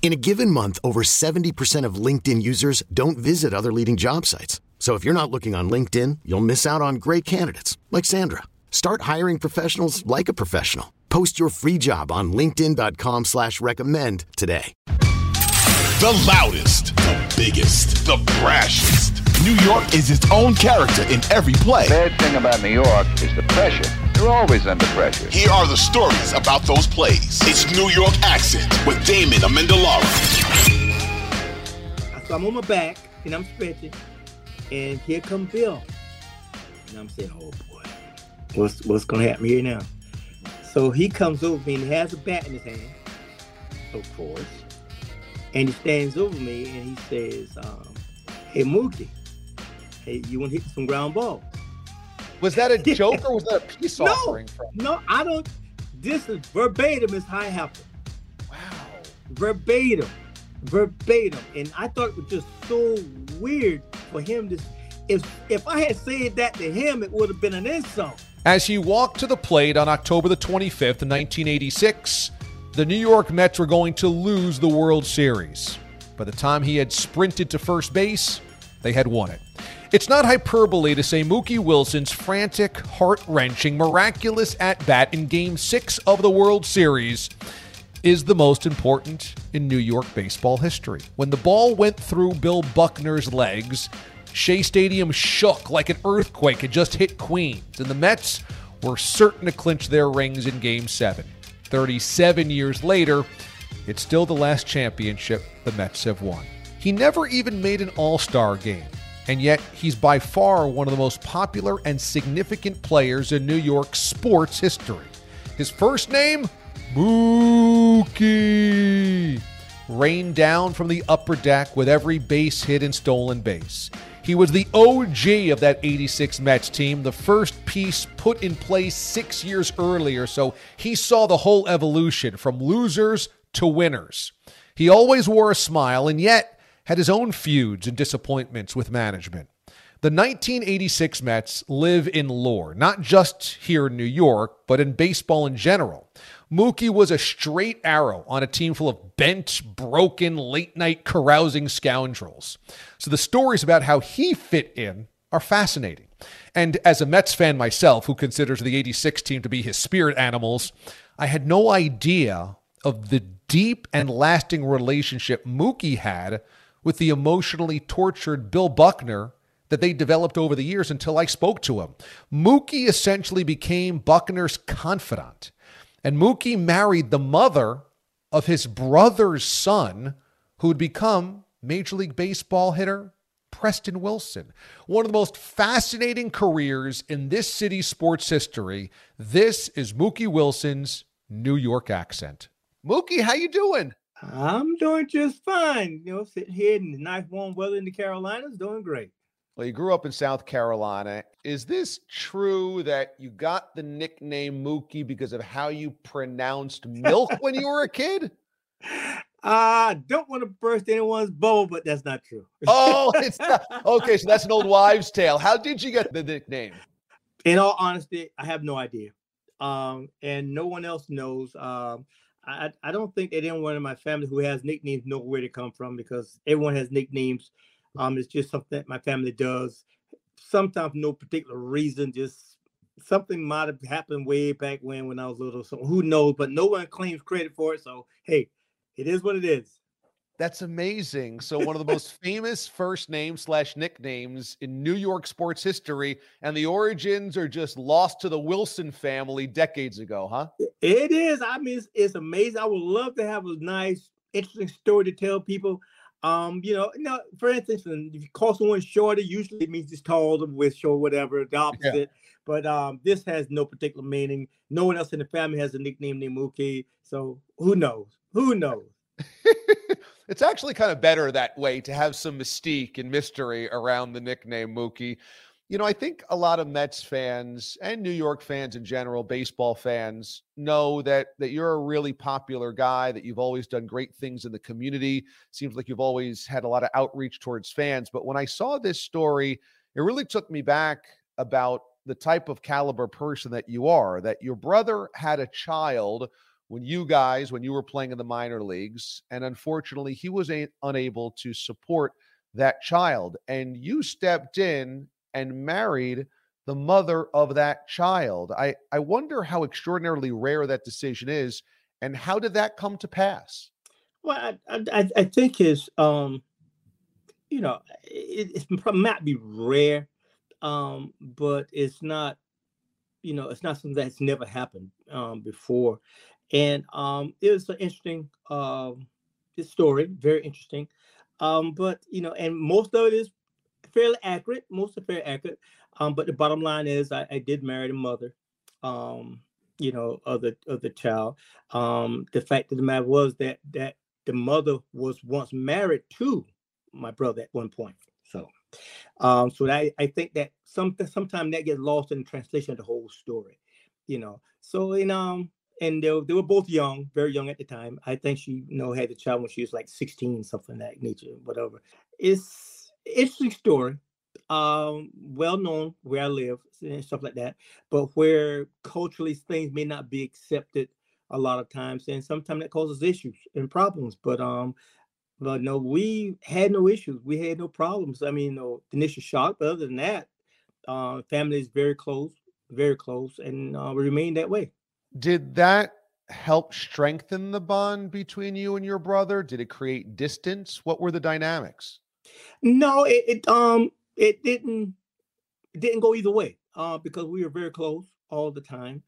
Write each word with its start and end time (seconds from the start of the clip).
In 0.00 0.12
a 0.12 0.16
given 0.16 0.50
month, 0.50 0.78
over 0.82 1.02
70% 1.02 1.84
of 1.84 1.96
LinkedIn 1.96 2.40
users 2.42 2.82
don't 2.94 3.18
visit 3.18 3.52
other 3.52 3.72
leading 3.72 3.98
job 3.98 4.24
sites. 4.24 4.62
So 4.78 4.94
if 4.94 5.04
you're 5.04 5.12
not 5.12 5.30
looking 5.30 5.54
on 5.54 5.68
LinkedIn, 5.68 6.20
you'll 6.24 6.40
miss 6.40 6.64
out 6.64 6.80
on 6.80 6.94
great 6.94 7.26
candidates 7.26 7.76
like 7.90 8.06
Sandra. 8.06 8.44
Start 8.70 9.02
hiring 9.02 9.38
professionals 9.38 10.06
like 10.06 10.30
a 10.30 10.32
professional. 10.32 10.94
Post 11.10 11.38
your 11.38 11.50
free 11.50 11.76
job 11.78 12.10
on 12.10 12.32
LinkedIn.com 12.32 13.26
slash 13.26 13.60
recommend 13.60 14.24
today. 14.36 14.72
The 14.86 16.24
loudest, 16.28 16.94
the 16.96 17.34
biggest, 17.36 18.06
the 18.06 18.16
brashest. 18.40 19.18
New 19.42 19.54
York 19.64 19.94
is 19.94 20.10
its 20.10 20.30
own 20.30 20.54
character 20.54 21.02
in 21.04 21.20
every 21.32 21.54
play. 21.54 21.88
The 21.88 22.08
Bad 22.08 22.20
thing 22.20 22.36
about 22.36 22.62
New 22.62 22.68
York 22.68 23.06
is 23.20 23.34
the 23.34 23.42
pressure. 23.48 24.07
You're 24.18 24.30
always 24.30 24.66
under 24.66 24.84
pressure. 24.86 25.30
Here 25.30 25.48
are 25.48 25.64
the 25.68 25.76
stories 25.76 26.32
about 26.32 26.62
those 26.62 26.88
plays. 26.88 27.40
It's 27.42 27.70
New 27.70 27.88
York 27.88 28.12
Accent 28.24 28.68
with 28.84 29.06
Damon 29.06 29.38
Amendolara. 29.38 30.04
So 32.26 32.34
I'm 32.34 32.44
on 32.44 32.54
my 32.54 32.60
back 32.62 32.96
and 33.24 33.32
I'm 33.32 33.44
stretching, 33.54 33.92
and 34.72 34.98
here 34.98 35.20
comes 35.20 35.52
Bill. 35.52 35.80
And 36.88 36.98
I'm 36.98 37.08
saying, 37.08 37.30
oh 37.36 37.52
boy, 37.70 37.84
what's 38.56 38.84
what's 38.86 39.04
gonna 39.04 39.22
happen 39.22 39.44
here 39.44 39.62
now? 39.62 39.82
So 40.72 40.90
he 40.90 41.08
comes 41.08 41.44
over 41.44 41.64
me 41.64 41.76
and 41.76 41.84
he 41.84 41.90
has 41.90 42.12
a 42.12 42.16
bat 42.16 42.44
in 42.48 42.54
his 42.54 42.64
hand, 42.64 42.90
of 43.94 44.16
course, 44.16 44.42
and 45.54 45.68
he 45.68 45.74
stands 45.76 46.16
over 46.16 46.36
me 46.36 46.68
and 46.76 46.98
he 46.98 47.04
says, 47.08 47.56
um, 47.58 47.94
"Hey 48.50 48.64
Mookie, 48.64 49.06
hey, 50.04 50.22
you 50.26 50.40
want 50.40 50.50
to 50.50 50.58
hit 50.58 50.68
some 50.74 50.86
ground 50.86 51.14
balls?" 51.14 51.44
Was 52.40 52.54
that 52.54 52.70
a 52.70 52.78
joke 52.94 53.28
or 53.28 53.34
was 53.34 53.44
that 53.44 53.56
a 53.56 53.60
peace 53.78 53.98
No, 53.98 54.06
offering 54.06 54.46
from? 54.46 54.66
no, 54.74 55.00
I 55.08 55.24
don't. 55.24 55.48
This 56.00 56.28
is 56.28 56.38
verbatim 56.48 57.12
is 57.14 57.24
how 57.24 57.40
it 57.40 57.50
happened. 57.52 57.84
Wow. 58.50 58.56
verbatim, 59.30 60.08
verbatim, 60.64 61.40
and 61.56 61.72
I 61.76 61.88
thought 61.88 62.10
it 62.10 62.16
was 62.16 62.26
just 62.30 62.46
so 62.68 62.96
weird 63.38 63.82
for 64.12 64.20
him 64.20 64.48
to. 64.50 64.58
If 65.08 65.22
if 65.48 65.66
I 65.66 65.80
had 65.80 65.96
said 65.96 66.36
that 66.36 66.54
to 66.54 66.70
him, 66.70 67.02
it 67.02 67.10
would 67.10 67.28
have 67.28 67.40
been 67.40 67.54
an 67.54 67.66
insult. 67.66 68.22
As 68.46 68.66
he 68.66 68.78
walked 68.78 69.18
to 69.20 69.26
the 69.26 69.36
plate 69.36 69.76
on 69.76 69.88
October 69.88 70.28
the 70.28 70.36
25th, 70.36 71.02
1986, 71.02 72.30
the 72.74 72.86
New 72.86 72.96
York 72.96 73.30
Mets 73.32 73.58
were 73.58 73.66
going 73.66 73.92
to 73.94 74.08
lose 74.08 74.58
the 74.60 74.68
World 74.68 75.04
Series. 75.04 75.78
By 76.16 76.24
the 76.24 76.32
time 76.32 76.62
he 76.62 76.76
had 76.76 76.92
sprinted 76.92 77.50
to 77.50 77.58
first 77.58 77.92
base, 77.92 78.40
they 78.82 78.92
had 78.92 79.06
won 79.06 79.30
it. 79.30 79.40
It's 79.90 80.08
not 80.10 80.26
hyperbole 80.26 80.94
to 80.94 81.02
say 81.02 81.24
Mookie 81.24 81.58
Wilson's 81.58 82.12
frantic, 82.12 82.76
heart 82.76 83.22
wrenching, 83.26 83.78
miraculous 83.78 84.54
at 84.60 84.84
bat 84.84 85.14
in 85.14 85.26
Game 85.26 85.56
6 85.56 85.98
of 86.06 86.20
the 86.20 86.28
World 86.28 86.66
Series 86.66 87.30
is 88.02 88.22
the 88.22 88.34
most 88.34 88.66
important 88.66 89.34
in 89.54 89.66
New 89.66 89.78
York 89.78 90.04
baseball 90.14 90.58
history. 90.58 91.00
When 91.16 91.30
the 91.30 91.38
ball 91.38 91.74
went 91.74 91.96
through 91.96 92.34
Bill 92.34 92.60
Buckner's 92.74 93.32
legs, 93.32 93.88
Shea 94.34 94.60
Stadium 94.60 95.10
shook 95.10 95.70
like 95.70 95.88
an 95.88 95.96
earthquake 96.04 96.60
had 96.60 96.70
just 96.70 96.94
hit 96.94 97.16
Queens, 97.16 97.80
and 97.80 97.86
the 97.86 97.94
Mets 97.94 98.42
were 98.82 98.98
certain 98.98 99.46
to 99.46 99.52
clinch 99.52 99.88
their 99.88 100.10
rings 100.10 100.46
in 100.46 100.60
Game 100.60 100.86
7. 100.86 101.24
37 101.64 102.50
years 102.50 102.84
later, 102.84 103.24
it's 103.86 104.02
still 104.02 104.26
the 104.26 104.34
last 104.34 104.66
championship 104.66 105.42
the 105.64 105.72
Mets 105.72 106.04
have 106.04 106.20
won. 106.20 106.44
He 106.78 106.92
never 106.92 107.26
even 107.26 107.62
made 107.62 107.80
an 107.80 107.88
All 107.96 108.18
Star 108.18 108.56
game, 108.56 108.84
and 109.28 109.40
yet 109.40 109.60
he's 109.74 109.94
by 109.94 110.18
far 110.18 110.66
one 110.66 110.88
of 110.88 110.92
the 110.92 110.98
most 110.98 111.22
popular 111.22 111.76
and 111.84 112.00
significant 112.00 112.80
players 112.82 113.30
in 113.32 113.46
New 113.46 113.54
York 113.54 113.94
sports 113.94 114.58
history. 114.58 115.04
His 115.56 115.70
first 115.70 116.10
name? 116.10 116.48
Mookie. 116.94 118.20
Rained 119.88 120.34
down 120.34 120.72
from 120.72 120.88
the 120.88 121.04
upper 121.08 121.36
deck 121.36 121.76
with 121.76 121.88
every 121.88 122.18
base 122.18 122.64
hit 122.64 122.82
and 122.82 122.94
stolen 122.94 123.40
base. 123.40 123.90
He 124.22 124.34
was 124.34 124.50
the 124.52 124.66
OG 124.74 125.50
of 125.52 125.60
that 125.60 125.80
86 125.82 126.40
Mets 126.40 126.68
team, 126.68 127.02
the 127.02 127.12
first 127.12 127.64
piece 127.64 128.06
put 128.18 128.42
in 128.42 128.54
place 128.54 128.94
six 128.94 129.42
years 129.42 129.72
earlier, 129.78 130.26
so 130.26 130.52
he 130.76 130.94
saw 130.94 131.26
the 131.26 131.38
whole 131.38 131.66
evolution 131.66 132.36
from 132.36 132.62
losers 132.62 133.30
to 133.54 133.66
winners. 133.66 134.32
He 134.74 134.90
always 134.90 135.26
wore 135.28 135.50
a 135.50 135.54
smile 135.54 136.08
and 136.08 136.20
yet 136.20 136.57
had 136.88 136.96
his 136.96 137.10
own 137.10 137.30
feuds 137.32 137.86
and 137.86 137.94
disappointments 137.94 138.74
with 138.74 138.90
management. 138.90 139.50
The 140.00 140.08
1986 140.08 141.22
Mets 141.22 141.62
live 141.68 142.08
in 142.08 142.28
lore, 142.28 142.74
not 142.74 143.02
just 143.02 143.58
here 143.60 143.88
in 143.88 143.96
New 143.98 144.04
York, 144.04 144.66
but 144.66 144.80
in 144.80 144.94
baseball 144.94 145.46
in 145.46 145.54
general. 145.54 146.08
Mookie 146.50 146.88
was 146.88 147.10
a 147.10 147.18
straight 147.18 147.78
arrow 147.84 148.24
on 148.26 148.42
a 148.42 148.46
team 148.46 148.72
full 148.72 148.88
of 148.88 149.18
bent, 149.18 149.60
broken, 149.76 150.38
late 150.38 150.78
night 150.78 151.04
carousing 151.04 151.68
scoundrels. 151.68 152.56
So 152.96 153.10
the 153.10 153.18
stories 153.18 153.62
about 153.62 153.82
how 153.82 154.00
he 154.00 154.32
fit 154.32 154.72
in 154.74 155.08
are 155.30 155.40
fascinating. 155.40 156.06
And 156.54 156.78
as 156.86 157.02
a 157.02 157.06
Mets 157.06 157.34
fan 157.34 157.58
myself, 157.58 158.06
who 158.06 158.14
considers 158.14 158.60
the 158.60 158.76
86 158.76 159.20
team 159.20 159.42
to 159.42 159.48
be 159.50 159.60
his 159.60 159.76
spirit 159.76 160.16
animals, 160.16 160.72
I 161.18 161.26
had 161.26 161.46
no 161.46 161.68
idea 161.68 162.56
of 162.82 163.10
the 163.10 163.20
deep 163.20 163.88
and 163.92 164.08
lasting 164.08 164.64
relationship 164.64 165.44
Mookie 165.44 165.98
had 165.98 166.40
with 166.88 166.96
the 166.96 167.10
emotionally 167.10 167.78
tortured 167.78 168.50
Bill 168.50 168.70
Buckner 168.70 169.34
that 169.68 169.82
they 169.82 169.92
developed 169.92 170.38
over 170.38 170.54
the 170.54 170.64
years 170.64 170.90
until 170.90 171.18
I 171.18 171.26
spoke 171.26 171.60
to 171.60 171.82
him. 171.82 171.94
Mookie 172.32 172.88
essentially 172.88 173.44
became 173.44 173.98
Buckner's 173.98 174.56
confidant. 174.56 175.50
And 176.02 176.16
Mookie 176.16 176.58
married 176.58 177.10
the 177.10 177.18
mother 177.18 177.82
of 178.32 178.46
his 178.46 178.66
brother's 178.66 179.44
son, 179.44 180.14
who 180.60 180.68
would 180.68 180.78
become 180.78 181.44
Major 181.62 181.96
League 181.96 182.16
Baseball 182.16 182.72
hitter 182.72 183.12
Preston 183.50 184.00
Wilson. 184.00 184.54
One 184.86 185.04
of 185.04 185.12
the 185.12 185.18
most 185.18 185.36
fascinating 185.36 186.30
careers 186.30 187.04
in 187.06 187.28
this 187.28 187.52
city's 187.52 187.86
sports 187.86 188.30
history. 188.30 188.90
This 189.18 189.68
is 189.76 189.92
Mookie 189.92 190.26
Wilson's 190.26 191.04
New 191.28 191.56
York 191.56 191.90
accent. 191.90 192.48
Mookie, 192.82 193.20
how 193.20 193.34
you 193.34 193.50
doing? 193.50 193.92
I'm 194.22 194.76
doing 194.76 195.08
just 195.08 195.44
fine. 195.44 196.00
You 196.04 196.16
know, 196.16 196.24
sitting 196.24 196.52
here 196.52 196.76
in 196.76 196.92
the 196.92 196.98
nice 196.98 197.24
warm 197.28 197.54
weather 197.54 197.76
in 197.76 197.84
the 197.84 197.90
Carolinas, 197.90 198.56
doing 198.56 198.82
great. 198.82 199.10
Well, 199.56 199.66
you 199.66 199.72
grew 199.72 199.92
up 199.92 200.06
in 200.06 200.12
South 200.12 200.46
Carolina. 200.46 201.24
Is 201.44 201.64
this 201.64 202.00
true 202.08 202.82
that 202.84 203.14
you 203.18 203.30
got 203.30 203.74
the 203.74 203.82
nickname 203.82 204.62
Mookie 204.62 205.06
because 205.06 205.32
of 205.32 205.40
how 205.42 205.68
you 205.68 205.90
pronounced 206.04 206.86
milk 206.86 207.30
when 207.40 207.54
you 207.54 207.66
were 207.66 207.82
a 207.82 207.88
kid? 207.88 208.30
I 209.42 210.00
don't 210.06 210.28
want 210.28 210.42
to 210.42 210.48
burst 210.48 210.88
anyone's 210.88 211.30
bubble, 211.30 211.66
but 211.66 211.84
that's 211.84 212.04
not 212.04 212.24
true. 212.24 212.46
Oh, 212.66 213.12
it's 213.16 213.38
not. 213.40 213.62
Okay, 213.86 214.16
so 214.16 214.26
that's 214.26 214.44
an 214.44 214.52
old 214.52 214.66
wives' 214.66 215.10
tale. 215.10 215.38
How 215.38 215.56
did 215.56 215.82
you 215.82 215.90
get 215.90 216.12
the 216.12 216.22
nickname? 216.22 216.74
in 217.44 217.58
all 217.58 217.76
honesty, 217.78 218.30
I 218.36 218.44
have 218.44 218.62
no 218.62 218.76
idea. 218.76 219.10
Um, 219.60 220.08
and 220.22 220.54
no 220.54 220.66
one 220.66 220.84
else 220.84 221.06
knows. 221.08 221.54
Um, 221.56 222.06
I, 222.48 222.72
I 222.82 222.92
don't 222.92 223.14
think 223.14 223.30
that 223.30 223.44
anyone 223.44 223.76
in 223.76 223.82
my 223.82 223.94
family 223.94 224.26
who 224.26 224.38
has 224.38 224.64
nicknames 224.64 225.04
know 225.04 225.18
where 225.18 225.40
they 225.40 225.48
come 225.48 225.70
from 225.70 225.96
because 225.96 226.40
everyone 226.46 226.76
has 226.76 226.90
nicknames. 226.90 227.50
Um, 227.96 228.16
it's 228.16 228.26
just 228.26 228.50
something 228.50 228.78
that 228.78 228.88
my 228.88 228.98
family 228.98 229.32
does. 229.32 229.84
Sometimes 230.36 230.92
no 230.94 231.12
particular 231.12 231.58
reason, 231.58 232.12
just 232.12 232.56
something 233.00 233.42
might 233.42 233.68
have 233.68 233.80
happened 233.82 234.26
way 234.26 234.52
back 234.52 234.80
when 234.82 235.06
when 235.06 235.18
I 235.18 235.26
was 235.26 235.38
little. 235.38 235.64
So 235.64 235.76
who 235.78 236.02
knows? 236.02 236.34
But 236.38 236.50
no 236.50 236.66
one 236.66 236.86
claims 236.86 237.22
credit 237.22 237.54
for 237.54 237.74
it. 237.74 237.82
So 237.82 238.06
hey, 238.24 238.48
it 238.96 239.06
is 239.06 239.22
what 239.22 239.36
it 239.36 239.44
is. 239.44 239.80
That's 240.38 240.62
amazing. 240.62 241.40
So 241.40 241.58
one 241.58 241.74
of 241.74 241.84
the 241.84 241.92
most 241.92 242.12
famous 242.22 242.66
first 242.66 243.10
names 243.10 243.42
slash 243.42 243.76
nicknames 243.76 244.56
in 244.60 244.82
New 244.82 244.94
York 244.94 245.26
sports 245.26 245.62
history, 245.64 246.20
and 246.42 246.56
the 246.56 246.64
origins 246.64 247.36
are 247.36 247.48
just 247.48 247.76
lost 247.76 248.20
to 248.20 248.28
the 248.28 248.38
Wilson 248.38 248.92
family 248.92 249.48
decades 249.48 249.98
ago, 249.98 250.28
huh? 250.30 250.46
It 250.80 251.10
is. 251.10 251.42
I 251.42 251.58
mean, 251.58 251.78
it's, 251.78 251.88
it's 251.92 252.14
amazing. 252.14 252.58
I 252.58 252.66
would 252.66 252.80
love 252.80 253.16
to 253.16 253.26
have 253.26 253.46
a 253.46 253.56
nice, 253.58 254.10
interesting 254.32 254.68
story 254.68 255.04
to 255.06 255.12
tell 255.12 255.40
people. 255.40 255.80
Um, 256.22 256.60
you 256.64 256.74
know, 256.74 256.90
you 256.96 257.02
know, 257.02 257.20
for 257.38 257.48
instance, 257.48 257.82
if 257.86 258.22
you 258.22 258.28
call 258.32 258.54
someone 258.54 258.80
shorter, 258.80 259.20
usually 259.20 259.62
it 259.62 259.70
means 259.70 259.92
it's 259.92 260.02
tall, 260.02 260.44
with 260.46 260.74
short, 260.74 261.00
whatever, 261.00 261.44
the 261.44 261.56
opposite. 261.56 261.94
Yeah. 261.94 262.04
But 262.44 262.64
um, 262.64 263.00
this 263.04 263.24
has 263.24 263.48
no 263.50 263.64
particular 263.64 264.06
meaning. 264.06 264.48
No 264.70 264.84
one 264.84 264.96
else 264.96 265.12
in 265.12 265.18
the 265.18 265.24
family 265.26 265.58
has 265.58 265.74
a 265.74 265.78
nickname 265.78 266.18
named 266.18 266.36
Mookie. 266.36 266.86
So 267.02 267.40
who 267.58 267.74
knows? 267.76 268.16
Who 268.32 268.54
knows? 268.54 268.86
it's 270.28 270.42
actually 270.42 270.74
kind 270.74 270.92
of 270.92 271.00
better 271.00 271.32
that 271.32 271.56
way 271.56 271.80
to 271.80 271.92
have 271.92 272.14
some 272.14 272.38
mystique 272.38 272.98
and 272.98 273.10
mystery 273.10 273.68
around 273.70 274.12
the 274.12 274.20
nickname 274.20 274.74
Mookie. 274.74 275.16
You 275.70 275.76
know, 275.76 275.84
I 275.84 275.92
think 275.92 276.22
a 276.30 276.36
lot 276.36 276.60
of 276.60 276.66
Mets 276.66 277.02
fans 277.02 277.76
and 277.82 278.02
New 278.02 278.10
York 278.10 278.40
fans 278.40 278.74
in 278.76 278.84
general, 278.84 279.22
baseball 279.22 279.74
fans, 279.74 280.42
know 280.56 281.02
that 281.02 281.28
that 281.38 281.50
you're 281.50 281.72
a 281.72 281.80
really 281.80 282.12
popular 282.12 282.72
guy, 282.72 283.12
that 283.12 283.24
you've 283.24 283.38
always 283.38 283.66
done 283.66 283.86
great 283.86 284.14
things 284.14 284.44
in 284.44 284.52
the 284.52 284.58
community. 284.58 285.24
Seems 285.50 285.76
like 285.76 285.88
you've 285.88 286.00
always 286.00 286.46
had 286.46 286.64
a 286.64 286.68
lot 286.68 286.84
of 286.84 286.90
outreach 286.94 287.40
towards 287.40 287.70
fans. 287.70 288.08
But 288.10 288.24
when 288.24 288.36
I 288.36 288.46
saw 288.46 288.78
this 288.78 289.00
story, 289.00 289.60
it 289.94 290.00
really 290.00 290.24
took 290.24 290.50
me 290.50 290.62
back 290.62 290.98
about 291.36 291.82
the 292.06 292.14
type 292.14 292.48
of 292.48 292.62
caliber 292.62 293.06
person 293.06 293.50
that 293.50 293.68
you 293.68 293.88
are, 293.88 294.22
that 294.22 294.38
your 294.40 294.56
brother 294.56 295.10
had 295.14 295.38
a 295.40 295.48
child 295.48 296.28
when 296.68 296.84
you 296.84 297.04
guys, 297.06 297.50
when 297.50 297.62
you 297.62 297.72
were 297.72 297.82
playing 297.82 298.12
in 298.12 298.18
the 298.18 298.24
minor 298.24 298.62
leagues, 298.62 299.22
and 299.30 299.42
unfortunately, 299.44 300.14
he 300.14 300.28
was 300.28 300.50
a- 300.50 300.68
unable 300.82 301.32
to 301.32 301.52
support 301.52 302.12
that 302.54 302.80
child. 302.82 303.36
And 303.48 303.76
you 303.76 304.02
stepped 304.02 304.58
in 304.58 305.08
and 305.34 305.64
married 305.64 306.26
the 306.66 306.74
mother 306.74 307.26
of 307.32 307.54
that 307.54 307.88
child. 307.88 308.52
I, 308.52 308.74
I 308.92 308.98
wonder 308.98 309.42
how 309.42 309.64
extraordinarily 309.64 310.30
rare 310.30 310.66
that 310.66 310.84
decision 310.84 311.28
is, 311.28 311.62
and 312.02 312.14
how 312.14 312.38
did 312.38 312.54
that 312.54 312.76
come 312.76 312.98
to 312.98 313.08
pass? 313.08 313.70
Well, 314.22 314.58
I, 314.68 314.84
I, 314.92 315.08
I 315.16 315.24
think 315.24 315.60
it's, 315.60 315.88
um, 315.96 316.42
you 317.48 317.62
know, 317.62 317.80
it, 318.04 318.66
it 318.70 318.94
might 318.94 319.24
be 319.24 319.36
rare, 319.40 320.08
um, 320.60 321.14
but 321.20 321.66
it's 321.72 322.02
not, 322.02 322.36
you 323.22 323.32
know, 323.32 323.48
it's 323.48 323.62
not 323.62 323.78
something 323.78 323.94
that's 323.94 324.20
never 324.20 324.44
happened 324.44 324.90
um, 325.10 325.40
before. 325.40 326.00
And 326.52 326.84
um, 326.92 327.34
it 327.40 327.50
was 327.50 327.68
an 327.68 327.76
interesting 327.76 328.28
um, 328.50 329.06
story, 329.62 330.08
very 330.18 330.42
interesting. 330.42 330.88
Um, 331.40 331.72
but 331.72 332.00
you 332.10 332.20
know, 332.20 332.32
and 332.32 332.56
most 332.56 332.94
of 332.94 333.06
it 333.06 333.14
is 333.14 333.30
fairly 333.92 334.16
accurate. 334.22 334.64
Most 334.70 334.96
of 334.96 335.06
fairly 335.06 335.22
accurate. 335.22 335.58
Um, 336.00 336.14
but 336.14 336.26
the 336.26 336.32
bottom 336.32 336.60
line 336.60 336.86
is, 336.86 337.12
I, 337.12 337.26
I 337.30 337.38
did 337.38 337.62
marry 337.62 337.88
the 337.88 337.94
mother. 337.94 338.32
Um, 338.82 339.40
you 339.78 339.92
know, 339.92 340.20
of 340.26 340.40
the 340.40 340.56
of 340.66 340.80
the 340.80 340.90
child. 340.90 341.36
Um, 341.70 342.26
the 342.32 342.40
fact 342.40 342.72
of 342.72 342.78
the 342.78 342.84
matter 342.84 343.06
was 343.06 343.34
that 343.36 343.58
that 343.72 343.96
the 344.26 344.32
mother 344.32 344.78
was 344.92 345.22
once 345.24 345.52
married 345.52 346.02
to 346.18 346.44
my 346.92 347.10
brother 347.10 347.42
at 347.42 347.48
one 347.52 347.68
point. 347.68 347.96
So, 348.24 348.48
um, 349.20 349.50
so 349.50 349.70
I, 349.70 349.92
I 349.98 350.06
think 350.08 350.34
that 350.34 350.50
some 350.64 350.96
sometimes 351.10 351.52
that 351.52 351.64
gets 351.64 351.80
lost 351.80 352.12
in 352.12 352.24
translation 352.24 352.72
of 352.72 352.78
the 352.78 352.84
whole 352.84 353.08
story, 353.08 353.58
you 354.06 354.18
know. 354.18 354.40
So 354.60 354.92
in 354.94 355.10
um 355.10 355.50
and 355.80 356.02
they, 356.02 356.08
they 356.26 356.34
were 356.34 356.42
both 356.42 356.68
young, 356.68 357.10
very 357.14 357.32
young 357.32 357.48
at 357.48 357.58
the 357.58 357.64
time. 357.64 357.98
I 358.06 358.16
think 358.16 358.38
she, 358.38 358.64
you 358.68 358.78
know, 358.78 358.92
had 358.92 359.10
the 359.10 359.14
child 359.14 359.42
when 359.42 359.50
she 359.50 359.60
was 359.60 359.72
like 359.72 359.88
16, 359.88 360.44
something 360.44 360.78
that 360.78 361.02
nature, 361.02 361.26
whatever. 361.44 361.82
It's 362.18 362.92
interesting 363.04 363.50
story. 363.50 363.96
Um, 364.50 365.10
well 365.14 365.58
known 365.58 365.94
where 366.02 366.24
I 366.24 366.28
live 366.28 366.60
and 366.80 367.04
stuff 367.04 367.22
like 367.22 367.34
that, 367.34 367.56
but 367.90 368.06
where 368.14 368.66
culturally 368.82 369.34
things 369.34 369.72
may 369.72 369.84
not 369.84 370.08
be 370.08 370.22
accepted 370.22 370.88
a 371.30 371.38
lot 371.38 371.58
of 371.58 371.68
times, 371.68 372.08
and 372.08 372.24
sometimes 372.24 372.62
that 372.62 372.70
causes 372.70 373.02
issues 373.02 373.36
and 373.54 373.70
problems. 373.70 374.16
But 374.16 374.40
um, 374.40 374.74
but 375.40 375.60
no, 375.60 375.76
we 375.76 376.36
had 376.42 376.72
no 376.72 376.88
issues. 376.88 377.22
We 377.24 377.38
had 377.46 377.58
no 377.58 377.68
problems. 377.68 378.22
I 378.22 378.30
mean, 378.30 378.54
no 378.54 378.82
initial 378.92 379.22
shock, 379.22 379.56
but 379.58 379.68
other 379.68 379.86
than 379.86 379.96
that, 379.96 380.28
uh, 380.86 381.22
family 381.28 381.60
is 381.60 381.68
very 381.68 381.94
close, 381.94 382.32
very 382.70 382.96
close, 382.96 383.38
and 383.38 383.76
uh, 383.76 383.92
we 383.94 384.04
remain 384.04 384.34
that 384.34 384.48
way. 384.48 384.72
Did 385.16 385.54
that 385.56 385.92
help 386.28 386.74
strengthen 386.74 387.50
the 387.50 387.60
bond 387.60 388.10
between 388.10 388.56
you 388.56 388.76
and 388.76 388.84
your 388.84 388.98
brother? 388.98 389.42
Did 389.42 389.60
it 389.60 389.70
create 389.70 390.16
distance? 390.16 390.84
What 390.84 391.00
were 391.00 391.10
the 391.10 391.20
dynamics? 391.20 392.00
No, 392.62 393.04
it, 393.04 393.24
it 393.26 393.48
um 393.48 393.90
it 394.16 394.42
didn't 394.42 394.94
it 395.74 395.80
didn't 395.80 396.00
go 396.00 396.14
either 396.14 396.30
way. 396.30 396.56
Uh, 396.74 396.96
because 396.96 397.24
we 397.24 397.42
were 397.42 397.50
very 397.50 397.70
close 397.70 398.06
all 398.30 398.52
the 398.52 398.60
time, 398.60 399.02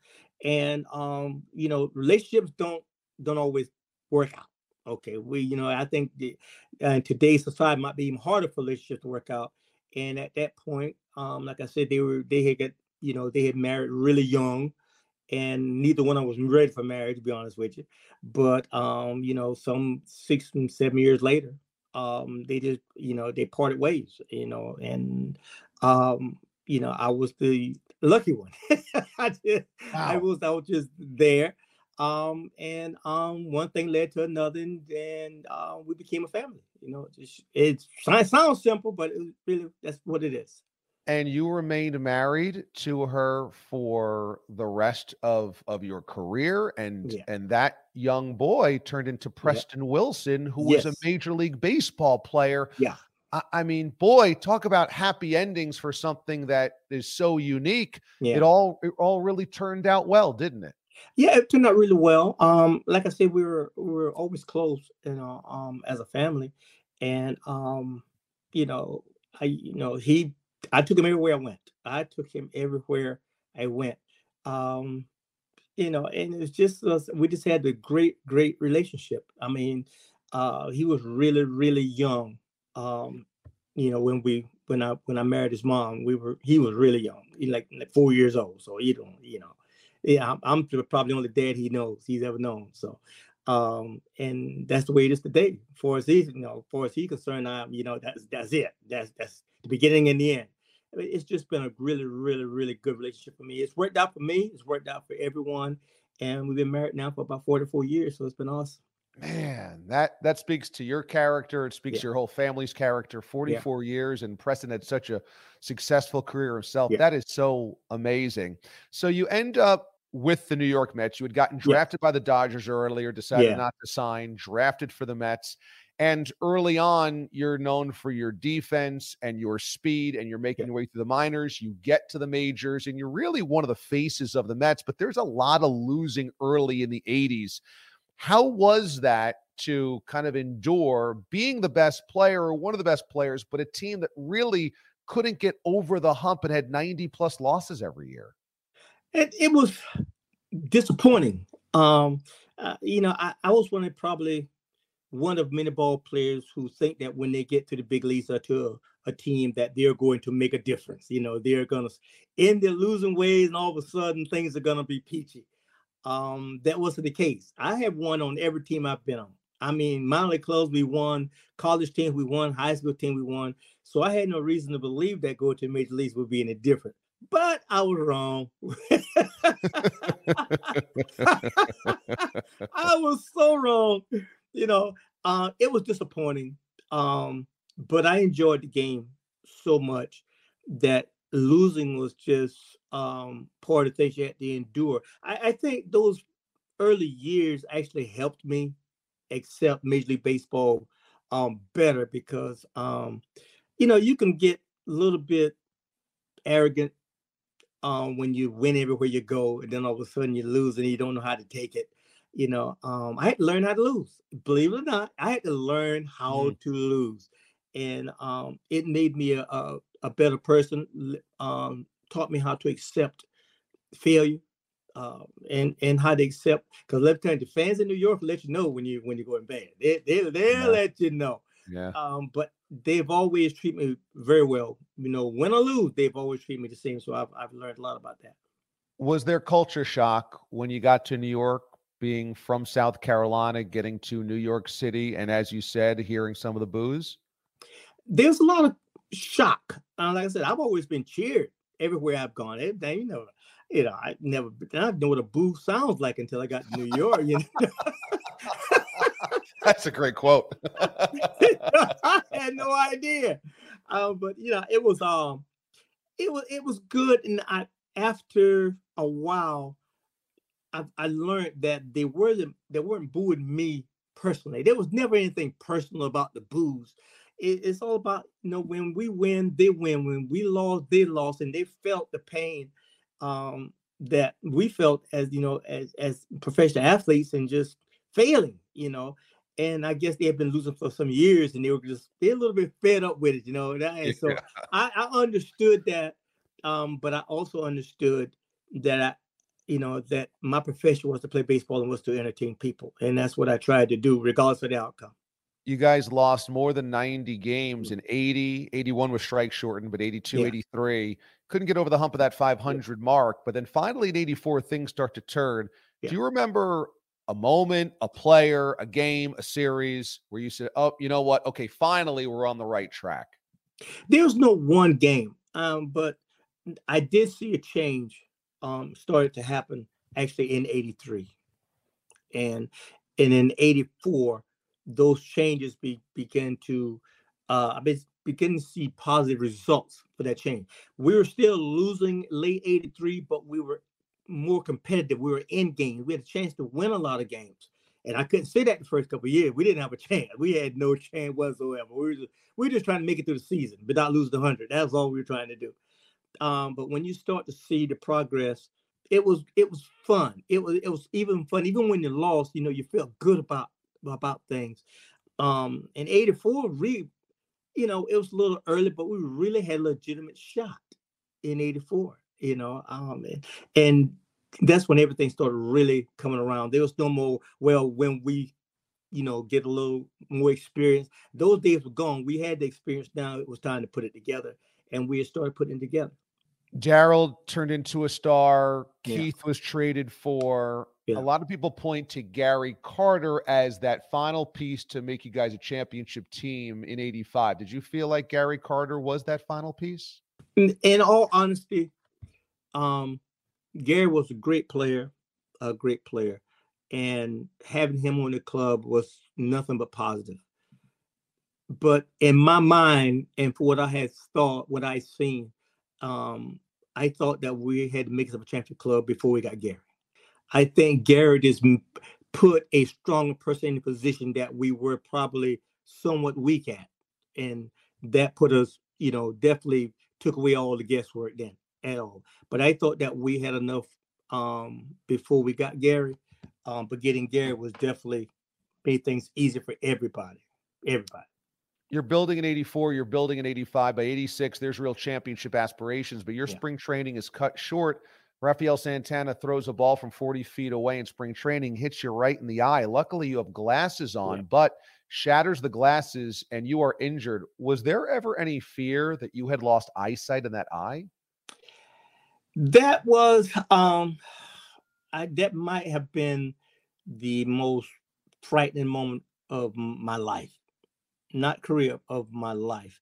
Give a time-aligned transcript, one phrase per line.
[0.44, 2.82] and um, you know, relationships don't
[3.22, 3.68] don't always
[4.10, 4.46] work out.
[4.86, 6.36] Okay, we you know I think the,
[6.82, 9.52] uh, today's society might be even harder for relationships to work out.
[9.94, 12.70] And at that point, um, like I said, they were they had got
[13.00, 14.72] you know they had married really young
[15.30, 17.84] and neither one of them was ready for marriage, to be honest with you.
[18.22, 21.54] But um, you know, some six and seven years later,
[21.94, 25.38] um, they just, you know, they parted ways, you know, and
[25.82, 28.50] um, you know, I was the lucky one.
[29.18, 29.64] I just, wow.
[29.94, 31.54] I was I was just there.
[31.98, 36.62] Um, and um, one thing led to another, and then uh, we became a family.
[36.80, 40.62] You know, just it sounds simple, but it really that's what it is
[41.06, 47.24] and you remained married to her for the rest of of your career and yeah.
[47.28, 49.90] and that young boy turned into Preston yeah.
[49.90, 50.84] Wilson who yes.
[50.84, 52.96] was a major league baseball player yeah
[53.32, 58.36] I, I, mean boy talk about happy endings for something that is so unique yeah.
[58.36, 60.74] it all it all really turned out well didn't it
[61.16, 64.44] yeah it turned out really well um like i said we were we were always
[64.44, 66.52] close you know um as a family
[67.00, 68.02] and um
[68.52, 69.02] you know
[69.40, 70.34] i you know he
[70.72, 71.70] I took him everywhere I went.
[71.84, 73.20] I took him everywhere
[73.56, 73.98] I went.
[74.44, 75.06] Um,
[75.76, 79.24] you know, and it's just uh, we just had a great, great relationship.
[79.40, 79.86] I mean,
[80.32, 82.38] uh, he was really, really young.
[82.76, 83.26] Um,
[83.74, 86.74] you know, when we when I when I married his mom, we were he was
[86.74, 88.62] really young, he like like four years old.
[88.62, 89.54] So you don't, you know,
[90.02, 92.68] yeah, I'm, I'm probably the only dad he knows he's ever known.
[92.72, 92.98] So,
[93.46, 95.58] um, and that's the way it is today.
[95.74, 98.72] For as he, you know, for as he's concerned, I'm, you know, that's that's it.
[98.88, 100.48] That's that's the beginning and the end.
[100.92, 103.56] I mean, it's just been a really, really, really good relationship for me.
[103.56, 104.50] It's worked out for me.
[104.52, 105.78] It's worked out for everyone,
[106.20, 108.18] and we've been married now for about forty-four years.
[108.18, 108.82] So it's been awesome.
[109.20, 111.66] Man, that that speaks to your character.
[111.66, 112.00] It speaks yeah.
[112.00, 113.20] to your whole family's character.
[113.20, 113.92] Forty-four yeah.
[113.92, 115.20] years, and Preston had such a
[115.60, 116.90] successful career himself.
[116.90, 116.98] Yeah.
[116.98, 118.56] That is so amazing.
[118.90, 121.20] So you end up with the New York Mets.
[121.20, 125.14] You had gotten drafted by the Dodgers earlier, decided not to sign, drafted for the
[125.14, 125.56] Mets.
[126.00, 130.74] And early on, you're known for your defense and your speed, and you're making your
[130.74, 131.60] way through the minors.
[131.60, 134.82] You get to the majors, and you're really one of the faces of the Mets.
[134.82, 137.60] But there's a lot of losing early in the 80s.
[138.16, 142.84] How was that to kind of endure being the best player or one of the
[142.84, 144.72] best players, but a team that really
[145.04, 148.34] couldn't get over the hump and had 90 plus losses every year?
[149.12, 149.78] It, it was
[150.70, 151.44] disappointing.
[151.74, 152.22] Um,
[152.56, 154.48] uh, you know, I, I was one of probably
[155.10, 158.30] one of many ball players who think that when they get to the big leagues
[158.30, 161.06] or to a, a team that they're going to make a difference.
[161.10, 161.94] You know, they're going to
[162.38, 165.46] end their losing ways, and all of a sudden things are going to be peachy.
[166.04, 167.52] Um, that wasn't the case.
[167.58, 169.32] I have won on every team I've been on.
[169.60, 173.22] I mean, minor league clubs we won, college teams we won, high school team we
[173.22, 173.54] won.
[173.82, 176.54] So I had no reason to believe that going to major leagues would be any
[176.54, 176.96] different.
[177.30, 178.48] But I was wrong.
[182.74, 184.00] I was so wrong.
[184.52, 186.56] You know, uh, it was disappointing.
[186.90, 187.46] Um,
[187.78, 189.08] but I enjoyed the game
[189.46, 190.24] so much
[190.68, 195.02] that losing was just um, part of things you had to endure.
[195.22, 196.22] I, I think those
[196.80, 198.72] early years actually helped me
[199.30, 200.86] accept Major League Baseball
[201.30, 203.22] um, better because um,
[203.78, 205.56] you know you can get a little bit
[206.46, 206.92] arrogant
[207.82, 210.76] um, when you win everywhere you go, and then all of a sudden you lose
[210.76, 211.88] and you don't know how to take it.
[212.32, 214.20] You know, um, I had to learn how to lose.
[214.44, 216.60] Believe it or not, I had to learn how mm.
[216.60, 217.28] to lose,
[217.74, 220.86] and um, it made me a, a, a better person.
[221.40, 223.24] Um, taught me how to accept
[223.94, 224.38] failure,
[224.94, 225.20] uh,
[225.50, 226.66] and and how to accept.
[226.86, 229.00] Because let me tell you, the fans in New York let you know when you
[229.04, 229.68] when you're going bad.
[229.80, 230.66] They they they'll yeah.
[230.66, 231.42] let you know.
[231.70, 231.90] Yeah.
[231.94, 232.52] Um, but
[232.84, 234.78] they've always treated me very well.
[234.96, 237.00] You know, win or lose, they've always treated me the same.
[237.00, 238.34] So I've I've learned a lot about that.
[238.98, 241.62] Was there culture shock when you got to New York,
[242.00, 246.56] being from South Carolina, getting to New York City, and as you said, hearing some
[246.56, 247.18] of the boos?
[248.06, 248.74] There's a lot of
[249.12, 249.80] shock.
[249.98, 252.60] Uh, like I said, I've always been cheered everywhere I've gone.
[252.60, 253.26] Everything, you know,
[253.70, 256.64] you know, I never, I didn't know what a boo sounds like until I got
[256.64, 257.20] to New York.
[257.24, 257.68] You know.
[259.62, 260.54] That's a great quote.
[260.80, 263.40] I had no idea.
[263.90, 265.44] Um, but you know, it was um
[266.18, 267.20] it was it was good.
[267.24, 267.66] And I
[267.96, 269.76] after a while,
[270.72, 273.84] I, I learned that they weren't they weren't booing me
[274.14, 274.62] personally.
[274.62, 276.94] There was never anything personal about the boos.
[277.38, 280.04] It, it's all about you know when we win, they win.
[280.04, 282.70] When we lost, they lost, and they felt the pain
[283.20, 287.76] um, that we felt as you know as as professional athletes and just
[288.14, 288.58] failing.
[288.74, 289.16] You know,
[289.60, 292.32] and I guess they had been losing for some years, and they were just they're
[292.32, 293.72] a little bit fed up with it, you know.
[293.72, 294.40] And so yeah.
[294.72, 296.16] I, I, understood that,
[296.64, 298.34] um, but I also understood
[298.82, 299.14] that I,
[299.70, 303.16] you know, that my profession was to play baseball and was to entertain people, and
[303.16, 305.12] that's what I tried to do, regardless of the outcome.
[305.64, 310.40] You guys lost more than 90 games in 80, 81 was strike shortened, but 82,
[310.40, 310.46] yeah.
[310.46, 313.04] 83 couldn't get over the hump of that 500 yeah.
[313.04, 313.44] mark.
[313.44, 315.68] But then finally in 84, things start to turn.
[316.02, 316.88] Do you remember
[317.28, 321.46] a moment, a player, a game, a series where you said, "Oh, you know what?
[321.46, 323.28] Okay, finally we're on the right track."
[324.08, 326.16] There's no one game, um, but
[326.88, 328.20] I did see a change
[328.62, 329.86] um, started to happen
[330.16, 331.34] actually in '83,
[332.34, 332.68] and
[333.18, 334.42] and in '84,
[334.86, 337.00] those changes be, began to
[337.48, 340.66] uh, I begin to see positive results for that change.
[340.98, 343.82] We were still losing late '83, but we were
[344.28, 345.18] more competitive.
[345.18, 346.06] We were in games.
[346.06, 347.68] We had a chance to win a lot of games.
[348.04, 349.52] And I couldn't say that the first couple years.
[349.54, 350.28] We didn't have a chance.
[350.38, 351.88] We had no chance whatsoever.
[351.90, 354.30] We were just, we were just trying to make it through the season without losing
[354.30, 354.68] the hundred.
[354.70, 355.72] That's all we were trying to do.
[356.40, 358.68] Um, but when you start to see the progress,
[359.10, 360.42] it was it was fun.
[360.48, 361.66] It was it was even fun.
[361.66, 363.68] Even when you lost, you know, you felt good about
[364.06, 364.84] about things.
[365.38, 367.08] Um, in '84, really,
[367.76, 370.78] you know, it was a little early, but we really had a legitimate shot
[371.42, 373.44] in '84 you know um and,
[373.76, 374.16] and
[374.62, 378.52] that's when everything started really coming around there was no more well when we
[379.10, 383.08] you know get a little more experience those days were gone we had the experience
[383.14, 384.56] now it was time to put it together
[384.92, 386.12] and we started putting it together
[386.78, 388.86] Darryl turned into a star.
[389.04, 389.16] Yeah.
[389.16, 390.88] Keith was traded for.
[391.06, 391.18] Yeah.
[391.18, 395.30] A lot of people point to Gary Carter as that final piece to make you
[395.32, 397.58] guys a championship team in 85.
[397.58, 400.20] Did you feel like Gary Carter was that final piece?
[400.56, 401.90] In, in all honesty,
[402.74, 403.18] um,
[403.76, 405.10] Gary was a great player,
[405.60, 406.40] a great player,
[406.92, 410.38] and having him on the club was nothing but positive.
[411.78, 415.52] But in my mind, and for what I had thought, what I seen,
[416.00, 416.58] um,
[416.96, 419.78] I thought that we had to make us a championship club before we got Gary.
[420.52, 421.64] I think Gary just
[422.32, 426.88] put a stronger person in the position that we were probably somewhat weak at,
[427.36, 427.70] and
[428.02, 431.52] that put us, you know, definitely took away all the guesswork then
[431.84, 432.24] at all.
[432.50, 433.86] But I thought that we had enough
[434.30, 436.16] um, before we got Gary.
[436.66, 438.28] Um, but getting Gary was definitely
[438.84, 440.40] made things easier for everybody.
[440.86, 441.24] Everybody.
[441.90, 443.96] You're building in 84, you're building in 85.
[443.96, 446.54] By 86, there's real championship aspirations, but your yeah.
[446.54, 448.02] spring training is cut short.
[448.40, 452.40] Rafael Santana throws a ball from 40 feet away in spring training, hits you right
[452.40, 452.84] in the eye.
[452.84, 454.42] Luckily, you have glasses on, yeah.
[454.48, 454.76] but
[455.08, 457.44] shatters the glasses and you are injured.
[457.58, 461.04] Was there ever any fear that you had lost eyesight in that eye?
[462.56, 464.18] That was um
[465.12, 466.54] I that might have been
[467.06, 467.88] the most
[468.42, 470.50] frightening moment of my life,
[471.32, 473.00] not career of my life.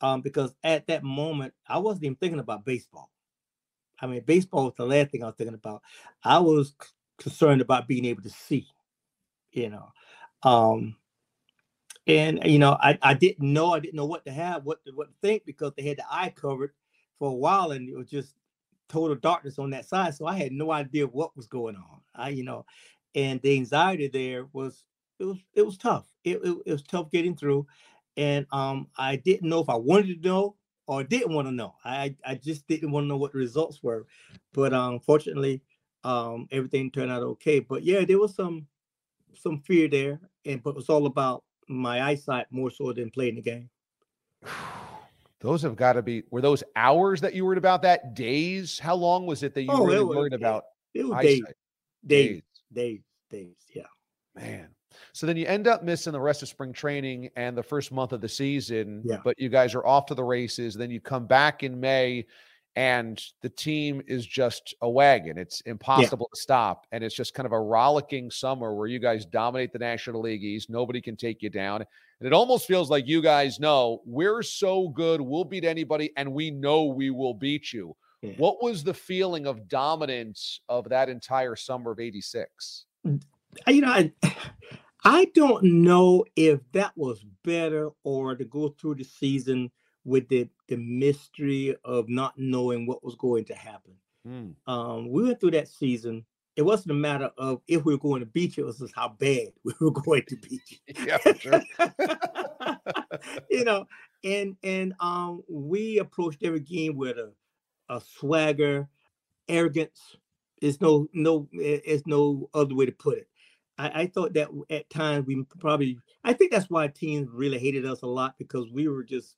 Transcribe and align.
Um, 0.00 0.20
because 0.20 0.54
at 0.62 0.86
that 0.86 1.02
moment 1.02 1.54
I 1.66 1.78
wasn't 1.78 2.04
even 2.04 2.16
thinking 2.16 2.40
about 2.40 2.64
baseball. 2.64 3.10
I 4.00 4.06
mean, 4.06 4.22
baseball 4.24 4.66
was 4.66 4.74
the 4.76 4.86
last 4.86 5.10
thing 5.10 5.22
I 5.22 5.26
was 5.26 5.34
thinking 5.36 5.54
about. 5.54 5.82
I 6.22 6.38
was 6.38 6.74
concerned 7.18 7.60
about 7.60 7.88
being 7.88 8.04
able 8.04 8.22
to 8.22 8.30
see, 8.30 8.68
you 9.50 9.70
know. 9.70 9.88
Um, 10.44 10.96
and 12.06 12.40
you 12.44 12.58
know, 12.58 12.76
I, 12.80 12.98
I 13.02 13.14
didn't 13.14 13.52
know, 13.52 13.72
I 13.72 13.80
didn't 13.80 13.96
know 13.96 14.06
what 14.06 14.24
to 14.24 14.32
have, 14.32 14.64
what 14.64 14.84
to, 14.84 14.92
what 14.92 15.08
to 15.08 15.14
think 15.20 15.44
because 15.44 15.72
they 15.76 15.82
had 15.82 15.98
the 15.98 16.04
eye 16.10 16.32
covered 16.34 16.72
for 17.18 17.30
a 17.30 17.34
while, 17.34 17.72
and 17.72 17.88
it 17.88 17.96
was 17.96 18.08
just 18.08 18.34
total 18.88 19.16
darkness 19.16 19.58
on 19.58 19.70
that 19.70 19.84
side. 19.86 20.14
So 20.14 20.26
I 20.26 20.34
had 20.34 20.52
no 20.52 20.70
idea 20.70 21.06
what 21.06 21.36
was 21.36 21.46
going 21.46 21.76
on. 21.76 22.00
I, 22.14 22.30
you 22.30 22.44
know, 22.44 22.64
and 23.14 23.40
the 23.42 23.56
anxiety 23.56 24.08
there 24.08 24.46
was 24.52 24.84
it 25.18 25.24
was 25.24 25.38
it 25.54 25.62
was 25.62 25.76
tough. 25.76 26.06
It, 26.24 26.40
it, 26.44 26.56
it 26.66 26.72
was 26.72 26.82
tough 26.82 27.10
getting 27.10 27.36
through, 27.36 27.66
and 28.16 28.46
um, 28.52 28.88
I 28.96 29.16
didn't 29.16 29.48
know 29.48 29.60
if 29.60 29.68
I 29.68 29.76
wanted 29.76 30.22
to 30.22 30.28
know 30.28 30.56
or 30.86 31.04
didn't 31.04 31.34
want 31.34 31.48
to 31.48 31.52
know. 31.52 31.74
I 31.84 32.14
I 32.24 32.34
just 32.34 32.66
didn't 32.66 32.90
want 32.90 33.04
to 33.04 33.08
know 33.08 33.16
what 33.16 33.32
the 33.32 33.38
results 33.38 33.82
were, 33.82 34.06
but 34.52 34.72
um, 34.72 35.00
fortunately, 35.00 35.62
um, 36.04 36.48
everything 36.50 36.90
turned 36.90 37.10
out 37.10 37.22
okay. 37.22 37.60
But 37.60 37.82
yeah, 37.82 38.04
there 38.04 38.18
was 38.18 38.34
some 38.34 38.66
some 39.34 39.60
fear 39.60 39.88
there, 39.88 40.20
and 40.44 40.62
but 40.62 40.70
it 40.70 40.76
was 40.76 40.88
all 40.88 41.06
about 41.06 41.44
my 41.68 42.02
eyesight 42.02 42.46
more 42.50 42.70
so 42.70 42.92
than 42.92 43.10
playing 43.10 43.36
the 43.36 43.42
game. 43.42 43.70
Those 45.40 45.62
have 45.62 45.76
got 45.76 45.92
to 45.92 46.02
be. 46.02 46.24
Were 46.30 46.40
those 46.40 46.64
hours 46.74 47.20
that 47.20 47.32
you 47.32 47.44
worried 47.44 47.58
about? 47.58 47.82
That 47.82 48.16
days? 48.16 48.76
How 48.76 48.96
long 48.96 49.24
was 49.24 49.44
it 49.44 49.54
that 49.54 49.62
you 49.62 49.68
oh, 49.70 49.86
really 49.86 50.02
was, 50.02 50.16
worried 50.16 50.32
about? 50.32 50.64
It 50.94 51.06
was 51.06 51.22
days, 51.22 51.42
days, 52.04 52.42
days, 52.72 53.00
days. 53.30 53.54
Yeah. 53.72 53.84
Man. 54.34 54.68
So 55.12 55.26
then 55.26 55.36
you 55.36 55.46
end 55.46 55.66
up 55.66 55.82
missing 55.82 56.12
the 56.12 56.20
rest 56.20 56.42
of 56.42 56.48
spring 56.48 56.72
training 56.72 57.30
and 57.36 57.56
the 57.56 57.62
first 57.62 57.92
month 57.92 58.12
of 58.12 58.20
the 58.20 58.28
season. 58.28 59.02
Yeah. 59.04 59.18
But 59.24 59.38
you 59.38 59.48
guys 59.48 59.74
are 59.74 59.86
off 59.86 60.06
to 60.06 60.14
the 60.14 60.24
races. 60.24 60.74
Then 60.74 60.90
you 60.90 61.00
come 61.00 61.26
back 61.26 61.62
in 61.62 61.78
May 61.80 62.26
and 62.78 63.20
the 63.42 63.48
team 63.48 64.02
is 64.06 64.24
just 64.24 64.72
a 64.82 64.88
wagon. 64.88 65.36
It's 65.36 65.60
impossible 65.62 66.28
yeah. 66.30 66.36
to 66.36 66.40
stop. 66.40 66.86
And 66.92 67.02
it's 67.02 67.14
just 67.14 67.34
kind 67.34 67.44
of 67.44 67.50
a 67.50 67.60
rollicking 67.60 68.30
summer 68.30 68.72
where 68.72 68.86
you 68.86 69.00
guys 69.00 69.26
dominate 69.26 69.72
the 69.72 69.80
National 69.80 70.20
League 70.20 70.44
East. 70.44 70.70
Nobody 70.70 71.00
can 71.00 71.16
take 71.16 71.42
you 71.42 71.50
down. 71.50 71.84
And 72.20 72.26
it 72.26 72.32
almost 72.32 72.68
feels 72.68 72.88
like 72.88 73.08
you 73.08 73.20
guys 73.20 73.58
know 73.58 74.02
we're 74.04 74.42
so 74.42 74.90
good, 74.90 75.20
we'll 75.20 75.44
beat 75.44 75.64
anybody, 75.64 76.12
and 76.16 76.32
we 76.32 76.52
know 76.52 76.84
we 76.84 77.10
will 77.10 77.34
beat 77.34 77.72
you. 77.72 77.96
Yeah. 78.22 78.34
What 78.36 78.62
was 78.62 78.84
the 78.84 78.94
feeling 78.94 79.46
of 79.46 79.68
dominance 79.68 80.60
of 80.68 80.88
that 80.88 81.08
entire 81.08 81.56
summer 81.56 81.90
of 81.90 81.98
86? 81.98 82.84
You 83.04 83.80
know, 83.80 83.88
I, 83.88 84.12
I 85.04 85.26
don't 85.34 85.62
know 85.62 86.24
if 86.36 86.60
that 86.72 86.92
was 86.96 87.24
better 87.44 87.90
or 88.02 88.34
to 88.34 88.44
go 88.44 88.68
through 88.68 88.96
the 88.96 89.04
season 89.04 89.70
with 90.04 90.28
the 90.28 90.48
the 90.68 90.76
mystery 90.76 91.76
of 91.84 92.08
not 92.08 92.34
knowing 92.36 92.86
what 92.86 93.04
was 93.04 93.14
going 93.14 93.44
to 93.46 93.54
happen. 93.54 93.94
Mm. 94.26 94.54
Um, 94.66 95.10
we 95.10 95.22
went 95.22 95.40
through 95.40 95.52
that 95.52 95.68
season. 95.68 96.24
It 96.56 96.62
wasn't 96.62 96.90
a 96.90 96.94
matter 96.94 97.30
of 97.38 97.60
if 97.68 97.84
we 97.84 97.94
were 97.94 98.00
going 98.00 98.20
to 98.20 98.26
beat 98.26 98.56
you, 98.56 98.64
it 98.64 98.66
was 98.66 98.78
just 98.78 98.94
how 98.96 99.10
bad 99.10 99.48
we 99.64 99.72
were 99.80 99.92
going 99.92 100.24
to 100.28 100.36
beat 100.36 100.62
you. 100.68 100.78
Yeah, 101.06 101.18
sure. 101.38 101.62
you 103.50 103.64
know, 103.64 103.86
and 104.24 104.56
and 104.62 104.94
um, 105.00 105.42
we 105.48 105.98
approached 105.98 106.42
every 106.42 106.60
game 106.60 106.96
with 106.96 107.16
a, 107.16 107.32
a 107.88 108.00
swagger, 108.00 108.88
arrogance. 109.48 110.16
There's 110.60 110.80
no 110.80 111.06
no, 111.12 111.48
there's 111.52 112.06
no 112.06 112.50
other 112.52 112.74
way 112.74 112.86
to 112.86 112.92
put 112.92 113.18
it. 113.18 113.28
I, 113.78 114.02
I 114.02 114.06
thought 114.06 114.34
that 114.34 114.48
at 114.70 114.90
times 114.90 115.26
we 115.26 115.44
probably, 115.58 115.98
I 116.24 116.32
think 116.32 116.52
that's 116.52 116.68
why 116.68 116.88
teams 116.88 117.28
really 117.30 117.58
hated 117.58 117.86
us 117.86 118.02
a 118.02 118.06
lot 118.06 118.36
because 118.38 118.68
we 118.70 118.88
were 118.88 119.04
just 119.04 119.36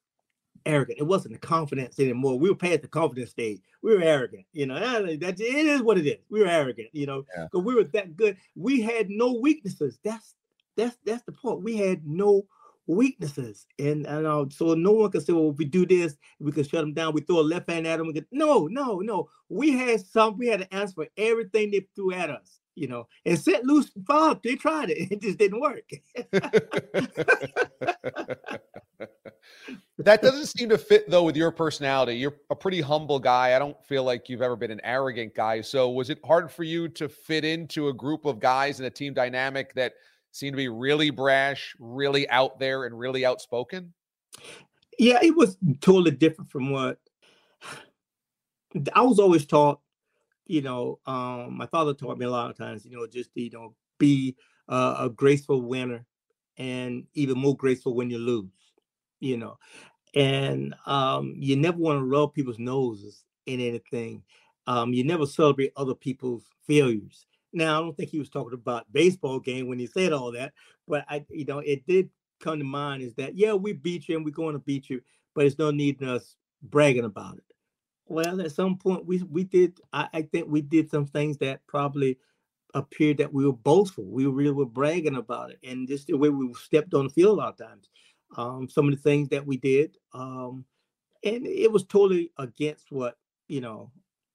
arrogant. 0.67 0.99
It 0.99 1.07
wasn't 1.07 1.35
the 1.35 1.47
confidence 1.47 1.99
anymore. 1.99 2.39
We 2.39 2.51
were 2.51 2.57
past 2.57 2.83
the 2.83 2.89
confidence 2.89 3.31
stage. 3.31 3.61
We 3.83 3.95
were 3.95 4.03
arrogant. 4.03 4.47
You 4.53 4.67
know, 4.67 4.79
that 4.79 5.41
it 5.41 5.41
is 5.41 5.83
what 5.83 5.99
it 5.99 6.07
is. 6.07 6.19
We 6.31 6.41
were 6.41 6.47
arrogant. 6.47 6.89
You 6.93 7.07
know, 7.07 7.23
because 7.23 7.49
yeah. 7.55 7.61
we 7.61 7.75
were 7.75 7.85
that 7.85 8.17
good. 8.17 8.37
We 8.57 8.81
had 8.81 9.11
no 9.11 9.33
weaknesses. 9.33 9.99
That's 10.05 10.35
that's 10.77 10.97
that's 11.05 11.23
the 11.23 11.33
point. 11.33 11.63
We 11.63 11.77
had 11.77 12.07
no 12.07 12.47
weaknesses, 12.87 13.67
and 13.79 14.07
and 14.07 14.27
uh, 14.27 14.47
so 14.51 14.75
no 14.75 14.93
one 14.93 15.11
can 15.11 15.21
say, 15.21 15.33
well, 15.33 15.51
if 15.51 15.59
we 15.59 15.65
do 15.65 15.87
this, 15.87 16.17
we 16.39 16.53
can 16.53 16.65
shut 16.65 16.81
them 16.81 16.95
down. 16.95 17.15
We 17.15 17.23
throw 17.23 17.41
a 17.41 17.43
left 17.43 17.71
hand 17.71 17.87
at 17.87 17.99
them. 17.99 18.09
We 18.09 18.15
could, 18.15 18.27
no, 18.33 18.67
no, 18.67 18.99
no. 18.99 19.29
We 19.49 19.73
had 19.73 20.05
some. 20.05 20.37
We 20.37 20.49
had 20.49 20.61
to 20.61 20.75
answer 20.75 20.95
for 20.95 21.09
everything 21.17 21.71
they 21.71 21.87
threw 21.95 22.13
at 22.13 22.31
us 22.31 22.60
you 22.75 22.89
know, 22.89 23.07
and 23.25 23.39
St. 23.39 23.65
Louis 23.65 23.91
followed. 24.07 24.43
They 24.43 24.57
tried 24.57 24.91
it. 24.91 24.99
It 25.11 25.21
just 25.21 25.39
didn't 25.39 25.61
work. 25.61 25.91
that 29.99 30.23
doesn't 30.23 30.47
seem 30.47 30.69
to 30.69 30.79
fit 30.79 31.11
though 31.11 31.25
with 31.25 31.37
your 31.37 31.51
personality. 31.51 32.15
You're 32.15 32.37
a 32.51 32.57
pretty 32.57 32.81
humble 32.81 33.19
guy. 33.19 33.55
I 33.55 33.59
don't 33.59 33.77
feel 33.85 34.05
like 34.05 34.29
you've 34.29 34.43
ever 34.43 34.57
been 34.57 34.71
an 34.71 34.81
arrogant 34.85 35.35
guy. 35.35 35.61
So 35.61 35.91
was 35.91 36.11
it 36.11 36.19
hard 36.25 36.51
for 36.51 36.65
you 36.65 36.89
to 36.91 37.09
fit 37.09 37.45
into 37.45 37.89
a 37.89 37.93
group 37.93 38.25
of 38.25 38.39
guys 38.41 38.81
in 38.81 38.87
a 38.87 38.91
team 38.91 39.15
dynamic 39.15 39.75
that 39.75 39.95
seemed 40.33 40.55
to 40.55 40.59
be 40.59 40.69
really 40.69 41.11
brash, 41.11 41.75
really 41.79 42.29
out 42.31 42.59
there, 42.59 42.85
and 42.85 42.99
really 42.99 43.25
outspoken? 43.25 43.93
Yeah, 44.99 45.19
it 45.23 45.35
was 45.35 45.57
totally 45.81 46.13
different 46.13 46.51
from 46.51 46.71
what 46.71 46.99
I 48.95 49.03
was 49.03 49.19
always 49.19 49.47
taught 49.47 49.81
you 50.51 50.63
know, 50.63 50.99
um, 51.07 51.57
my 51.57 51.67
father 51.67 51.95
taught 51.95 52.19
me 52.19 52.27
a 52.27 52.31
lot 52.31 52.51
of 52.51 52.59
times, 52.59 52.85
you 52.85 52.91
know, 52.91 53.07
just 53.07 53.31
you 53.35 53.51
know, 53.51 53.73
be 53.99 54.37
uh, 54.69 54.97
a 54.99 55.09
graceful 55.09 55.63
winner, 55.63 56.05
and 56.59 57.05
even 57.15 57.39
more 57.39 57.57
graceful 57.57 57.95
when 57.95 58.11
you 58.11 58.19
lose, 58.19 58.51
you 59.21 59.37
know, 59.37 59.59
and 60.17 60.75
um, 60.87 61.35
you 61.39 61.55
never 61.55 61.79
want 61.79 62.01
to 62.01 62.05
rub 62.05 62.35
people's 62.35 62.59
noses 62.59 63.25
in 63.47 63.61
anything. 63.61 64.25
Um, 64.67 64.93
you 64.93 65.05
never 65.05 65.25
celebrate 65.25 65.73
other 65.77 65.95
people's 65.95 66.45
failures. 66.67 67.27
Now, 67.53 67.79
I 67.79 67.81
don't 67.83 67.97
think 67.97 68.11
he 68.11 68.19
was 68.19 68.29
talking 68.29 68.55
about 68.55 68.93
baseball 68.93 69.39
game 69.39 69.69
when 69.69 69.79
he 69.79 69.87
said 69.87 70.13
all 70.13 70.33
that, 70.33 70.53
but 70.89 71.05
I, 71.09 71.25
you 71.31 71.45
know, 71.45 71.61
it 71.61 71.87
did 71.87 72.11
come 72.41 72.59
to 72.59 72.65
mind 72.65 73.03
is 73.03 73.15
that 73.15 73.37
yeah, 73.37 73.53
we 73.53 73.73
beat 73.73 74.09
you 74.09 74.17
and 74.17 74.25
we're 74.25 74.33
going 74.33 74.55
to 74.55 74.59
beat 74.59 74.91
you, 74.91 75.01
but 75.33 75.47
it's 75.47 75.59
no 75.59 75.71
need 75.71 76.03
in 76.03 76.09
us 76.09 76.35
bragging 76.63 77.05
about 77.05 77.37
it. 77.37 77.50
Well, 78.11 78.41
at 78.41 78.51
some 78.51 78.77
point 78.77 79.07
we 79.07 79.23
we 79.23 79.45
did. 79.45 79.81
I, 79.93 80.09
I 80.13 80.23
think 80.23 80.49
we 80.49 80.63
did 80.63 80.91
some 80.91 81.07
things 81.07 81.39
that 81.39 81.65
probably 81.69 82.19
appeared 82.75 83.19
that 83.19 83.33
we 83.33 83.47
were 83.47 83.53
boastful. 83.53 84.05
We 84.05 84.27
really 84.27 84.51
were 84.51 84.67
bragging 84.67 85.15
about 85.15 85.53
it, 85.53 85.61
and 85.63 85.87
just 85.87 86.09
the 86.09 86.17
way 86.17 86.29
we 86.29 86.53
stepped 86.55 86.93
on 86.93 87.05
the 87.05 87.11
field 87.11 87.39
a 87.39 87.41
lot 87.41 87.61
of 87.61 87.69
times. 87.69 87.89
Um, 88.37 88.69
some 88.69 88.89
of 88.89 88.97
the 88.97 89.01
things 89.01 89.29
that 89.29 89.47
we 89.47 89.59
did, 89.59 89.97
um, 90.13 90.65
and 91.23 91.47
it 91.47 91.71
was 91.71 91.85
totally 91.85 92.33
against 92.37 92.91
what 92.91 93.17
you 93.47 93.61
know 93.61 93.93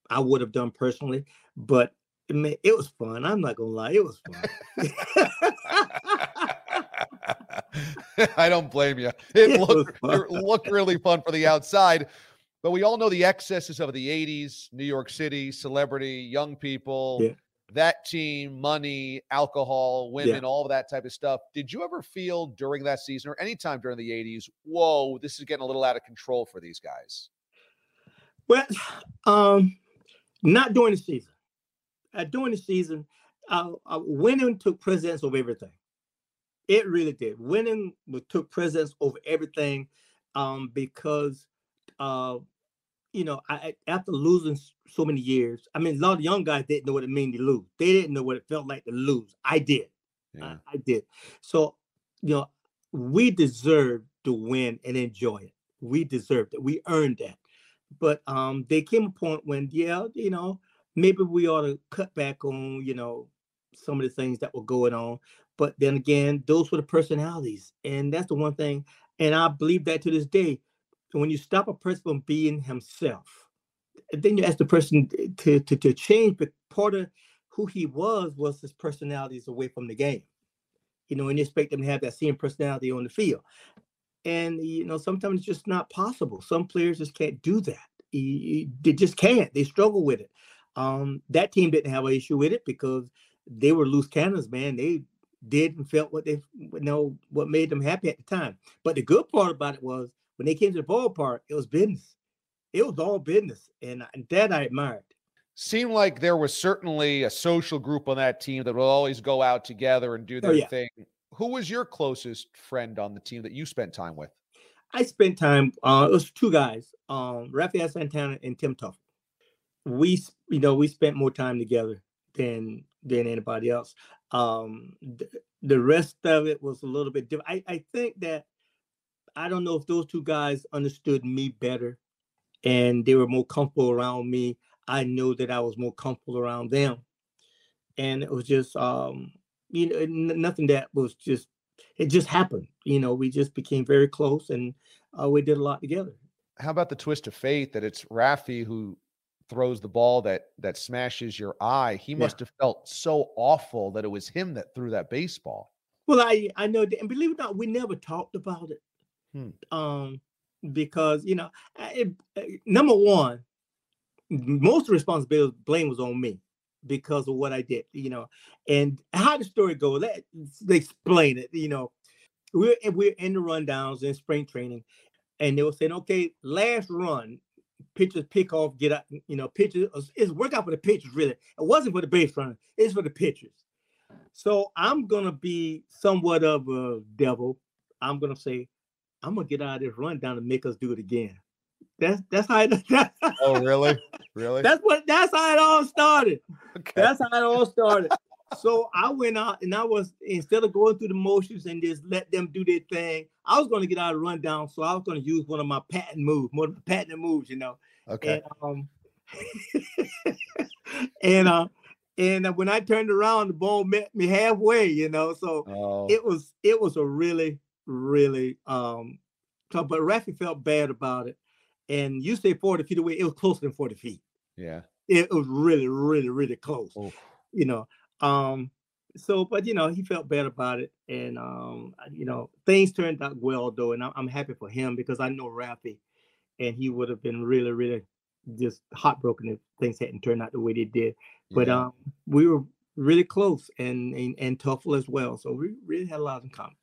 I 0.10 0.22
would 0.22 0.40
have 0.40 0.54
done 0.54 0.72
personally. 0.72 1.26
But 1.58 1.94
it, 2.30 2.60
it 2.64 2.78
was 2.78 2.88
fun. 2.88 3.26
I'm 3.26 3.42
not 3.42 3.58
gonna 3.58 3.72
lie, 3.72 3.92
it 3.92 4.06
was 4.06 4.20
fun. 4.20 4.36
I 8.38 8.48
don't 8.48 8.72
blame 8.72 9.00
you. 9.00 9.08
It, 9.08 9.22
it 9.36 9.60
looked 9.60 10.00
it 10.02 10.32
looked 10.32 10.72
really 10.72 10.98
fun 10.98 11.22
for 11.22 11.34
the 11.34 11.46
outside. 11.46 12.08
But 12.66 12.72
we 12.72 12.82
all 12.82 12.98
know 12.98 13.10
the 13.10 13.24
excesses 13.24 13.80
of 13.80 13.94
the 13.94 14.08
80s, 14.08 14.74
New 14.74 14.86
York 14.86 15.12
City, 15.12 15.52
celebrity, 15.52 16.14
young 16.14 16.56
people, 16.56 17.20
yeah. 17.22 17.34
that 17.74 18.04
team, 18.08 18.60
money, 18.60 19.22
alcohol, 19.30 20.12
women, 20.12 20.42
yeah. 20.42 20.48
all 20.50 20.64
of 20.64 20.70
that 20.70 20.90
type 20.90 21.06
of 21.06 21.14
stuff. 21.14 21.42
Did 21.54 21.72
you 21.72 21.84
ever 21.84 22.02
feel 22.02 22.48
during 22.48 22.84
that 22.86 23.02
season 23.02 23.30
or 23.30 23.40
anytime 23.40 23.82
during 23.82 24.00
the 24.00 24.10
80s, 24.10 24.50
whoa, 24.64 25.20
this 25.20 25.38
is 25.38 25.46
getting 25.46 25.62
a 25.62 25.66
little 25.68 25.84
out 25.84 25.96
of 25.96 26.04
control 26.06 26.44
for 26.44 26.60
these 26.60 26.80
guys? 26.80 27.30
Well, 28.48 28.66
um, 29.26 29.78
not 30.42 30.74
during 30.74 30.96
the 30.96 31.00
season. 31.00 31.34
Uh, 32.16 32.24
during 32.24 32.50
the 32.50 32.58
season, 32.58 33.06
uh, 33.48 33.74
uh, 33.86 34.00
winning 34.04 34.58
took 34.58 34.80
precedence 34.80 35.24
over 35.24 35.38
everything. 35.38 35.70
It 36.68 36.88
really 36.88 37.14
did. 37.14 37.40
Winning 37.40 37.94
took 38.28 38.50
precedence 38.50 38.96
over 39.02 39.20
everything 39.28 39.88
um, 40.34 40.72
because 40.74 41.46
uh, 42.00 42.38
you 43.16 43.24
know, 43.24 43.40
I, 43.48 43.74
after 43.88 44.12
losing 44.12 44.60
so 44.88 45.06
many 45.06 45.22
years, 45.22 45.68
I 45.74 45.80
mean, 45.80 45.96
a 45.96 46.00
lot 46.00 46.18
of 46.18 46.22
young 46.22 46.44
guys 46.44 46.66
didn't 46.68 46.86
know 46.86 46.94
what 46.94 47.06
it 47.06 47.10
meant 47.10 47.34
to 47.36 47.42
lose. 47.42 47.66
They 47.80 47.94
didn't 47.94 48.14
know 48.14 48.24
what 48.24 48.36
it 48.36 48.48
felt 48.50 48.68
like 48.68 48.84
to 48.86 48.92
lose. 48.92 49.36
I 49.44 49.60
did. 49.60 49.88
Yeah. 50.38 50.58
I, 50.68 50.74
I 50.74 50.78
did. 50.78 51.04
So, 51.40 51.76
you 52.22 52.36
know, 52.36 52.50
we 52.92 53.32
deserved 53.32 54.06
to 54.26 54.34
win 54.34 54.80
and 54.84 54.98
enjoy 54.98 55.38
it. 55.38 55.54
We 55.80 56.04
deserved 56.04 56.54
it. 56.54 56.62
We 56.62 56.82
earned 56.88 57.20
that. 57.20 57.38
But 58.00 58.22
um, 58.28 58.66
there 58.70 58.82
came 58.82 59.06
a 59.06 59.12
point 59.12 59.42
when, 59.46 59.70
yeah, 59.72 60.08
you 60.14 60.30
know, 60.30 60.60
maybe 60.98 61.24
we 61.24 61.48
ought 61.48 61.62
to 61.62 61.80
cut 61.92 62.14
back 62.16 62.44
on, 62.44 62.82
you 62.86 62.96
know, 62.96 63.30
some 63.76 64.02
of 64.02 64.04
the 64.04 64.14
things 64.14 64.40
that 64.40 64.54
were 64.54 64.64
going 64.64 64.94
on. 64.94 65.20
But 65.58 65.76
then 65.78 65.96
again, 65.96 66.44
those 66.48 66.70
were 66.70 66.78
the 66.78 66.84
personalities. 66.84 67.72
And 67.86 68.14
that's 68.14 68.28
the 68.28 68.36
one 68.36 68.56
thing. 68.56 68.84
And 69.20 69.34
I 69.34 69.48
believe 69.48 69.86
that 69.86 70.02
to 70.02 70.12
this 70.12 70.26
day. 70.26 70.60
When 71.20 71.30
you 71.30 71.38
stop 71.38 71.68
a 71.68 71.74
person 71.74 72.02
from 72.04 72.20
being 72.22 72.62
himself, 72.62 73.48
then 74.12 74.38
you 74.38 74.44
ask 74.44 74.58
the 74.58 74.66
person 74.66 75.10
to, 75.38 75.60
to, 75.60 75.76
to 75.76 75.94
change. 75.94 76.38
But 76.38 76.50
part 76.70 76.96
of 76.96 77.08
who 77.50 77.66
he 77.66 77.86
was 77.86 78.34
was 78.36 78.62
his 78.62 78.74
personalities 78.74 79.48
away 79.48 79.68
from 79.68 79.88
the 79.88 79.96
game. 79.96 80.24
You 81.10 81.16
know, 81.16 81.30
and 81.30 81.38
you 81.38 81.44
expect 81.44 81.72
them 81.72 81.82
to 81.82 81.88
have 81.88 82.02
that 82.02 82.16
same 82.16 82.36
personality 82.36 82.92
on 82.92 83.04
the 83.04 83.10
field. 83.10 83.42
And 84.26 84.66
you 84.66 84.86
know, 84.86 84.98
sometimes 84.98 85.40
it's 85.40 85.46
just 85.46 85.68
not 85.68 85.90
possible. 85.90 86.42
Some 86.42 86.68
players 86.68 86.98
just 86.98 87.14
can't 87.14 87.42
do 87.42 87.62
that. 87.62 87.78
They 88.12 88.94
just 88.94 89.18
can't. 89.18 89.54
They 89.54 89.64
struggle 89.64 90.04
with 90.04 90.22
it. 90.22 90.32
Um, 90.76 91.22
that 91.30 91.52
team 91.52 91.72
didn't 91.72 91.92
have 91.92 92.06
an 92.06 92.14
issue 92.14 92.38
with 92.38 92.52
it 92.52 92.66
because 92.66 93.06
they 93.48 93.72
were 93.72 93.86
loose 93.86 94.08
cannons, 94.08 94.50
man. 94.50 94.76
They 94.76 95.04
did 95.48 95.78
and 95.78 95.88
felt 95.88 96.12
what 96.12 96.26
they 96.26 96.42
you 96.58 96.80
know 96.80 97.16
what 97.30 97.50
made 97.50 97.70
them 97.70 97.82
happy 97.82 98.10
at 98.10 98.18
the 98.18 98.24
time. 98.24 98.58
But 98.84 98.96
the 98.96 99.04
good 99.04 99.28
part 99.30 99.52
about 99.52 99.76
it 99.76 99.84
was 99.84 100.10
when 100.38 100.46
they 100.46 100.56
came 100.56 100.74
to 100.74 100.82
the 100.82 100.88
ballpark, 100.88 101.40
it 101.50 101.56
was 101.56 101.68
business. 101.68 102.16
It 102.74 102.86
was 102.86 103.00
all 103.00 103.20
business, 103.20 103.70
and, 103.82 104.06
and 104.14 104.26
that 104.30 104.52
I 104.52 104.64
admired. 104.64 105.04
Seemed 105.56 105.92
like 105.92 106.20
there 106.20 106.36
was 106.36 106.54
certainly 106.56 107.24
a 107.24 107.30
social 107.30 107.80
group 107.80 108.10
on 108.10 108.18
that 108.18 108.42
team 108.42 108.64
that 108.64 108.76
would 108.76 108.82
always 108.82 109.22
go 109.22 109.42
out 109.42 109.64
together 109.64 110.16
and 110.16 110.26
do 110.26 110.38
oh, 110.38 110.42
their 110.42 110.52
oh, 110.52 110.56
yeah. 110.56 110.68
thing. 110.68 110.90
Who 111.36 111.48
was 111.48 111.70
your 111.70 111.86
closest 111.86 112.48
friend 112.58 113.00
on 113.00 113.14
the 113.14 113.22
team 113.22 113.42
that 113.44 113.54
you 113.54 113.66
spent 113.66 113.94
time 113.94 114.18
with? 114.18 114.32
I 114.94 115.04
spent 115.04 115.38
time. 115.38 115.72
Uh, 115.84 116.08
it 116.10 116.14
was 116.14 116.32
two 116.32 116.52
guys, 116.52 116.94
um, 117.10 117.50
Rafael 117.52 117.90
Santana 117.90 118.38
and 118.44 118.58
Tim 118.58 118.76
Teufel. 118.76 118.96
We, 119.86 120.22
you 120.50 120.60
know, 120.60 120.76
we 120.76 120.88
spent 120.88 121.16
more 121.16 121.32
time 121.32 121.60
together 121.60 122.02
than 122.34 122.84
than 123.04 123.28
anybody 123.28 123.70
else. 123.70 123.96
Um, 124.32 124.94
th- 125.02 125.32
the 125.62 125.80
rest 125.80 126.18
of 126.26 126.48
it 126.48 126.62
was 126.62 126.84
a 126.84 126.88
little 126.88 127.12
bit 127.12 127.30
different. 127.30 127.50
I, 127.50 127.74
I 127.74 127.84
think 127.94 128.20
that 128.20 128.46
I 129.36 129.50
don't 129.50 129.64
know 129.64 129.76
if 129.76 129.86
those 129.88 130.06
two 130.06 130.24
guys 130.24 130.66
understood 130.74 131.26
me 131.26 131.50
better 131.50 131.98
and 132.64 133.06
they 133.06 133.16
were 133.16 133.28
more 133.28 133.46
comfortable 133.46 133.92
around 133.92 134.30
me. 134.30 134.58
I 134.88 135.04
know 135.04 135.34
that 135.34 135.52
I 135.52 135.60
was 135.60 135.78
more 135.78 135.94
comfortable 135.94 136.40
around 136.40 136.72
them. 136.72 137.00
And 137.98 138.24
it 138.24 138.32
was 138.32 138.46
just 138.46 138.76
um, 138.76 139.32
you 139.70 139.88
know, 139.88 140.06
nothing 140.36 140.68
that 140.68 140.88
was 140.94 141.16
just 141.16 141.48
it 141.98 142.08
just 142.08 142.28
happened. 142.28 142.68
You 142.84 143.00
know, 143.00 143.14
we 143.14 143.30
just 143.30 143.54
became 143.54 143.86
very 143.86 144.08
close 144.08 144.50
and 144.50 144.74
uh, 145.20 145.30
we 145.30 145.42
did 145.42 145.58
a 145.58 145.64
lot 145.64 145.82
together. 145.82 146.14
How 146.60 146.72
about 146.72 146.90
the 146.90 146.96
twist 146.96 147.28
of 147.28 147.34
fate 147.34 147.74
that 147.74 147.84
it's 147.84 148.06
Rafi 148.06 148.66
who 148.66 148.98
throws 149.50 149.82
the 149.82 149.88
ball 149.88 150.22
that 150.24 150.46
that 150.60 150.78
smashes 150.78 151.40
your 151.40 151.56
eye. 151.62 151.96
He 151.96 152.16
must 152.16 152.40
yeah. 152.40 152.46
have 152.46 152.52
felt 152.60 152.90
so 152.90 153.30
awful 153.36 153.92
that 153.92 154.06
it 154.06 154.10
was 154.10 154.28
him 154.28 154.54
that 154.56 154.74
threw 154.74 154.90
that 154.92 155.10
baseball. 155.10 155.72
Well, 156.08 156.22
I 156.22 156.50
I 156.56 156.68
know 156.68 156.86
and 157.00 157.10
believe 157.10 157.32
it 157.32 157.40
or 157.40 157.44
not, 157.44 157.58
we 157.58 157.68
never 157.68 157.96
talked 157.96 158.36
about 158.36 158.72
it. 158.72 158.82
Hmm. 159.36 159.50
Um, 159.78 160.22
because 160.72 161.26
you 161.26 161.36
know, 161.36 161.50
it, 161.78 162.12
number 162.66 162.94
one, 162.96 163.44
most 164.30 164.90
responsibility 164.90 165.56
blame 165.66 165.90
was 165.90 166.00
on 166.00 166.20
me 166.20 166.40
because 166.88 167.28
of 167.28 167.36
what 167.36 167.52
I 167.52 167.62
did. 167.62 167.84
You 167.92 168.10
know, 168.10 168.30
and 168.70 168.98
how 169.14 169.38
the 169.38 169.44
story 169.44 169.76
goes, 169.76 170.02
let 170.02 170.24
explain 170.70 171.38
it. 171.38 171.50
You 171.52 171.68
know, 171.68 171.92
we're 172.54 172.76
we're 172.86 173.14
in 173.18 173.34
the 173.34 173.42
rundowns 173.42 174.04
in 174.04 174.14
spring 174.14 174.46
training, 174.46 174.86
and 175.42 175.58
they 175.58 175.64
were 175.64 175.74
saying, 175.74 175.92
okay, 175.92 176.32
last 176.42 176.90
run, 176.90 177.40
pitchers 177.94 178.24
pick 178.30 178.54
off, 178.54 178.78
get 178.78 178.94
out, 178.94 179.04
you 179.28 179.36
know, 179.36 179.50
pitchers. 179.50 179.90
It's 180.16 180.32
work 180.32 180.54
out 180.54 180.64
for 180.64 180.72
the 180.72 180.78
pitchers, 180.78 181.14
really. 181.14 181.32
It 181.32 181.40
wasn't 181.58 181.94
for 181.94 182.02
the 182.02 182.08
base 182.08 182.36
runner, 182.38 182.58
it's 182.78 182.94
for 182.94 183.02
the 183.02 183.10
pitchers. 183.10 183.52
So 184.32 184.72
I'm 184.78 185.08
gonna 185.08 185.34
be 185.34 185.84
somewhat 185.90 186.46
of 186.46 186.70
a 186.70 187.02
devil. 187.18 187.60
I'm 188.02 188.20
gonna 188.20 188.36
say, 188.36 188.70
I'm 189.26 189.36
gonna 189.36 189.48
get 189.48 189.62
out 189.62 189.78
of 189.78 189.82
this 189.82 189.98
rundown 189.98 190.38
and 190.38 190.48
make 190.48 190.66
us 190.66 190.76
do 190.76 190.92
it 190.92 191.00
again. 191.00 191.36
That's 192.00 192.22
that's 192.30 192.48
how 192.48 192.62
it, 192.62 192.84
Oh 193.42 193.62
really? 193.62 194.00
Really? 194.34 194.62
That's 194.62 194.82
what 194.82 195.06
that's 195.08 195.34
how 195.34 195.54
it 195.54 195.60
all 195.60 195.86
started. 195.86 196.40
Okay. 196.78 196.94
That's 196.96 197.20
how 197.20 197.38
it 197.38 197.44
all 197.44 197.66
started 197.66 198.12
so 198.60 198.90
I 198.94 199.12
went 199.12 199.38
out 199.38 199.62
and 199.62 199.74
I 199.74 199.84
was 199.84 200.14
instead 200.22 200.64
of 200.64 200.74
going 200.74 200.98
through 200.98 201.10
the 201.10 201.14
motions 201.16 201.66
and 201.66 201.82
just 201.82 202.04
let 202.08 202.32
them 202.32 202.50
do 202.54 202.64
their 202.64 202.80
thing, 202.92 203.26
I 203.46 203.60
was 203.60 203.68
going 203.68 203.82
to 203.82 203.88
get 203.88 203.98
out 203.98 204.16
of 204.16 204.22
rundown. 204.22 204.70
So 204.70 204.84
I 204.84 204.94
was 204.94 205.04
going 205.04 205.22
to 205.22 205.26
use 205.26 205.48
one 205.48 205.60
of 205.60 205.66
my 205.66 205.82
patent 205.92 206.20
moves, 206.20 206.50
one 206.54 206.70
of 206.70 206.76
the 206.76 206.82
patent 206.82 207.20
moves, 207.20 207.50
you 207.50 207.58
know. 207.58 207.78
Okay. 208.08 208.42
And, 208.62 208.88
um, 210.22 210.38
and 211.24 211.48
uh, 211.48 211.68
and 212.18 212.56
when 212.56 212.70
I 212.70 212.80
turned 212.80 213.10
around, 213.10 213.50
the 213.50 213.54
ball 213.54 213.84
met 213.84 214.14
me 214.14 214.28
halfway, 214.28 214.88
you 214.88 215.10
know. 215.10 215.34
So 215.34 215.66
oh. 215.68 216.08
it 216.10 216.24
was 216.24 216.54
it 216.64 216.80
was 216.80 216.98
a 216.98 217.06
really 217.06 217.60
really 217.86 218.58
um 218.68 219.20
tough. 219.72 219.88
But 219.88 220.02
Rafi 220.02 220.38
felt 220.38 220.64
bad 220.64 220.90
about 220.90 221.28
it, 221.28 221.38
and 221.90 222.24
you 222.24 222.36
say 222.36 222.54
forty 222.54 222.84
feet 222.84 222.98
away, 222.98 223.20
it 223.20 223.24
was 223.24 223.34
closer 223.34 223.62
than 223.62 223.72
forty 223.72 223.96
feet. 223.96 224.22
Yeah, 224.58 224.82
it 225.08 225.32
was 225.32 225.48
really 225.48 225.88
really 225.88 226.30
really 226.30 226.56
close. 226.56 226.92
Oh. 226.96 227.12
You 227.52 227.64
know, 227.64 227.88
um, 228.20 228.70
so, 229.16 229.46
but 229.46 229.66
you 229.66 229.74
know, 229.74 229.88
he 229.88 230.02
felt 230.02 230.28
bad 230.28 230.46
about 230.46 230.82
it, 230.82 230.92
and 231.08 231.38
um, 231.38 231.96
you 232.12 232.26
know, 232.26 232.50
things 232.66 232.92
turned 232.92 233.24
out 233.24 233.38
well 233.38 233.72
though, 233.72 233.94
and 233.94 234.04
I'm, 234.04 234.12
I'm 234.16 234.28
happy 234.28 234.54
for 234.54 234.68
him 234.68 234.98
because 234.98 235.22
I 235.22 235.30
know 235.30 235.46
Rafi, 235.46 235.98
and 236.60 236.76
he 236.76 236.90
would 236.90 237.08
have 237.08 237.22
been 237.22 237.46
really, 237.46 237.72
really 237.72 238.02
just 238.60 238.82
heartbroken 238.94 239.48
if 239.48 239.60
things 239.80 240.00
hadn't 240.00 240.22
turned 240.22 240.42
out 240.42 240.52
the 240.52 240.60
way 240.60 240.74
they 240.74 240.84
did. 240.84 241.16
But 241.50 241.68
yeah. 241.68 241.86
um, 241.86 241.94
we 242.28 242.46
were 242.46 242.64
really 242.98 243.24
close 243.24 243.70
and, 243.80 244.14
and 244.16 244.36
and 244.38 244.60
tough 244.60 244.86
as 244.94 245.08
well, 245.08 245.38
so 245.38 245.54
we 245.54 245.76
really 245.86 246.08
had 246.08 246.20
a 246.20 246.24
lot 246.24 246.44
in 246.44 246.50
common. 246.50 246.76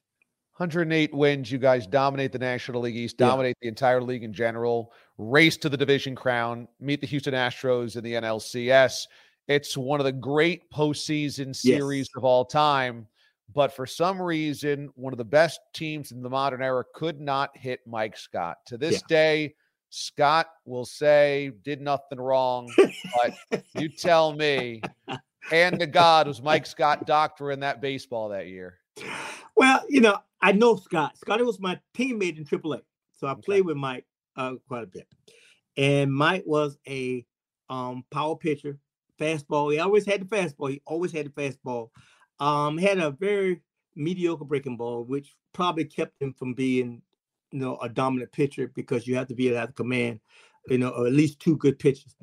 108 0.56 1.14
wins. 1.14 1.50
You 1.50 1.58
guys 1.58 1.86
dominate 1.86 2.32
the 2.32 2.38
National 2.38 2.82
League 2.82 2.96
East, 2.96 3.16
dominate 3.16 3.56
yeah. 3.60 3.66
the 3.66 3.68
entire 3.68 4.02
league 4.02 4.22
in 4.22 4.32
general, 4.32 4.92
race 5.16 5.56
to 5.58 5.68
the 5.68 5.76
division 5.76 6.14
crown, 6.14 6.68
meet 6.78 7.00
the 7.00 7.06
Houston 7.06 7.34
Astros 7.34 7.96
in 7.96 8.04
the 8.04 8.14
NLCS. 8.14 9.06
It's 9.48 9.76
one 9.76 10.00
of 10.00 10.04
the 10.04 10.12
great 10.12 10.70
postseason 10.70 11.56
series 11.56 12.08
yes. 12.08 12.16
of 12.16 12.24
all 12.24 12.44
time. 12.44 13.06
But 13.54 13.74
for 13.74 13.86
some 13.86 14.20
reason, 14.20 14.90
one 14.94 15.12
of 15.12 15.18
the 15.18 15.24
best 15.24 15.60
teams 15.74 16.12
in 16.12 16.22
the 16.22 16.30
modern 16.30 16.62
era 16.62 16.84
could 16.94 17.20
not 17.20 17.56
hit 17.56 17.80
Mike 17.86 18.16
Scott. 18.16 18.58
To 18.66 18.78
this 18.78 18.94
yeah. 18.94 19.00
day, 19.08 19.54
Scott 19.90 20.46
will 20.64 20.86
say 20.86 21.52
did 21.62 21.80
nothing 21.80 22.18
wrong. 22.18 22.72
But 22.76 23.62
you 23.74 23.88
tell 23.98 24.32
me, 24.32 24.80
and 25.50 25.80
the 25.80 25.86
God, 25.86 26.28
was 26.28 26.42
Mike 26.42 26.66
Scott 26.66 27.06
doctor 27.06 27.50
in 27.50 27.60
that 27.60 27.82
baseball 27.82 28.30
that 28.30 28.46
year? 28.46 28.78
Well, 29.56 29.84
you 29.88 30.00
know, 30.00 30.18
I 30.40 30.52
know 30.52 30.76
Scott. 30.76 31.16
Scotty 31.16 31.44
was 31.44 31.60
my 31.60 31.78
teammate 31.94 32.38
in 32.38 32.44
AAA. 32.44 32.82
So 33.12 33.26
I 33.26 33.32
okay. 33.32 33.42
played 33.42 33.66
with 33.66 33.76
Mike 33.76 34.04
uh, 34.36 34.54
quite 34.66 34.82
a 34.84 34.86
bit. 34.86 35.06
And 35.76 36.12
Mike 36.12 36.44
was 36.46 36.78
a 36.88 37.24
um, 37.70 38.04
power 38.10 38.36
pitcher 38.36 38.78
fastball. 39.20 39.72
He 39.72 39.78
always 39.78 40.04
had 40.04 40.20
the 40.20 40.36
fastball. 40.36 40.70
He 40.70 40.82
always 40.86 41.12
had 41.12 41.26
the 41.26 41.30
fastball. 41.30 41.90
Um, 42.40 42.76
had 42.76 42.98
a 42.98 43.10
very 43.10 43.62
mediocre 43.94 44.44
breaking 44.44 44.76
ball, 44.76 45.04
which 45.04 45.34
probably 45.52 45.84
kept 45.84 46.20
him 46.20 46.34
from 46.38 46.54
being, 46.54 47.02
you 47.52 47.60
know, 47.60 47.78
a 47.78 47.88
dominant 47.88 48.32
pitcher 48.32 48.70
because 48.74 49.06
you 49.06 49.16
have 49.16 49.28
to 49.28 49.34
be 49.34 49.46
able 49.46 49.56
to 49.56 49.60
have 49.60 49.74
command, 49.74 50.20
you 50.68 50.78
know, 50.78 50.88
or 50.90 51.06
at 51.06 51.12
least 51.12 51.40
two 51.40 51.56
good 51.56 51.78
pitches. 51.78 52.16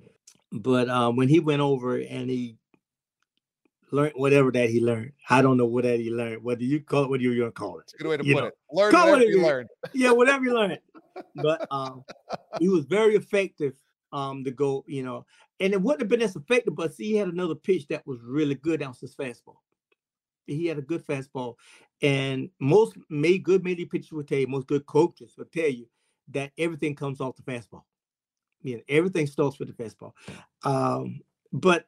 But 0.52 0.90
um, 0.90 1.16
when 1.16 1.30
he 1.30 1.40
went 1.40 1.62
over 1.62 1.98
and 1.98 2.30
he 2.30 2.58
learned 3.92 4.14
whatever 4.16 4.52
that 4.52 4.70
he 4.70 4.82
learned, 4.82 5.12
I 5.30 5.42
don't 5.42 5.58
know 5.58 5.66
what 5.66 5.84
that 5.84 6.00
he 6.00 6.12
learned. 6.12 6.44
Whether 6.44 6.64
you 6.64 6.82
call 6.82 7.04
it, 7.04 7.10
what 7.10 7.22
you're 7.22 7.38
gonna 7.38 7.52
call 7.52 7.80
it. 7.80 7.92
good 7.98 8.08
way 8.08 8.18
to 8.18 8.24
put 8.24 8.34
know. 8.34 8.46
it. 8.46 8.58
Learn 8.72 8.92
call 8.92 9.12
whatever 9.12 9.30
you 9.30 9.42
learned. 9.42 9.70
Yeah, 9.94 10.12
whatever 10.12 10.44
you 10.44 10.54
learned. 10.54 10.80
But 11.36 11.68
um, 11.72 12.04
he 12.60 12.70
was 12.70 12.86
very 12.86 13.16
effective 13.16 13.74
um 14.12 14.44
to 14.44 14.52
go, 14.52 14.84
you 14.88 15.04
know, 15.04 15.26
and 15.60 15.74
it 15.74 15.82
wouldn't 15.82 16.02
have 16.02 16.10
been 16.10 16.22
as 16.22 16.36
effective, 16.36 16.76
but 16.76 16.94
see, 16.94 17.12
he 17.12 17.16
had 17.16 17.28
another 17.28 17.56
pitch 17.56 17.88
that 17.88 18.06
was 18.08 18.22
really 18.24 18.56
good. 18.56 18.82
That 18.82 18.90
was 18.90 19.00
his 19.00 19.16
fastball. 19.16 19.58
He 20.48 20.66
had 20.66 20.78
a 20.78 20.84
good 20.84 21.06
fastball. 21.06 21.56
And 22.02 22.50
most 22.60 22.96
made 23.10 23.44
good 23.44 23.64
many 23.64 23.86
pitchers 23.86 24.12
will 24.12 24.24
tell 24.24 24.40
you, 24.40 24.48
most 24.48 24.68
good 24.68 24.86
coaches 24.86 25.34
will 25.38 25.46
tell 25.46 25.68
you 25.68 25.88
that 26.30 26.52
everything 26.58 26.96
comes 26.96 27.20
off 27.20 27.36
the 27.36 27.44
fastball. 27.44 27.84
You 28.62 28.78
know, 28.78 28.84
everything 28.88 29.28
starts 29.28 29.60
with 29.60 29.76
the 29.76 29.84
fastball. 29.84 30.14
Um, 30.64 31.22
but 31.52 31.88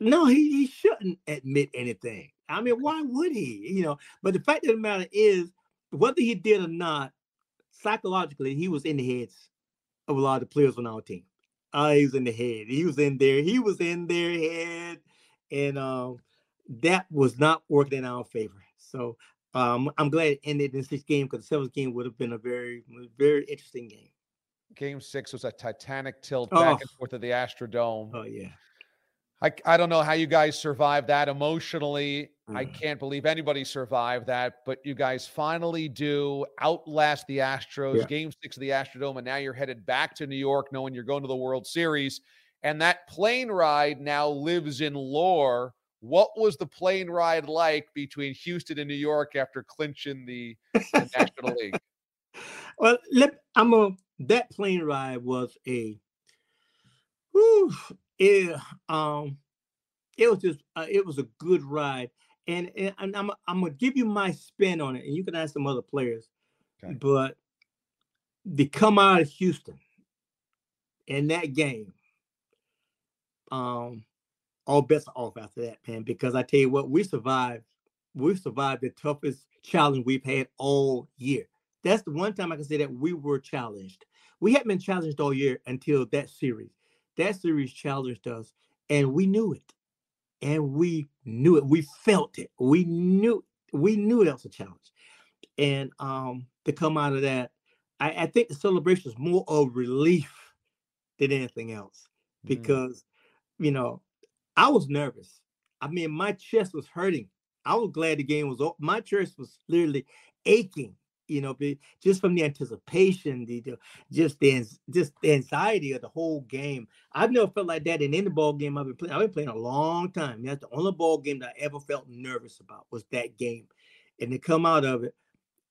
no, 0.00 0.26
he, 0.26 0.50
he 0.50 0.66
shouldn't 0.66 1.18
admit 1.28 1.70
anything. 1.74 2.30
I 2.48 2.60
mean, 2.60 2.80
why 2.80 3.00
would 3.02 3.32
he? 3.32 3.68
You 3.72 3.82
know, 3.84 3.98
but 4.22 4.34
the 4.34 4.40
fact 4.40 4.64
of 4.66 4.72
the 4.72 4.76
matter 4.80 5.06
is, 5.12 5.52
whether 5.90 6.20
he 6.20 6.34
did 6.34 6.64
or 6.64 6.68
not, 6.68 7.12
psychologically, 7.70 8.54
he 8.54 8.68
was 8.68 8.84
in 8.84 8.96
the 8.96 9.20
heads 9.20 9.50
of 10.08 10.16
a 10.16 10.20
lot 10.20 10.36
of 10.36 10.40
the 10.40 10.46
players 10.46 10.76
on 10.78 10.86
our 10.86 11.00
team. 11.00 11.24
Uh, 11.72 11.92
he 11.92 12.04
was 12.04 12.14
in 12.14 12.24
the 12.24 12.32
head. 12.32 12.66
He 12.68 12.84
was 12.84 12.98
in 12.98 13.18
there. 13.18 13.42
He 13.42 13.58
was 13.60 13.80
in 13.80 14.06
their 14.08 14.30
head, 14.30 14.98
and 15.52 15.78
um, 15.78 16.16
that 16.82 17.06
was 17.10 17.38
not 17.38 17.62
working 17.68 17.98
in 17.98 18.04
our 18.04 18.24
favor. 18.24 18.62
So 18.78 19.16
um, 19.54 19.90
I'm 19.98 20.10
glad 20.10 20.32
it 20.32 20.40
ended 20.42 20.74
in 20.74 20.82
six 20.82 21.04
game 21.04 21.26
because 21.26 21.44
the 21.44 21.54
seventh 21.54 21.72
game 21.72 21.92
would 21.94 22.06
have 22.06 22.18
been 22.18 22.32
a 22.32 22.38
very, 22.38 22.82
very 23.16 23.44
interesting 23.44 23.86
game. 23.88 24.08
Game 24.74 25.00
six 25.00 25.32
was 25.32 25.44
a 25.44 25.52
Titanic 25.52 26.22
tilt 26.22 26.48
Oh. 26.52 26.60
back 26.60 26.80
and 26.80 26.90
forth 26.90 27.12
of 27.12 27.20
the 27.20 27.30
Astrodome. 27.30 28.10
Oh 28.14 28.22
yeah. 28.22 28.48
I, 29.42 29.52
I 29.64 29.76
don't 29.76 29.88
know 29.88 30.02
how 30.02 30.12
you 30.12 30.26
guys 30.26 30.58
survived 30.58 31.06
that 31.08 31.28
emotionally. 31.28 32.30
I 32.48 32.64
Mm. 32.66 32.74
can't 32.74 32.98
believe 32.98 33.26
anybody 33.26 33.64
survived 33.64 34.26
that, 34.26 34.56
but 34.66 34.78
you 34.84 34.94
guys 34.94 35.26
finally 35.26 35.88
do 35.88 36.44
outlast 36.60 37.26
the 37.28 37.38
Astros. 37.38 37.98
Yeah. 37.98 38.06
Game 38.06 38.30
six 38.42 38.56
of 38.56 38.60
the 38.60 38.70
Astrodome, 38.70 39.16
and 39.18 39.24
now 39.24 39.36
you're 39.36 39.52
headed 39.54 39.86
back 39.86 40.14
to 40.16 40.26
New 40.26 40.36
York, 40.36 40.72
knowing 40.72 40.92
you're 40.92 41.04
going 41.04 41.22
to 41.22 41.28
the 41.28 41.36
World 41.36 41.66
Series. 41.66 42.20
And 42.62 42.82
that 42.82 43.06
plane 43.08 43.50
ride 43.50 44.00
now 44.00 44.28
lives 44.28 44.80
in 44.80 44.94
lore. 44.94 45.72
What 46.00 46.30
was 46.36 46.56
the 46.56 46.66
plane 46.66 47.08
ride 47.08 47.48
like 47.48 47.88
between 47.94 48.34
Houston 48.34 48.78
and 48.78 48.88
New 48.88 48.94
York 48.94 49.36
after 49.36 49.62
clinching 49.62 50.26
the, 50.26 50.56
the 50.74 51.10
National 51.16 51.54
League? 51.56 51.78
Well, 52.78 52.96
let 53.12 53.34
I'm 53.56 53.74
a 53.74 53.90
that 54.20 54.50
plane 54.50 54.82
ride 54.82 55.18
was 55.22 55.58
a 55.68 55.98
whew, 57.32 57.74
it 58.20 58.54
um 58.88 59.38
it 60.16 60.30
was 60.30 60.38
just 60.38 60.60
uh, 60.76 60.86
it 60.88 61.04
was 61.04 61.18
a 61.18 61.26
good 61.38 61.64
ride. 61.64 62.10
And, 62.46 62.70
and 62.76 62.94
I'm 63.16 63.30
I'm 63.48 63.60
gonna 63.60 63.70
give 63.70 63.96
you 63.96 64.04
my 64.04 64.32
spin 64.32 64.80
on 64.80 64.96
it, 64.96 65.04
and 65.04 65.16
you 65.16 65.24
can 65.24 65.34
ask 65.34 65.54
some 65.54 65.66
other 65.66 65.82
players. 65.82 66.28
Okay. 66.82 66.94
But 66.94 67.36
to 68.56 68.66
come 68.66 68.98
out 68.98 69.22
of 69.22 69.28
Houston 69.30 69.78
in 71.06 71.28
that 71.28 71.54
game, 71.54 71.92
um, 73.50 74.04
all 74.66 74.82
bets 74.82 75.06
are 75.08 75.14
off 75.14 75.36
after 75.36 75.62
that, 75.62 75.78
man. 75.86 76.02
Because 76.02 76.34
I 76.34 76.42
tell 76.42 76.60
you 76.60 76.70
what, 76.70 76.90
we 76.90 77.02
survived. 77.02 77.64
We 78.14 78.34
survived 78.34 78.82
the 78.82 78.90
toughest 78.90 79.46
challenge 79.62 80.04
we've 80.04 80.24
had 80.24 80.48
all 80.58 81.08
year. 81.16 81.44
That's 81.84 82.02
the 82.02 82.10
one 82.10 82.34
time 82.34 82.52
I 82.52 82.56
can 82.56 82.64
say 82.64 82.78
that 82.78 82.92
we 82.92 83.12
were 83.12 83.38
challenged. 83.38 84.04
We 84.40 84.52
hadn't 84.52 84.68
been 84.68 84.80
challenged 84.80 85.20
all 85.20 85.32
year 85.32 85.60
until 85.66 86.04
that 86.06 86.28
series. 86.28 86.79
That 87.16 87.36
series 87.36 87.72
challenged 87.72 88.26
us, 88.28 88.52
and 88.88 89.12
we 89.12 89.26
knew 89.26 89.52
it. 89.52 89.74
And 90.42 90.72
we 90.72 91.08
knew 91.24 91.56
it. 91.56 91.66
We 91.66 91.82
felt 92.04 92.38
it. 92.38 92.50
We 92.58 92.84
knew 92.84 93.44
we 93.72 93.96
knew 93.96 94.24
that 94.24 94.34
was 94.34 94.44
a 94.44 94.48
challenge. 94.48 94.92
And 95.58 95.90
um 95.98 96.46
to 96.64 96.72
come 96.72 96.96
out 96.96 97.12
of 97.12 97.22
that, 97.22 97.50
I, 97.98 98.10
I 98.10 98.26
think 98.26 98.48
the 98.48 98.54
celebration 98.54 99.10
is 99.10 99.18
more 99.18 99.44
of 99.48 99.76
relief 99.76 100.32
than 101.18 101.32
anything 101.32 101.72
else. 101.72 102.08
Mm. 102.44 102.48
Because, 102.48 103.04
you 103.58 103.70
know, 103.70 104.00
I 104.56 104.68
was 104.68 104.88
nervous. 104.88 105.40
I 105.80 105.88
mean, 105.88 106.10
my 106.10 106.32
chest 106.32 106.74
was 106.74 106.86
hurting. 106.86 107.28
I 107.64 107.74
was 107.74 107.90
glad 107.92 108.18
the 108.18 108.24
game 108.24 108.48
was 108.48 108.60
over. 108.60 108.74
My 108.78 109.00
chest 109.00 109.38
was 109.38 109.58
literally 109.68 110.06
aching, 110.46 110.94
you 111.30 111.40
know, 111.40 111.56
just 112.02 112.20
from 112.20 112.34
the 112.34 112.44
anticipation, 112.44 113.44
the, 113.44 113.60
the 113.60 113.78
just 114.10 114.38
the 114.40 114.66
just 114.90 115.12
the 115.22 115.32
anxiety 115.32 115.92
of 115.92 116.02
the 116.02 116.08
whole 116.08 116.42
game. 116.42 116.88
I've 117.12 117.30
never 117.30 117.48
felt 117.48 117.68
like 117.68 117.84
that 117.84 118.02
in 118.02 118.14
any 118.14 118.28
ball 118.28 118.52
game 118.52 118.76
I've 118.76 118.86
been 118.86 118.96
playing. 118.96 119.14
I've 119.14 119.20
been 119.20 119.30
playing 119.30 119.48
a 119.48 119.56
long 119.56 120.10
time. 120.10 120.44
That's 120.44 120.60
the 120.60 120.68
only 120.72 120.92
ball 120.92 121.18
game 121.18 121.38
that 121.40 121.54
I 121.56 121.60
ever 121.60 121.80
felt 121.80 122.08
nervous 122.08 122.60
about 122.60 122.86
was 122.90 123.04
that 123.12 123.38
game. 123.38 123.66
And 124.20 124.32
to 124.32 124.38
come 124.38 124.66
out 124.66 124.84
of 124.84 125.04
it, 125.04 125.14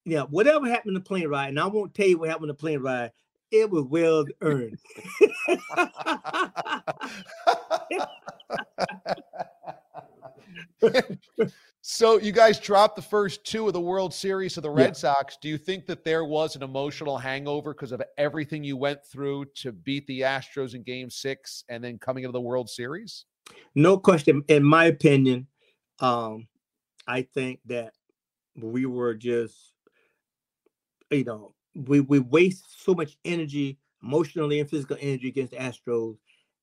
yeah, 0.06 0.24
whatever 0.24 0.68
happened 0.68 0.96
to 0.96 1.02
plane 1.02 1.28
ride, 1.28 1.50
and 1.50 1.60
I 1.60 1.68
won't 1.68 1.94
tell 1.94 2.08
you 2.08 2.18
what 2.18 2.30
happened 2.30 2.50
to 2.50 2.54
plane 2.54 2.80
ride, 2.80 3.12
it 3.52 3.70
was 3.70 3.84
well 3.84 4.26
earned. 4.42 4.80
So 11.82 12.20
you 12.20 12.34
guys 12.34 12.60
dropped 12.60 12.98
the 12.98 13.02
first 13.02 13.46
two 13.46 13.66
of 13.68 13.74
the 13.74 13.80
World 13.80 14.14
Series 14.14 14.54
to 14.56 14.62
the 14.62 14.70
Yeah. 14.70 14.84
Red 14.84 14.98
Sox. 14.98 15.38
Do 15.42 15.48
you 15.48 15.58
think 15.58 15.86
that 15.86 16.04
there 16.04 16.26
was 16.26 16.58
an 16.58 16.62
emotional 16.62 17.18
hangover 17.18 17.74
because 17.74 17.94
of 17.94 18.02
everything 18.18 18.66
you 18.66 18.76
went 18.76 19.04
through 19.06 19.46
to 19.56 19.72
beat 19.72 20.06
the 20.08 20.22
Astros 20.22 20.76
in 20.76 20.84
Game 20.84 21.10
Six 21.10 21.64
and 21.70 21.82
then 21.82 21.98
coming 21.98 22.26
into 22.26 22.34
the 22.34 22.42
World 22.42 22.70
Series? 22.70 23.26
no 23.76 23.98
question 23.98 24.44
in 24.48 24.64
my 24.64 24.86
opinion 24.86 25.48
um 26.02 26.48
i 27.08 27.22
think 27.22 27.60
that 27.66 27.94
we 28.56 28.86
were 28.86 29.16
just 29.16 29.74
you 31.10 31.24
know 31.24 31.54
we 31.74 32.00
we 32.02 32.20
waste 32.20 32.84
so 32.84 32.94
much 32.94 33.18
energy 33.26 33.80
emotionally 34.04 34.60
and 34.60 34.70
physical 34.70 34.98
energy 35.00 35.28
against 35.30 35.52
the 35.52 35.58
astros 35.58 36.18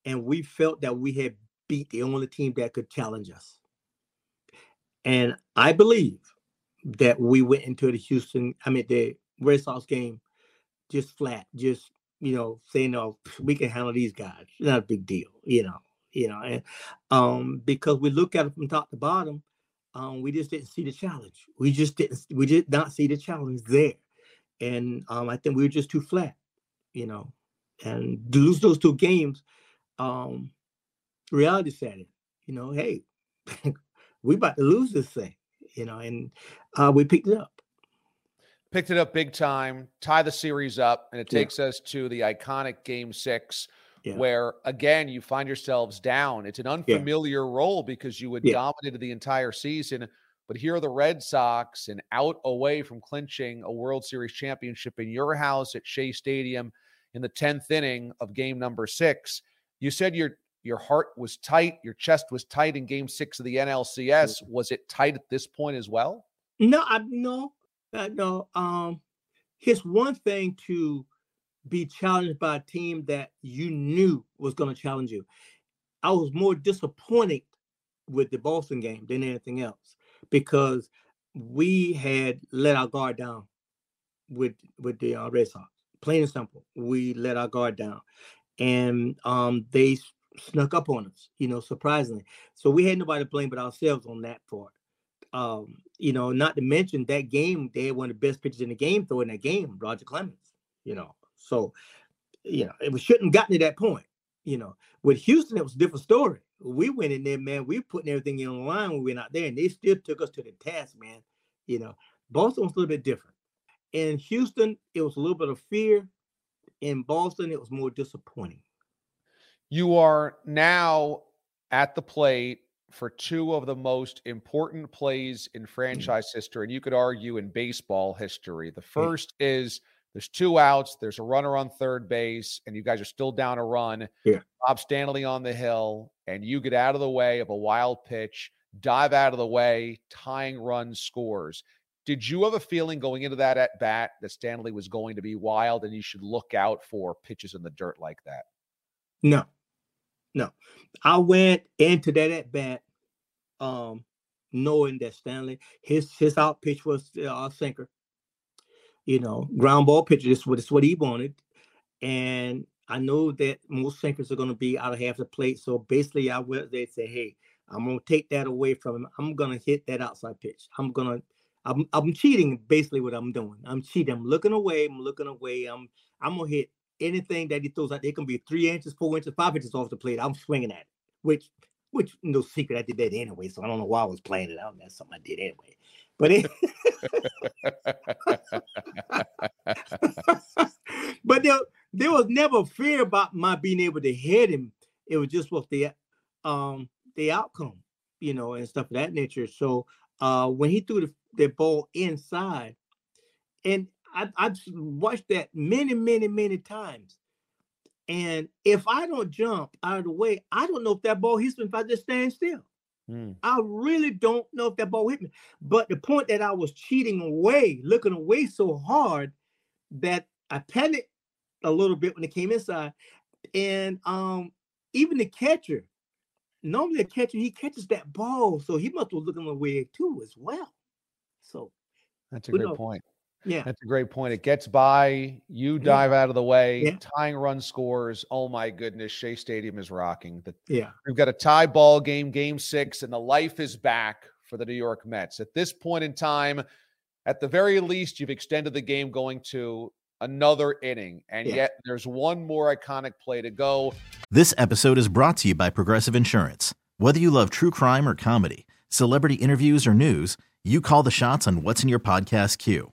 and 0.04 0.24
we 0.24 0.42
felt 0.42 0.80
that 0.80 0.96
we 0.96 1.12
had 1.12 1.34
beat 1.68 1.88
the 1.90 2.02
only 2.02 2.26
team 2.26 2.52
that 2.56 2.72
could 2.72 2.88
challenge 2.88 3.30
us 3.30 3.58
and 5.06 5.34
i 5.56 5.72
believe 5.72 6.18
that 6.84 7.18
we 7.18 7.40
went 7.40 7.64
into 7.64 7.90
the 7.90 7.98
houston 7.98 8.54
i 8.66 8.70
mean 8.70 8.84
the 8.90 9.16
red 9.40 9.60
sox 9.62 9.86
game 9.86 10.20
just 10.90 11.16
flat 11.16 11.46
just 11.54 11.90
you 12.20 12.36
know 12.36 12.60
saying 12.70 12.90
no 12.90 13.16
we 13.40 13.54
can 13.54 13.70
handle 13.70 13.92
these 13.94 14.12
guys 14.12 14.44
not 14.60 14.80
a 14.80 14.82
big 14.82 15.06
deal 15.06 15.30
you 15.44 15.62
know 15.62 15.80
you 16.16 16.28
know, 16.28 16.40
and 16.42 16.62
um, 17.10 17.60
because 17.64 17.98
we 17.98 18.08
look 18.08 18.34
at 18.34 18.46
it 18.46 18.54
from 18.54 18.68
top 18.68 18.88
to 18.88 18.96
bottom, 18.96 19.42
um, 19.94 20.22
we 20.22 20.32
just 20.32 20.48
didn't 20.48 20.68
see 20.68 20.82
the 20.82 20.90
challenge. 20.90 21.44
We 21.58 21.70
just 21.70 21.94
didn't, 21.96 22.24
we 22.32 22.46
did 22.46 22.70
not 22.70 22.90
see 22.92 23.06
the 23.06 23.18
challenge 23.18 23.62
there, 23.64 23.92
and 24.58 25.04
um, 25.08 25.28
I 25.28 25.36
think 25.36 25.56
we 25.56 25.62
were 25.62 25.68
just 25.68 25.90
too 25.90 26.00
flat, 26.00 26.34
you 26.94 27.06
know, 27.06 27.34
and 27.84 28.18
lose 28.34 28.60
those 28.60 28.78
two 28.78 28.94
games, 28.94 29.42
um, 29.98 30.52
reality 31.30 31.70
set 31.70 31.94
in. 31.94 32.06
You 32.46 32.54
know, 32.54 32.70
hey, 32.70 33.02
we 34.26 34.34
about 34.34 34.56
to 34.56 34.62
lose 34.62 34.92
this 34.92 35.08
thing, 35.08 35.34
you 35.74 35.84
know, 35.84 35.98
and 35.98 36.30
uh, 36.76 36.92
we 36.94 37.04
picked 37.04 37.28
it 37.28 37.38
up. 37.38 37.52
Picked 38.72 38.90
it 38.90 38.98
up 38.98 39.14
big 39.14 39.32
time, 39.32 39.88
tie 40.00 40.22
the 40.22 40.32
series 40.32 40.78
up, 40.78 41.08
and 41.12 41.20
it 41.20 41.32
Yeah. 41.32 41.38
takes 41.38 41.58
us 41.58 41.80
to 41.80 42.08
the 42.08 42.20
iconic 42.20 42.84
Game 42.84 43.12
Six, 43.12 43.68
Yeah. 44.02 44.16
where 44.16 44.54
again 44.64 45.08
you 45.08 45.20
find 45.20 45.48
yourselves 45.48 46.00
down. 46.00 46.46
It's 46.46 46.58
an 46.58 46.66
unfamiliar 46.66 47.46
role 47.46 47.82
because 47.82 48.20
you 48.20 48.34
had 48.34 48.44
Yeah. 48.44 48.54
dominated 48.54 48.98
the 49.00 49.12
entire 49.12 49.52
season. 49.52 50.06
But 50.48 50.56
here 50.56 50.74
are 50.76 50.80
the 50.80 50.88
Red 50.90 51.22
Sox 51.22 51.88
and 51.88 52.02
out 52.12 52.40
away 52.44 52.82
from 52.82 53.00
clinching 53.00 53.62
a 53.64 53.72
World 53.72 54.04
Series 54.04 54.32
championship 54.32 55.00
in 55.00 55.08
your 55.08 55.34
house 55.34 55.74
at 55.74 55.86
Shea 55.86 56.12
Stadium 56.12 56.72
in 57.14 57.22
the 57.22 57.28
10th 57.28 57.70
inning 57.70 58.12
of 58.20 58.34
game 58.34 58.58
number 58.58 58.86
six. 58.86 59.42
You 59.80 59.90
said 59.90 60.14
your 60.14 60.38
your 60.66 60.78
heart 60.78 61.08
was 61.16 61.36
tight, 61.38 61.78
your 61.84 61.94
chest 61.94 62.26
was 62.30 62.44
tight 62.44 62.76
in 62.76 62.84
game 62.84 63.08
six 63.08 63.38
of 63.38 63.44
the 63.44 63.56
NLCS. 63.56 64.42
Was 64.48 64.72
it 64.72 64.88
tight 64.88 65.14
at 65.14 65.28
this 65.30 65.46
point 65.46 65.76
as 65.76 65.88
well? 65.88 66.26
No, 66.58 66.82
I 66.86 67.00
no, 67.08 67.52
uh, 67.92 68.08
no. 68.12 68.48
Um, 68.54 69.00
it's 69.60 69.84
one 69.84 70.14
thing 70.14 70.56
to 70.66 71.06
be 71.68 71.86
challenged 71.86 72.38
by 72.38 72.56
a 72.56 72.60
team 72.60 73.04
that 73.06 73.30
you 73.42 73.70
knew 73.70 74.24
was 74.38 74.54
going 74.54 74.74
to 74.74 74.80
challenge 74.80 75.10
you. 75.10 75.24
I 76.02 76.10
was 76.10 76.30
more 76.32 76.54
disappointed 76.54 77.42
with 78.08 78.30
the 78.30 78.38
Boston 78.38 78.80
game 78.80 79.06
than 79.08 79.22
anything 79.22 79.62
else 79.62 79.96
because 80.30 80.88
we 81.34 81.92
had 81.92 82.40
let 82.52 82.76
our 82.76 82.86
guard 82.86 83.16
down 83.16 83.44
with 84.28 84.54
with 84.78 84.98
the 84.98 85.16
uh, 85.16 85.30
Red 85.30 85.48
Sox. 85.48 85.66
Plain 86.00 86.22
and 86.22 86.30
simple, 86.30 86.64
we 86.74 87.14
let 87.14 87.36
our 87.36 87.48
guard 87.48 87.76
down, 87.76 88.00
and 88.58 89.18
um, 89.24 89.66
they 89.70 89.96
snuck 90.40 90.74
up 90.74 90.88
on 90.88 91.06
us. 91.06 91.28
You 91.38 91.48
know, 91.48 91.60
surprisingly. 91.60 92.24
So 92.54 92.70
we 92.70 92.84
had 92.84 92.98
nobody 92.98 93.24
to 93.24 93.30
blame 93.30 93.48
but 93.48 93.58
ourselves 93.58 94.06
on 94.06 94.22
that 94.22 94.40
part 94.50 94.72
um, 95.32 95.76
you 95.98 96.12
know, 96.12 96.32
not 96.32 96.54
to 96.56 96.62
mention 96.62 97.04
that 97.06 97.28
game, 97.28 97.70
they 97.74 97.86
had 97.86 97.96
one 97.96 98.10
of 98.10 98.18
the 98.18 98.26
best 98.26 98.42
pitchers 98.42 98.60
in 98.62 98.70
the 98.70 98.74
game 98.74 99.04
throwing 99.04 99.28
that 99.28 99.42
game, 99.42 99.76
Roger 99.78 100.04
Clemens, 100.04 100.54
you 100.84 100.94
know. 100.94 101.14
So, 101.36 101.72
you 102.42 102.64
know, 102.64 102.72
it 102.80 102.98
shouldn't 103.00 103.32
gotten 103.32 103.52
to 103.52 103.64
that 103.64 103.76
point. 103.76 104.06
You 104.44 104.58
know, 104.58 104.76
with 105.02 105.18
Houston, 105.18 105.58
it 105.58 105.64
was 105.64 105.74
a 105.74 105.78
different 105.78 106.04
story. 106.04 106.40
We 106.60 106.88
went 106.88 107.12
in 107.12 107.24
there, 107.24 107.38
man. 107.38 107.66
We 107.66 107.80
putting 107.80 108.08
everything 108.08 108.38
in 108.38 108.64
line 108.64 108.90
when 108.90 109.02
we 109.02 109.12
went 109.12 109.18
out 109.18 109.32
there, 109.32 109.46
and 109.46 109.58
they 109.58 109.68
still 109.68 109.96
took 109.96 110.22
us 110.22 110.30
to 110.30 110.42
the 110.42 110.52
task, 110.52 110.96
man. 110.98 111.20
You 111.66 111.80
know, 111.80 111.94
Boston 112.30 112.64
was 112.64 112.72
a 112.72 112.76
little 112.76 112.88
bit 112.88 113.02
different. 113.02 113.34
In 113.92 114.18
Houston, 114.18 114.78
it 114.94 115.02
was 115.02 115.16
a 115.16 115.20
little 115.20 115.36
bit 115.36 115.48
of 115.48 115.58
fear. 115.68 116.06
In 116.80 117.02
Boston, 117.02 117.50
it 117.50 117.60
was 117.60 117.70
more 117.70 117.90
disappointing. 117.90 118.60
You 119.70 119.96
are 119.96 120.36
now 120.44 121.22
at 121.70 121.94
the 121.94 122.02
plate 122.02 122.60
for 122.90 123.10
two 123.10 123.54
of 123.54 123.66
the 123.66 123.74
most 123.74 124.22
important 124.24 124.90
plays 124.90 125.48
in 125.54 125.64
mm. 125.64 125.68
franchise 125.68 126.30
history, 126.34 126.64
and 126.64 126.72
you 126.72 126.80
could 126.80 126.94
argue 126.94 127.36
in 127.36 127.48
baseball 127.48 128.14
history. 128.14 128.70
The 128.70 128.80
mm. 128.80 128.84
first 128.84 129.34
is 129.40 129.80
there's 130.14 130.28
two 130.28 130.58
outs, 130.58 130.96
there's 131.00 131.18
a 131.18 131.22
runner 131.22 131.56
on 131.56 131.68
third 131.68 132.08
base, 132.08 132.62
and 132.66 132.74
you 132.74 132.82
guys 132.82 133.00
are 133.00 133.06
still 133.06 133.32
down 133.32 133.58
a 133.58 133.64
run. 133.64 134.08
Yeah. 134.24 134.40
Bob 134.66 134.80
Stanley 134.80 135.24
on 135.24 135.42
the 135.42 135.52
hill, 135.52 136.10
and 136.26 136.44
you 136.44 136.60
get 136.60 136.72
out 136.72 136.94
of 136.94 137.02
the 137.02 137.10
way 137.10 137.40
of 137.40 137.50
a 137.50 137.56
wild 137.56 138.04
pitch, 138.06 138.50
dive 138.80 139.12
out 139.12 139.34
of 139.34 139.38
the 139.38 139.46
way, 139.46 140.00
tying 140.10 140.58
run 140.58 140.94
scores. 140.94 141.64
Did 142.06 142.26
you 142.26 142.44
have 142.44 142.54
a 142.54 142.60
feeling 142.60 142.98
going 143.00 143.24
into 143.24 143.36
that 143.36 143.58
at 143.58 143.78
bat 143.80 144.12
that 144.22 144.30
Stanley 144.30 144.70
was 144.70 144.88
going 144.88 145.16
to 145.16 145.22
be 145.22 145.34
wild 145.34 145.84
and 145.84 145.92
you 145.92 146.02
should 146.02 146.22
look 146.22 146.54
out 146.54 146.84
for 146.84 147.16
pitches 147.24 147.54
in 147.54 147.62
the 147.62 147.70
dirt 147.70 148.00
like 148.00 148.22
that? 148.24 148.44
No, 149.22 149.44
no. 150.36 150.50
I 151.02 151.16
went 151.16 151.62
into 151.78 152.12
that 152.12 152.30
at 152.30 152.52
bat, 152.52 152.82
um, 153.58 154.04
knowing 154.52 154.98
that 154.98 155.14
Stanley 155.14 155.58
his 155.82 156.12
his 156.16 156.36
out 156.36 156.60
pitch 156.60 156.84
was 156.84 157.10
uh, 157.28 157.48
sinker. 157.50 157.88
You 159.06 159.20
know, 159.20 159.48
ground 159.56 159.86
ball 159.86 160.04
pitch. 160.04 160.24
This 160.24 160.46
what 160.46 160.58
is 160.58 160.70
what 160.70 160.84
he 160.84 160.94
wanted, 160.94 161.34
and 162.02 162.66
I 162.86 162.98
know 162.98 163.32
that 163.32 163.60
most 163.68 163.98
sinkers 164.00 164.30
are 164.30 164.36
going 164.36 164.50
to 164.50 164.54
be 164.54 164.78
out 164.78 164.92
of 164.92 165.00
half 165.00 165.16
the 165.16 165.24
plate. 165.24 165.58
So 165.58 165.78
basically, 165.78 166.30
I 166.30 166.38
will 166.38 166.68
they 166.70 166.84
say, 166.84 167.06
hey, 167.06 167.34
I'm 167.68 167.86
going 167.86 167.98
to 167.98 168.04
take 168.04 168.28
that 168.28 168.46
away 168.46 168.74
from 168.74 168.96
him. 168.96 169.08
I'm 169.18 169.34
going 169.34 169.58
to 169.58 169.64
hit 169.64 169.86
that 169.86 170.02
outside 170.02 170.38
pitch. 170.40 170.68
I'm 170.78 170.92
going 170.92 171.18
to. 171.18 171.22
I'm, 171.64 171.88
I'm 171.92 172.12
cheating 172.12 172.60
basically 172.68 173.00
what 173.00 173.14
I'm 173.14 173.32
doing. 173.32 173.58
I'm 173.64 173.82
cheating. 173.82 174.14
I'm 174.14 174.24
looking 174.24 174.52
away. 174.52 174.86
I'm 174.86 175.00
looking 175.00 175.26
away. 175.26 175.64
I'm 175.64 175.88
I'm 176.20 176.38
gonna 176.38 176.48
hit 176.48 176.70
anything 177.00 177.48
that 177.48 177.62
he 177.62 177.68
throws 177.68 177.92
out. 177.92 178.04
It 178.04 178.14
can 178.14 178.26
be 178.26 178.42
three 178.48 178.70
inches, 178.70 178.94
four 178.94 179.16
inches, 179.16 179.34
five 179.34 179.54
inches 179.56 179.74
off 179.74 179.90
the 179.90 179.96
plate. 179.96 180.18
I'm 180.20 180.34
swinging 180.34 180.72
at 180.72 180.80
it, 180.80 180.86
which 181.22 181.50
which 181.90 182.14
no 182.22 182.42
secret 182.42 182.78
I 182.78 182.82
did 182.82 182.98
that 182.98 183.16
anyway. 183.16 183.48
So 183.48 183.62
I 183.62 183.66
don't 183.66 183.78
know 183.78 183.84
why 183.86 184.02
I 184.02 184.06
was 184.06 184.20
playing 184.20 184.50
it 184.50 184.58
out. 184.58 184.76
That's 184.78 184.96
something 184.96 185.18
I 185.18 185.26
did 185.26 185.38
anyway. 185.38 185.76
But 186.18 186.30
it, 186.32 186.46
but 191.24 191.42
there, 191.42 191.58
there 191.92 192.10
was 192.10 192.26
never 192.28 192.64
fear 192.64 193.02
about 193.02 193.34
my 193.34 193.56
being 193.56 193.80
able 193.80 194.00
to 194.00 194.12
hit 194.12 194.50
him. 194.50 194.72
It 195.06 195.16
was 195.18 195.28
just 195.28 195.52
what 195.52 195.68
the 195.70 195.92
um 196.44 196.88
the 197.16 197.32
outcome, 197.32 197.78
you 198.20 198.34
know, 198.34 198.54
and 198.54 198.68
stuff 198.68 198.90
of 198.90 198.94
that 198.94 199.12
nature. 199.12 199.46
So 199.46 199.86
uh 200.20 200.48
when 200.48 200.70
he 200.70 200.80
threw 200.80 201.02
the, 201.02 201.12
the 201.36 201.46
ball 201.48 201.88
inside, 201.94 202.76
and 203.64 203.88
I, 204.16 204.30
I've 204.38 204.58
watched 204.72 205.28
that 205.28 205.50
many, 205.54 205.92
many, 205.92 206.26
many 206.26 206.56
times. 206.56 207.18
And 208.08 208.48
if 208.64 208.88
I 208.88 209.06
don't 209.06 209.30
jump 209.30 209.76
out 209.82 209.98
of 209.98 210.04
the 210.04 210.10
way, 210.10 210.42
I 210.50 210.66
don't 210.66 210.82
know 210.82 210.92
if 210.92 211.02
that 211.02 211.20
ball 211.20 211.36
hits 211.36 211.58
me 211.58 211.66
if 211.66 211.74
I 211.74 211.82
just 211.82 212.04
stand 212.04 212.32
still. 212.32 212.62
Hmm. 213.08 213.32
I 213.42 213.60
really 213.62 214.10
don't 214.10 214.46
know 214.54 214.68
if 214.68 214.76
that 214.76 214.90
ball 214.90 215.08
hit 215.08 215.20
me. 215.20 215.30
But 215.60 215.88
the 215.90 215.96
point 215.96 216.28
that 216.28 216.40
I 216.40 216.52
was 216.52 216.72
cheating 216.72 217.20
away, 217.20 217.80
looking 217.84 218.14
away 218.14 218.46
so 218.46 218.78
hard 218.78 219.32
that 219.90 220.26
I 220.50 220.60
panicked 220.60 221.10
a 221.62 221.70
little 221.70 221.96
bit 221.96 222.14
when 222.14 222.24
it 222.24 222.34
came 222.34 222.50
inside. 222.50 222.94
And 223.52 224.00
um, 224.06 224.50
even 224.94 225.18
the 225.18 225.26
catcher, 225.26 225.84
normally 226.62 227.02
the 227.02 227.04
catcher, 227.04 227.36
he 227.36 227.50
catches 227.50 227.86
that 227.88 228.10
ball. 228.12 228.60
So 228.60 228.78
he 228.78 228.88
must 228.88 229.12
have 229.12 229.22
looking 229.22 229.46
away 229.46 229.88
too 229.92 230.22
as 230.22 230.32
well. 230.38 230.72
So 231.42 231.70
that's 232.32 232.48
a 232.48 232.52
great 232.52 232.64
know, 232.64 232.74
point. 232.74 233.04
Yeah. 233.46 233.62
That's 233.62 233.80
a 233.82 233.86
great 233.86 234.10
point. 234.10 234.34
It 234.34 234.42
gets 234.42 234.66
by, 234.66 235.40
you 235.48 235.78
dive 235.78 236.10
yeah. 236.10 236.22
out 236.22 236.28
of 236.28 236.34
the 236.34 236.42
way, 236.42 236.82
yeah. 236.82 236.96
tying 237.16 237.36
run 237.36 237.60
scores. 237.60 238.24
Oh 238.30 238.48
my 238.48 238.70
goodness, 238.70 239.12
Shea 239.12 239.36
Stadium 239.36 239.78
is 239.78 239.90
rocking. 239.90 240.42
The, 240.44 240.54
yeah. 240.68 240.90
We've 241.06 241.16
got 241.16 241.28
a 241.28 241.32
tie 241.32 241.66
ball 241.66 242.00
game, 242.00 242.30
game 242.30 242.58
six, 242.58 243.02
and 243.02 243.12
the 243.12 243.20
life 243.20 243.60
is 243.60 243.76
back 243.76 244.24
for 244.42 244.56
the 244.56 244.66
New 244.66 244.74
York 244.74 245.06
Mets. 245.06 245.40
At 245.40 245.54
this 245.54 245.72
point 245.72 246.04
in 246.04 246.12
time, 246.12 246.62
at 247.24 247.40
the 247.40 247.48
very 247.48 247.80
least, 247.80 248.20
you've 248.20 248.30
extended 248.30 248.74
the 248.74 248.80
game 248.80 249.10
going 249.10 249.40
to 249.50 249.92
another 250.20 250.76
inning, 250.82 251.22
and 251.28 251.46
yeah. 251.46 251.54
yet 251.54 251.72
there's 251.84 252.06
one 252.06 252.46
more 252.46 252.74
iconic 252.74 253.12
play 253.22 253.42
to 253.42 253.50
go. 253.50 253.92
This 254.30 254.54
episode 254.56 254.98
is 254.98 255.08
brought 255.08 255.36
to 255.38 255.48
you 255.48 255.54
by 255.54 255.70
Progressive 255.70 256.16
Insurance. 256.16 256.74
Whether 256.98 257.18
you 257.18 257.30
love 257.30 257.50
true 257.50 257.70
crime 257.70 258.08
or 258.08 258.14
comedy, 258.14 258.66
celebrity 258.88 259.34
interviews 259.34 259.86
or 259.86 259.94
news, 259.94 260.36
you 260.64 260.80
call 260.80 261.02
the 261.02 261.10
shots 261.10 261.46
on 261.46 261.62
what's 261.62 261.82
in 261.82 261.88
your 261.88 262.00
podcast 262.00 262.58
queue. 262.58 262.92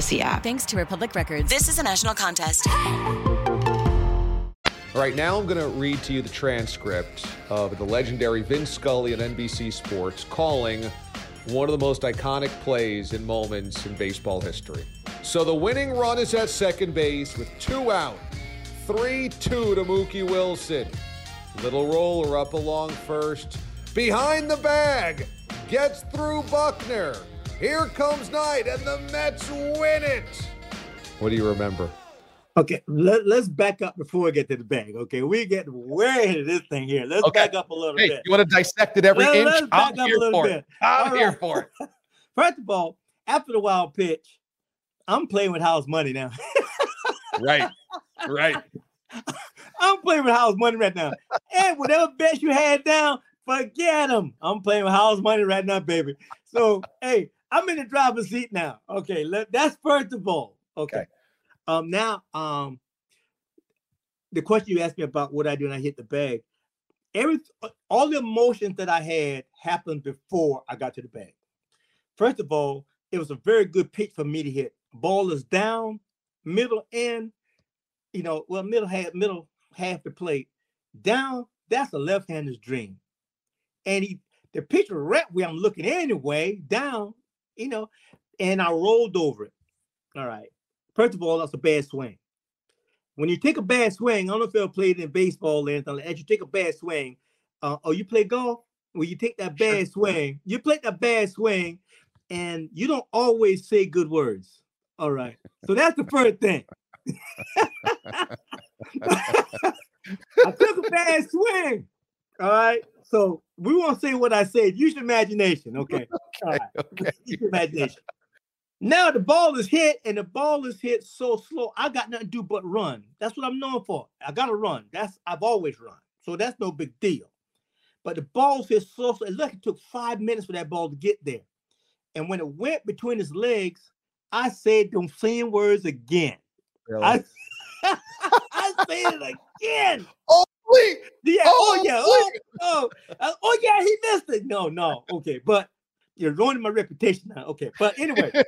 Audacy 0.01 0.21
app. 0.21 0.43
Thanks 0.43 0.65
to 0.67 0.77
Republic 0.77 1.13
Records. 1.15 1.49
This 1.49 1.67
is 1.67 1.77
a 1.79 1.83
national 1.83 2.13
contest. 2.15 2.67
All 4.93 4.99
right, 4.99 5.15
now 5.15 5.37
I'm 5.37 5.45
going 5.45 5.59
to 5.59 5.67
read 5.67 6.01
to 6.03 6.13
you 6.13 6.21
the 6.21 6.29
transcript 6.29 7.25
of 7.49 7.77
the 7.77 7.83
legendary 7.83 8.41
Vin 8.41 8.65
Scully 8.65 9.13
on 9.13 9.19
NBC 9.19 9.71
Sports 9.71 10.25
calling 10.25 10.83
one 11.47 11.69
of 11.69 11.79
the 11.79 11.85
most 11.85 12.01
iconic 12.01 12.49
plays 12.63 13.13
and 13.13 13.25
moments 13.25 13.85
in 13.85 13.93
baseball 13.95 14.41
history. 14.41 14.83
So 15.23 15.43
the 15.43 15.55
winning 15.55 15.91
run 15.91 16.17
is 16.17 16.33
at 16.33 16.49
second 16.49 16.93
base 16.93 17.37
with 17.37 17.49
two 17.59 17.91
out. 17.91 18.17
3 18.87 19.29
2 19.29 19.75
to 19.75 19.83
Mookie 19.83 20.27
Wilson. 20.27 20.87
Little 21.63 21.87
roller 21.87 22.37
up 22.37 22.53
along 22.53 22.89
first. 22.89 23.57
Behind 23.93 24.49
the 24.49 24.57
bag. 24.57 25.27
Gets 25.69 26.01
through 26.11 26.43
Buckner. 26.43 27.15
Here 27.61 27.85
comes 27.93 28.31
Knight, 28.31 28.67
and 28.67 28.81
the 28.81 28.99
Mets 29.11 29.47
win 29.51 30.01
it. 30.01 30.23
What 31.19 31.29
do 31.29 31.35
you 31.35 31.47
remember? 31.47 31.91
Okay, 32.57 32.81
let, 32.87 33.21
us 33.27 33.47
back 33.47 33.83
up 33.83 33.95
before 33.97 34.23
we 34.23 34.31
get 34.31 34.49
to 34.49 34.57
the 34.57 34.63
bag. 34.63 34.95
Okay, 34.95 35.21
we 35.21 35.45
get 35.45 35.71
way 35.71 36.29
into 36.29 36.43
this 36.43 36.63
thing 36.71 36.89
here. 36.89 37.05
Let's 37.05 37.23
okay. 37.25 37.41
back 37.45 37.53
up 37.53 37.69
a 37.69 37.75
little 37.75 37.99
hey, 37.99 38.07
bit. 38.07 38.21
You 38.25 38.31
want 38.31 38.49
to 38.49 38.55
dissect 38.55 38.97
it 38.97 39.05
every 39.05 39.25
let, 39.25 39.35
inch? 39.35 39.45
Let's 39.45 39.67
back 39.67 39.93
I'm 39.93 39.99
up 39.99 40.09
a 40.09 40.19
little 40.19 40.41
bit. 40.41 40.51
It. 40.51 40.65
I'm 40.81 41.11
all 41.11 41.15
here 41.15 41.27
right. 41.27 41.39
for 41.39 41.69
it. 41.79 41.89
First 42.35 42.57
of 42.57 42.67
all, 42.67 42.97
after 43.27 43.51
the 43.51 43.59
wild 43.59 43.93
pitch, 43.93 44.39
I'm 45.07 45.27
playing 45.27 45.51
with 45.51 45.61
house 45.61 45.85
money 45.87 46.13
now. 46.13 46.31
right, 47.41 47.69
right. 48.27 48.57
I'm 49.79 50.01
playing 50.01 50.23
with 50.23 50.33
house 50.33 50.55
money 50.57 50.77
right 50.77 50.95
now. 50.95 51.11
and 51.55 51.77
whatever 51.77 52.11
bets 52.17 52.41
you 52.41 52.49
had 52.49 52.83
down, 52.83 53.19
forget 53.45 54.09
them. 54.09 54.33
I'm 54.41 54.61
playing 54.61 54.83
with 54.83 54.93
house 54.93 55.21
money 55.21 55.43
right 55.43 55.63
now, 55.63 55.79
baby. 55.79 56.15
So, 56.45 56.81
hey, 57.01 57.29
I'm 57.51 57.67
in 57.69 57.77
the 57.77 57.85
driver's 57.85 58.29
seat 58.29 58.51
now. 58.51 58.79
Okay, 58.89 59.23
let, 59.23 59.51
that's 59.51 59.77
first 59.83 60.13
of 60.13 60.27
all. 60.27 60.57
Okay. 60.77 60.97
okay. 60.97 61.07
Um, 61.67 61.89
now, 61.89 62.23
um, 62.33 62.79
the 64.31 64.41
question 64.41 64.75
you 64.75 64.81
asked 64.81 64.97
me 64.97 65.03
about 65.03 65.33
what 65.33 65.47
I 65.47 65.55
do 65.55 65.65
when 65.65 65.73
I 65.73 65.79
hit 65.79 65.97
the 65.97 66.03
bag, 66.03 66.41
every 67.13 67.39
all 67.89 68.09
the 68.09 68.19
emotions 68.19 68.75
that 68.77 68.89
I 68.89 69.01
had 69.01 69.43
happened 69.61 70.03
before 70.03 70.63
I 70.67 70.75
got 70.75 70.93
to 70.95 71.01
the 71.01 71.07
bag. 71.09 71.33
First 72.15 72.39
of 72.39 72.51
all, 72.51 72.85
it 73.11 73.19
was 73.19 73.31
a 73.31 73.35
very 73.35 73.65
good 73.65 73.91
pitch 73.91 74.11
for 74.15 74.23
me 74.23 74.43
to 74.43 74.49
hit. 74.49 74.73
Ball 74.93 75.31
is 75.31 75.43
down, 75.43 75.99
middle 76.45 76.83
end, 76.91 77.31
you 78.13 78.23
know, 78.23 78.45
well, 78.47 78.63
middle 78.63 78.87
half, 78.87 79.13
middle 79.13 79.47
half 79.75 80.03
the 80.03 80.11
plate. 80.11 80.47
Down, 81.01 81.45
that's 81.69 81.93
a 81.93 81.99
left-hander's 81.99 82.57
dream. 82.57 82.97
And 83.85 84.03
he 84.03 84.19
the 84.53 84.61
pitch 84.61 84.89
was 84.89 84.99
right 85.01 85.25
where 85.31 85.47
I'm 85.47 85.55
looking 85.55 85.85
anyway, 85.85 86.61
down, 86.67 87.13
you 87.55 87.69
know, 87.69 87.89
and 88.39 88.61
I 88.61 88.69
rolled 88.71 89.17
over 89.17 89.45
it. 89.45 89.53
All 90.15 90.27
right. 90.27 90.49
First 90.95 91.13
of 91.13 91.23
all, 91.23 91.39
that's 91.39 91.53
a 91.53 91.57
bad 91.57 91.85
swing. 91.85 92.17
When 93.15 93.29
you 93.29 93.37
take 93.37 93.57
a 93.57 93.61
bad 93.61 93.93
swing, 93.93 94.29
I 94.29 94.33
don't 94.33 94.39
know 94.39 94.45
if 94.45 94.53
you 94.53 94.61
ever 94.61 94.71
played 94.71 94.99
in 94.99 95.09
baseball 95.09 95.67
or 95.67 95.71
anything. 95.71 95.99
As 96.01 96.17
you 96.17 96.25
take 96.25 96.41
a 96.41 96.47
bad 96.47 96.75
swing, 96.75 97.17
uh, 97.61 97.77
or 97.83 97.93
you 97.93 98.05
play 98.05 98.23
golf, 98.23 98.61
when 98.93 99.07
you 99.07 99.15
take 99.15 99.37
that 99.37 99.57
bad 99.57 99.87
swing, 99.89 100.39
you 100.45 100.59
play 100.59 100.79
that 100.83 100.99
bad 100.99 101.29
swing, 101.29 101.79
and 102.29 102.69
you 102.73 102.87
don't 102.87 103.05
always 103.13 103.67
say 103.67 103.85
good 103.85 104.09
words. 104.09 104.61
All 104.97 105.11
right. 105.11 105.37
So 105.65 105.73
that's 105.73 105.95
the 105.95 106.05
first 106.05 106.39
thing. 106.39 106.63
I 109.03 110.51
took 110.51 110.77
a 110.77 110.89
bad 110.89 111.29
swing. 111.29 111.87
All 112.39 112.49
right. 112.49 112.83
So 113.11 113.43
we 113.57 113.75
won't 113.75 113.99
say 113.99 114.13
what 114.13 114.31
I 114.31 114.45
said. 114.45 114.77
Use 114.77 114.93
your 114.93 115.03
imagination. 115.03 115.77
Okay. 115.77 116.07
Okay, 116.43 116.57
okay. 116.79 117.11
Use 117.25 117.39
your 117.39 117.49
imagination. 117.49 118.01
Now 118.79 119.11
the 119.11 119.19
ball 119.19 119.55
is 119.59 119.67
hit, 119.67 119.99
and 120.05 120.17
the 120.17 120.23
ball 120.23 120.65
is 120.65 120.81
hit 120.81 121.03
so 121.03 121.37
slow. 121.37 121.71
I 121.77 121.87
got 121.89 122.09
nothing 122.09 122.25
to 122.25 122.31
do 122.31 122.41
but 122.41 122.65
run. 122.65 123.03
That's 123.19 123.37
what 123.37 123.45
I'm 123.45 123.59
known 123.59 123.83
for. 123.83 124.07
I 124.25 124.31
gotta 124.31 124.55
run. 124.55 124.85
That's 124.91 125.19
I've 125.27 125.43
always 125.43 125.79
run. 125.79 125.97
So 126.23 126.35
that's 126.35 126.59
no 126.59 126.71
big 126.71 126.99
deal. 126.99 127.29
But 128.03 128.15
the 128.15 128.23
ball's 128.23 128.69
hit 128.69 128.81
so 128.81 129.13
slow. 129.13 129.27
Look, 129.27 129.53
it 129.53 129.61
took 129.61 129.79
five 129.91 130.19
minutes 130.19 130.47
for 130.47 130.53
that 130.53 130.67
ball 130.67 130.89
to 130.89 130.95
get 130.95 131.23
there. 131.23 131.41
And 132.15 132.27
when 132.27 132.39
it 132.39 132.47
went 132.47 132.83
between 132.87 133.19
his 133.19 133.35
legs, 133.35 133.91
I 134.31 134.49
said 134.49 134.89
them 134.91 135.09
same 135.09 135.51
words 135.51 135.85
again. 135.85 136.37
Really? 136.87 137.03
I, 137.03 137.23
I 138.51 138.73
said 138.89 139.13
it 139.13 139.37
again. 139.61 140.07
oh, 140.27 140.45
wait. 140.71 140.97
Yeah. 141.23 141.43
Oh, 141.45 141.77
Oh, 141.79 141.83
yeah. 141.83 142.01
Oh, 142.03 142.31
oh, 142.61 142.89
uh, 143.19 143.31
oh, 143.43 143.59
yeah. 143.61 143.79
He 143.81 143.97
missed 144.11 144.29
it. 144.29 144.45
No, 144.45 144.67
no. 144.69 145.03
Okay, 145.11 145.39
but 145.45 145.69
you're 146.15 146.33
ruining 146.33 146.61
my 146.61 146.69
reputation 146.69 147.31
now. 147.35 147.45
Okay, 147.45 147.71
but 147.79 147.97
anyway, 147.99 148.31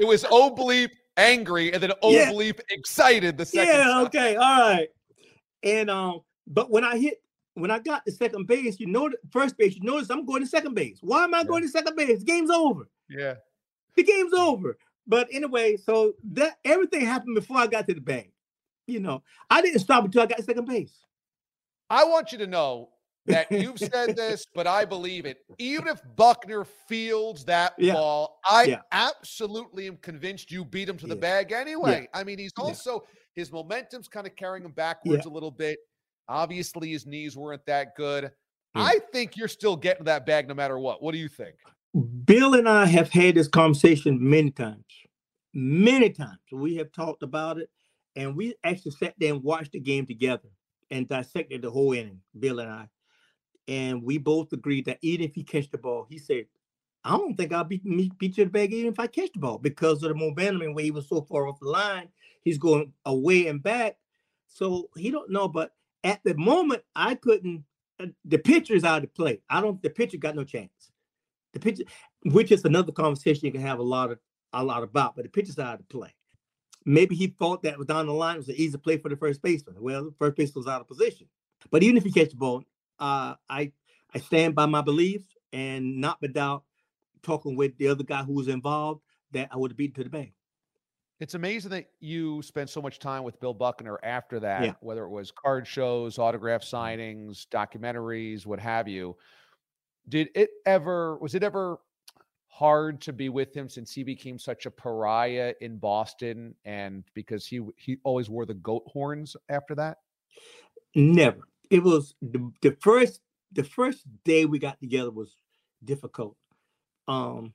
it 0.00 0.06
was 0.06 0.24
O 0.30 0.54
bleep 0.54 0.90
angry 1.16 1.72
and 1.72 1.82
then 1.82 1.92
O 2.02 2.10
Yeah. 2.10 2.30
bleep 2.30 2.60
excited 2.70 3.36
the 3.36 3.44
second 3.44 3.74
yeah. 3.74 3.84
time. 3.84 4.06
Okay. 4.06 4.36
All 4.36 4.60
right. 4.60 4.88
And 5.62 5.90
um, 5.90 6.20
but 6.46 6.70
when 6.70 6.84
I 6.84 6.96
hit, 6.98 7.22
when 7.54 7.70
I 7.70 7.78
got 7.78 8.04
to 8.06 8.12
second 8.12 8.46
base, 8.46 8.80
you 8.80 8.86
know, 8.86 9.10
first 9.30 9.58
base, 9.58 9.74
you 9.76 9.82
notice 9.82 10.10
I'm 10.10 10.24
going 10.24 10.42
to 10.42 10.48
second 10.48 10.74
base. 10.74 10.98
Why 11.02 11.24
am 11.24 11.34
I 11.34 11.44
going 11.44 11.62
to 11.62 11.68
second 11.68 11.96
base? 11.96 12.22
Game's 12.22 12.50
over. 12.50 12.88
Yeah. 13.08 13.34
The 13.96 14.02
game's 14.04 14.32
over. 14.32 14.78
But 15.06 15.28
anyway, 15.32 15.76
so 15.76 16.14
that 16.32 16.58
everything 16.64 17.00
happened 17.02 17.34
before 17.34 17.58
I 17.58 17.66
got 17.66 17.86
to 17.88 17.94
the 17.94 18.00
bank. 18.00 18.30
You 18.90 19.00
know, 19.00 19.22
I 19.48 19.62
didn't 19.62 19.80
stop 19.80 20.04
until 20.04 20.22
I 20.22 20.26
got 20.26 20.42
second 20.42 20.66
base. 20.66 21.04
I 21.88 22.04
want 22.04 22.32
you 22.32 22.38
to 22.38 22.46
know 22.46 22.90
that 23.26 23.50
you've 23.52 23.78
said 23.94 24.16
this, 24.16 24.44
but 24.54 24.66
I 24.66 24.84
believe 24.84 25.26
it. 25.26 25.38
Even 25.58 25.86
if 25.86 26.00
Buckner 26.16 26.64
fields 26.64 27.44
that 27.44 27.74
Yeah. 27.78 27.94
ball, 27.94 28.40
I 28.44 28.64
Yeah. 28.64 28.80
absolutely 28.90 29.86
am 29.86 29.96
convinced 29.98 30.50
you 30.50 30.64
beat 30.64 30.88
him 30.88 30.96
to 30.98 31.06
the 31.06 31.14
Yeah. 31.14 31.20
bag 31.20 31.52
anyway. 31.52 32.08
I 32.12 32.24
mean, 32.24 32.38
he's 32.38 32.52
also 32.56 33.04
his 33.34 33.52
momentum's 33.52 34.08
kind 34.08 34.26
of 34.26 34.34
carrying 34.34 34.64
him 34.64 34.72
backwards 34.72 35.26
a 35.26 35.30
little 35.30 35.50
bit. 35.52 35.78
Obviously, 36.28 36.90
his 36.90 37.06
knees 37.06 37.36
weren't 37.36 37.64
that 37.66 37.94
good. 37.96 38.32
I 38.74 39.00
think 39.12 39.36
you're 39.36 39.48
still 39.48 39.76
getting 39.76 40.04
that 40.04 40.26
bag 40.26 40.48
no 40.48 40.54
matter 40.54 40.78
what. 40.78 41.02
What 41.02 41.12
do 41.12 41.18
you 41.18 41.28
think? 41.28 41.56
Bill 42.24 42.54
and 42.54 42.68
I 42.68 42.86
have 42.86 43.10
had 43.10 43.34
this 43.34 43.48
conversation 43.48 44.18
many 44.20 44.50
times. 44.50 44.84
Many 45.52 46.10
times. 46.10 46.38
We 46.52 46.76
have 46.76 46.92
talked 46.92 47.24
about 47.24 47.58
it, 47.58 47.68
and 48.16 48.36
we 48.36 48.54
actually 48.64 48.92
sat 48.92 49.14
there 49.18 49.32
and 49.32 49.42
watched 49.42 49.72
the 49.72 49.80
game 49.80 50.06
together 50.06 50.48
and 50.90 51.08
dissected 51.08 51.62
the 51.62 51.70
whole 51.70 51.92
inning, 51.92 52.20
Bill 52.38 52.60
and 52.60 52.70
I. 52.70 52.88
And 53.68 54.02
we 54.02 54.18
both 54.18 54.52
agreed 54.52 54.86
that 54.86 54.98
even 55.02 55.24
if 55.26 55.34
he 55.34 55.44
catch 55.44 55.70
the 55.70 55.78
ball, 55.78 56.06
he 56.08 56.18
said, 56.18 56.46
I 57.04 57.16
don't 57.16 57.36
think 57.36 57.52
I'll 57.52 57.64
beat, 57.64 57.84
beat 57.84 58.12
you 58.20 58.28
to 58.30 58.44
the 58.44 58.50
bag 58.50 58.72
even 58.72 58.92
if 58.92 58.98
I 59.00 59.06
catch 59.06 59.32
the 59.32 59.38
ball 59.40 59.58
because 59.58 60.02
of 60.02 60.08
the 60.08 60.14
momentum 60.14 60.62
and 60.62 60.74
where 60.74 60.84
he 60.84 60.90
was 60.90 61.08
so 61.08 61.22
far 61.22 61.46
off 61.46 61.60
the 61.60 61.68
line. 61.68 62.08
He's 62.42 62.58
going 62.58 62.92
away 63.06 63.46
and 63.46 63.62
back. 63.62 63.96
So 64.48 64.90
he 64.96 65.10
don't 65.10 65.30
know. 65.30 65.46
But 65.48 65.72
at 66.04 66.20
the 66.24 66.34
moment, 66.36 66.82
I 66.96 67.14
couldn't. 67.14 67.64
uh, 68.00 68.06
The 68.24 68.38
pitcher's 68.38 68.84
out 68.84 69.04
of 69.04 69.14
play. 69.14 69.40
I 69.48 69.60
don't. 69.60 69.80
The 69.82 69.90
pitcher 69.90 70.16
got 70.16 70.34
no 70.36 70.44
chance. 70.44 70.90
The 71.52 71.60
pitcher, 71.60 71.84
which 72.24 72.50
is 72.50 72.64
another 72.64 72.92
conversation 72.92 73.46
you 73.46 73.52
can 73.52 73.60
have 73.60 73.78
a 73.78 73.84
lot 73.84 74.10
of 74.10 74.18
a 74.52 74.64
lot 74.64 74.82
about. 74.82 75.16
But 75.16 75.24
the 75.24 75.30
pitcher's 75.30 75.58
out 75.58 75.80
of 75.80 75.88
play. 75.88 76.12
Maybe 76.90 77.14
he 77.14 77.28
thought 77.28 77.62
that 77.62 77.78
was 77.78 77.86
down 77.86 78.06
the 78.06 78.12
line 78.12 78.34
it 78.34 78.38
was 78.38 78.48
an 78.48 78.56
easy 78.56 78.76
play 78.76 78.96
for 78.98 79.08
the 79.08 79.16
first 79.16 79.42
baseman. 79.42 79.76
Well, 79.80 80.06
the 80.06 80.14
first 80.18 80.36
baseman 80.36 80.60
was 80.60 80.66
out 80.66 80.80
of 80.80 80.88
position. 80.88 81.28
But 81.70 81.82
even 81.82 81.96
if 81.96 82.04
he 82.04 82.10
catch 82.10 82.30
the 82.30 82.36
ball, 82.36 82.64
uh, 82.98 83.34
I 83.48 83.72
I 84.12 84.18
stand 84.18 84.54
by 84.56 84.66
my 84.66 84.80
beliefs 84.80 85.36
and 85.52 86.00
not 86.00 86.20
without 86.20 86.64
talking 87.22 87.54
with 87.54 87.76
the 87.78 87.88
other 87.88 88.02
guy 88.02 88.24
who 88.24 88.32
was 88.32 88.48
involved 88.48 89.02
that 89.30 89.48
I 89.52 89.56
would 89.56 89.70
have 89.70 89.78
beaten 89.78 89.94
to 89.94 90.04
the 90.04 90.10
bag. 90.10 90.32
It's 91.20 91.34
amazing 91.34 91.70
that 91.72 91.90
you 92.00 92.40
spent 92.42 92.70
so 92.70 92.80
much 92.80 92.98
time 92.98 93.22
with 93.22 93.38
Bill 93.40 93.54
Buckner 93.54 94.00
after 94.02 94.40
that, 94.40 94.62
Yeah. 94.62 94.74
whether 94.80 95.04
it 95.04 95.10
was 95.10 95.30
card 95.30 95.66
shows, 95.66 96.18
autograph 96.18 96.62
signings, 96.62 97.46
documentaries, 97.46 98.46
what 98.46 98.58
have 98.58 98.88
you. 98.88 99.16
Did 100.08 100.30
it 100.34 100.50
ever, 100.66 101.18
was 101.18 101.34
it 101.34 101.42
ever 101.42 101.78
hard 102.50 103.00
to 103.00 103.12
be 103.12 103.28
with 103.28 103.56
him 103.56 103.68
since 103.68 103.92
he 103.92 104.02
became 104.02 104.38
such 104.38 104.66
a 104.66 104.70
pariah 104.70 105.54
in 105.60 105.78
Boston 105.78 106.54
and 106.64 107.04
because 107.14 107.46
he 107.46 107.60
he 107.76 107.98
always 108.02 108.28
wore 108.28 108.44
the 108.44 108.54
goat 108.54 108.82
horns 108.86 109.36
after 109.48 109.74
that? 109.76 109.98
Never. 110.94 111.40
It 111.70 111.82
was 111.82 112.14
the, 112.20 112.50
the 112.60 112.76
first 112.80 113.20
the 113.52 113.64
first 113.64 114.04
day 114.24 114.44
we 114.44 114.58
got 114.58 114.80
together 114.80 115.10
was 115.10 115.36
difficult. 115.84 116.36
Um, 117.08 117.54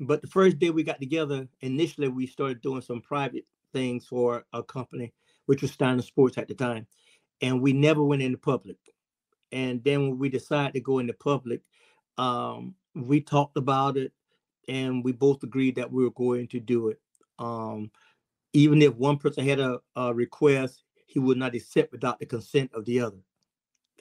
but 0.00 0.20
the 0.20 0.28
first 0.28 0.58
day 0.58 0.70
we 0.70 0.82
got 0.82 1.00
together, 1.00 1.48
initially 1.60 2.08
we 2.08 2.26
started 2.26 2.60
doing 2.60 2.82
some 2.82 3.00
private 3.00 3.46
things 3.72 4.06
for 4.06 4.44
a 4.52 4.62
company, 4.62 5.12
which 5.46 5.62
was 5.62 5.72
Steiner 5.72 6.02
Sports 6.02 6.38
at 6.38 6.48
the 6.48 6.54
time, 6.54 6.86
and 7.40 7.62
we 7.62 7.72
never 7.72 8.02
went 8.02 8.22
into 8.22 8.38
public. 8.38 8.76
And 9.52 9.82
then 9.84 10.02
when 10.02 10.18
we 10.18 10.28
decided 10.28 10.74
to 10.74 10.80
go 10.80 10.98
into 10.98 11.12
public, 11.12 11.60
um, 12.18 12.74
we 12.94 13.20
talked 13.20 13.56
about 13.56 13.96
it, 13.96 14.12
and 14.68 15.04
we 15.04 15.12
both 15.12 15.42
agreed 15.42 15.76
that 15.76 15.90
we 15.90 16.04
were 16.04 16.10
going 16.10 16.48
to 16.48 16.60
do 16.60 16.88
it. 16.88 17.00
Um, 17.38 17.90
even 18.52 18.82
if 18.82 18.94
one 18.94 19.18
person 19.18 19.46
had 19.46 19.60
a, 19.60 19.80
a 19.96 20.12
request, 20.14 20.84
he 21.06 21.18
would 21.18 21.38
not 21.38 21.54
accept 21.54 21.92
without 21.92 22.18
the 22.18 22.26
consent 22.26 22.70
of 22.74 22.84
the 22.84 23.00
other. 23.00 23.18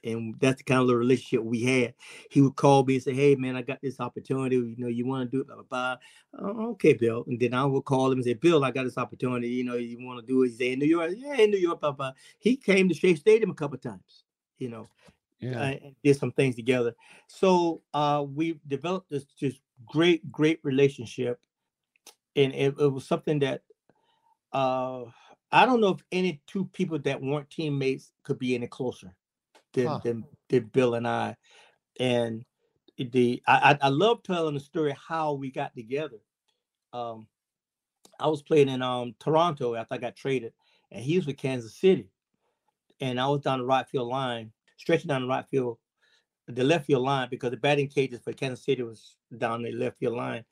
And 0.03 0.35
that's 0.39 0.57
the 0.57 0.63
kind 0.63 0.81
of 0.81 0.89
relationship 0.89 1.45
we 1.45 1.61
had. 1.61 1.93
He 2.31 2.41
would 2.41 2.55
call 2.55 2.83
me 2.83 2.95
and 2.95 3.03
say, 3.03 3.13
Hey 3.13 3.35
man, 3.35 3.55
I 3.55 3.61
got 3.61 3.79
this 3.81 3.99
opportunity. 3.99 4.55
You 4.55 4.75
know, 4.77 4.87
you 4.87 5.05
want 5.05 5.29
to 5.29 5.37
do 5.37 5.41
it, 5.41 5.47
blah, 5.47 5.57
blah, 5.57 5.65
blah. 5.69 5.97
"Oh, 6.39 6.71
okay, 6.71 6.93
Bill. 6.93 7.23
And 7.27 7.39
then 7.39 7.53
I 7.53 7.65
would 7.65 7.85
call 7.85 8.07
him 8.11 8.17
and 8.17 8.25
say, 8.25 8.33
Bill, 8.33 8.63
I 8.63 8.71
got 8.71 8.83
this 8.85 8.97
opportunity. 8.97 9.49
You 9.49 9.63
know, 9.63 9.75
you 9.75 10.03
want 10.03 10.19
to 10.19 10.25
do 10.25 10.41
it? 10.41 10.49
He 10.49 10.55
say 10.55 10.71
in 10.73 10.79
New 10.79 10.87
York. 10.87 11.11
Yeah, 11.15 11.35
in 11.35 11.51
New 11.51 11.57
York, 11.59 11.81
blah, 11.81 11.91
blah. 11.91 12.13
He 12.39 12.55
came 12.55 12.89
to 12.89 12.95
Shea 12.95 13.13
Stadium 13.13 13.51
a 13.51 13.53
couple 13.53 13.75
of 13.75 13.81
times, 13.81 14.23
you 14.57 14.69
know, 14.69 14.87
uh, 15.43 15.75
and 15.83 15.95
did 16.03 16.17
some 16.17 16.31
things 16.31 16.55
together. 16.55 16.95
So 17.27 17.81
uh 17.93 18.25
we 18.27 18.59
developed 18.67 19.11
this 19.11 19.25
just 19.25 19.59
great, 19.87 20.31
great 20.31 20.59
relationship. 20.63 21.39
And 22.35 22.53
it, 22.53 22.75
it 22.79 22.87
was 22.93 23.07
something 23.07 23.39
that 23.39 23.63
uh 24.53 25.03
I 25.51 25.65
don't 25.65 25.81
know 25.81 25.89
if 25.89 26.03
any 26.11 26.41
two 26.47 26.65
people 26.73 26.99
that 26.99 27.21
weren't 27.21 27.49
teammates 27.49 28.11
could 28.23 28.39
be 28.39 28.55
any 28.55 28.67
closer 28.67 29.15
than 29.73 29.99
Huh. 29.99 30.01
than, 30.03 30.25
than 30.49 30.65
Bill 30.65 30.95
and 30.95 31.07
I. 31.07 31.37
And 31.99 32.45
the 32.97 33.41
I, 33.47 33.77
I 33.81 33.87
I 33.87 33.89
love 33.89 34.23
telling 34.23 34.55
the 34.55 34.59
story 34.61 34.95
how 35.07 35.33
we 35.33 35.51
got 35.51 35.75
together. 35.75 36.19
Um 36.93 37.27
I 38.19 38.27
was 38.29 38.43
playing 38.43 38.69
in 38.69 38.83
um 38.83 39.15
Toronto 39.19 39.75
after 39.75 39.95
I 39.95 39.99
got 39.99 40.17
traded, 40.17 40.53
and 40.91 41.03
he 41.03 41.17
was 41.17 41.27
with 41.27 41.37
Kansas 41.37 41.75
City. 41.75 42.09
And 43.01 43.19
I 43.19 43.27
was 43.27 43.41
down 43.41 43.59
the 43.59 43.65
right 43.65 43.87
field 43.89 44.09
line, 44.09 44.51
stretching 44.77 45.09
down 45.09 45.23
the 45.23 45.27
right 45.27 45.45
field, 45.51 45.79
the 46.55 46.63
left 46.63 46.85
field 46.85 47.03
line, 47.03 47.27
because 47.29 47.51
the 47.51 47.57
batting 47.57 47.87
cages 47.87 48.19
for 48.23 48.33
Kansas 48.33 48.63
City 48.63 48.83
was 48.83 49.15
down 49.37 49.63
the 49.63 49.71
left 49.71 49.99
field 49.99 50.15
line. 50.15 50.43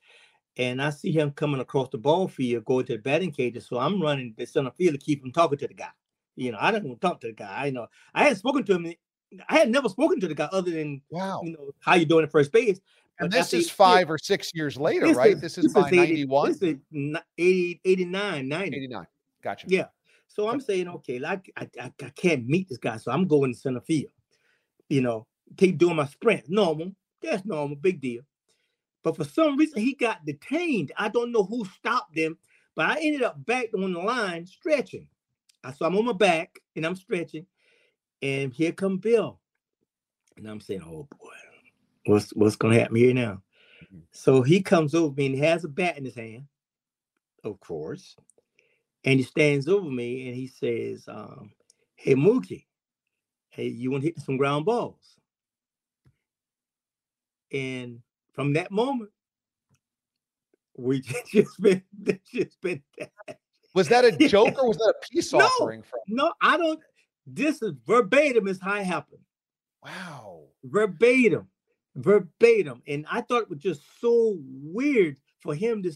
And 0.57 0.81
I 0.81 0.89
see 0.89 1.11
him 1.11 1.31
coming 1.31 1.61
across 1.61 1.89
the 1.89 1.97
ball 1.97 2.27
field, 2.27 2.65
going 2.65 2.85
to 2.87 2.93
the 2.93 2.99
batting 3.01 3.31
cages. 3.31 3.67
So 3.67 3.77
I'm 3.77 4.01
running 4.01 4.33
the 4.37 4.45
center 4.45 4.71
field 4.71 4.95
to 4.95 4.99
keep 4.99 5.21
from 5.21 5.31
talking 5.31 5.57
to 5.59 5.67
the 5.67 5.73
guy. 5.73 5.89
You 6.35 6.51
know, 6.51 6.57
I 6.59 6.71
didn't 6.71 6.87
want 6.89 7.01
to 7.01 7.07
talk 7.07 7.21
to 7.21 7.27
the 7.27 7.33
guy. 7.33 7.65
I 7.65 7.69
know 7.69 7.87
I 8.13 8.23
hadn't 8.23 8.39
spoken 8.39 8.63
to 8.65 8.75
him. 8.75 8.93
I 9.47 9.57
had 9.59 9.69
never 9.69 9.89
spoken 9.89 10.19
to 10.21 10.27
the 10.27 10.35
guy 10.35 10.49
other 10.51 10.71
than 10.71 11.01
Wow. 11.09 11.41
you 11.43 11.51
know 11.51 11.71
how 11.79 11.95
you 11.95 12.05
doing 12.05 12.23
at 12.23 12.31
first 12.31 12.51
base. 12.51 12.79
And 13.19 13.29
But 13.29 13.37
this 13.37 13.53
is 13.53 13.69
five 13.69 14.09
or 14.09 14.17
six 14.17 14.51
years 14.53 14.77
later, 14.77 15.07
right? 15.13 15.39
This 15.39 15.57
is 15.57 15.73
by 15.73 15.87
80 15.87 15.97
91, 15.97 16.51
This 16.51 16.61
is 16.61 16.77
80, 17.37 17.81
89, 17.83 18.47
90. 18.47 18.77
89. 18.77 19.07
Gotcha. 19.43 19.67
Yeah. 19.69 19.85
So 20.27 20.47
I'm 20.49 20.61
saying, 20.61 20.87
okay, 20.87 21.19
like 21.19 21.51
I, 21.57 21.67
I, 21.81 21.91
I 22.03 22.09
can't 22.09 22.47
meet 22.47 22.69
this 22.69 22.77
guy, 22.77 22.97
so 22.97 23.11
I'm 23.11 23.27
going 23.27 23.53
to 23.53 23.59
center 23.59 23.81
field. 23.81 24.11
You 24.87 25.01
know, 25.01 25.27
keep 25.57 25.77
doing 25.77 25.97
my 25.97 26.05
sprint. 26.07 26.49
Normal. 26.49 26.93
That's 27.21 27.45
normal, 27.45 27.75
big 27.77 28.01
deal. 28.01 28.21
But 29.03 29.15
for 29.15 29.23
some 29.23 29.57
reason, 29.57 29.81
he 29.81 29.93
got 29.95 30.25
detained. 30.25 30.91
I 30.97 31.09
don't 31.09 31.31
know 31.31 31.43
who 31.43 31.65
stopped 31.65 32.17
him, 32.17 32.37
but 32.75 32.85
I 32.87 32.99
ended 33.01 33.23
up 33.23 33.45
back 33.45 33.67
on 33.75 33.93
the 33.93 33.99
line 33.99 34.45
stretching. 34.45 35.07
I 35.63 35.73
so 35.73 35.85
I'm 35.85 35.97
on 35.97 36.05
my 36.05 36.13
back 36.13 36.59
and 36.75 36.85
I'm 36.85 36.95
stretching, 36.95 37.45
and 38.21 38.53
here 38.53 38.71
come 38.71 38.97
Bill, 38.97 39.39
and 40.37 40.47
I'm 40.47 40.61
saying, 40.61 40.83
oh 40.85 41.07
boy, 41.19 41.33
what's 42.05 42.31
what's 42.31 42.55
gonna 42.55 42.79
happen 42.79 42.95
here 42.97 43.13
now? 43.13 43.43
Mhm. 43.83 44.03
So 44.11 44.41
he 44.41 44.61
comes 44.61 44.95
over 44.95 45.13
me 45.15 45.27
and 45.27 45.35
he 45.35 45.41
has 45.41 45.65
a 45.65 45.69
bat 45.69 45.97
in 45.97 46.05
his 46.05 46.15
hand, 46.15 46.47
of 47.43 47.59
course, 47.59 48.15
and 49.05 49.19
he 49.19 49.25
stands 49.25 49.67
over 49.67 49.89
me 49.89 50.27
and 50.27 50.35
he 50.35 50.47
says, 50.47 51.07
um, 51.07 51.51
"Hey 51.95 52.15
Mookie, 52.15 52.65
hey, 53.49 53.67
you 53.67 53.91
want 53.91 54.03
to 54.03 54.09
hit 54.09 54.19
some 54.19 54.37
ground 54.37 54.65
balls?" 54.65 55.18
And 57.51 58.01
from 58.33 58.53
that 58.53 58.71
moment, 58.71 59.11
we 60.77 61.01
just 61.31 61.61
been 61.61 61.83
just 62.31 62.61
been 62.61 62.81
that. 62.97 63.39
Was 63.75 63.87
that 63.89 64.05
a 64.05 64.11
joke 64.27 64.61
or 64.61 64.69
was 64.69 64.77
that 64.77 64.93
a 64.95 65.07
peace 65.11 65.33
no, 65.33 65.39
offering? 65.39 65.83
From 65.83 65.99
no, 66.07 66.33
I 66.41 66.57
don't. 66.57 66.79
This 67.27 67.61
is 67.61 67.73
verbatim 67.85 68.47
is 68.47 68.59
how 68.59 68.75
it 68.75 68.85
happened. 68.85 69.21
wow. 69.83 70.45
verbatim, 70.63 71.47
verbatim. 71.95 72.81
And 72.87 73.05
I 73.09 73.21
thought 73.21 73.43
it 73.43 73.49
was 73.49 73.59
just 73.59 73.81
so 74.01 74.37
weird 74.39 75.17
for 75.39 75.53
him 75.53 75.83
to. 75.83 75.91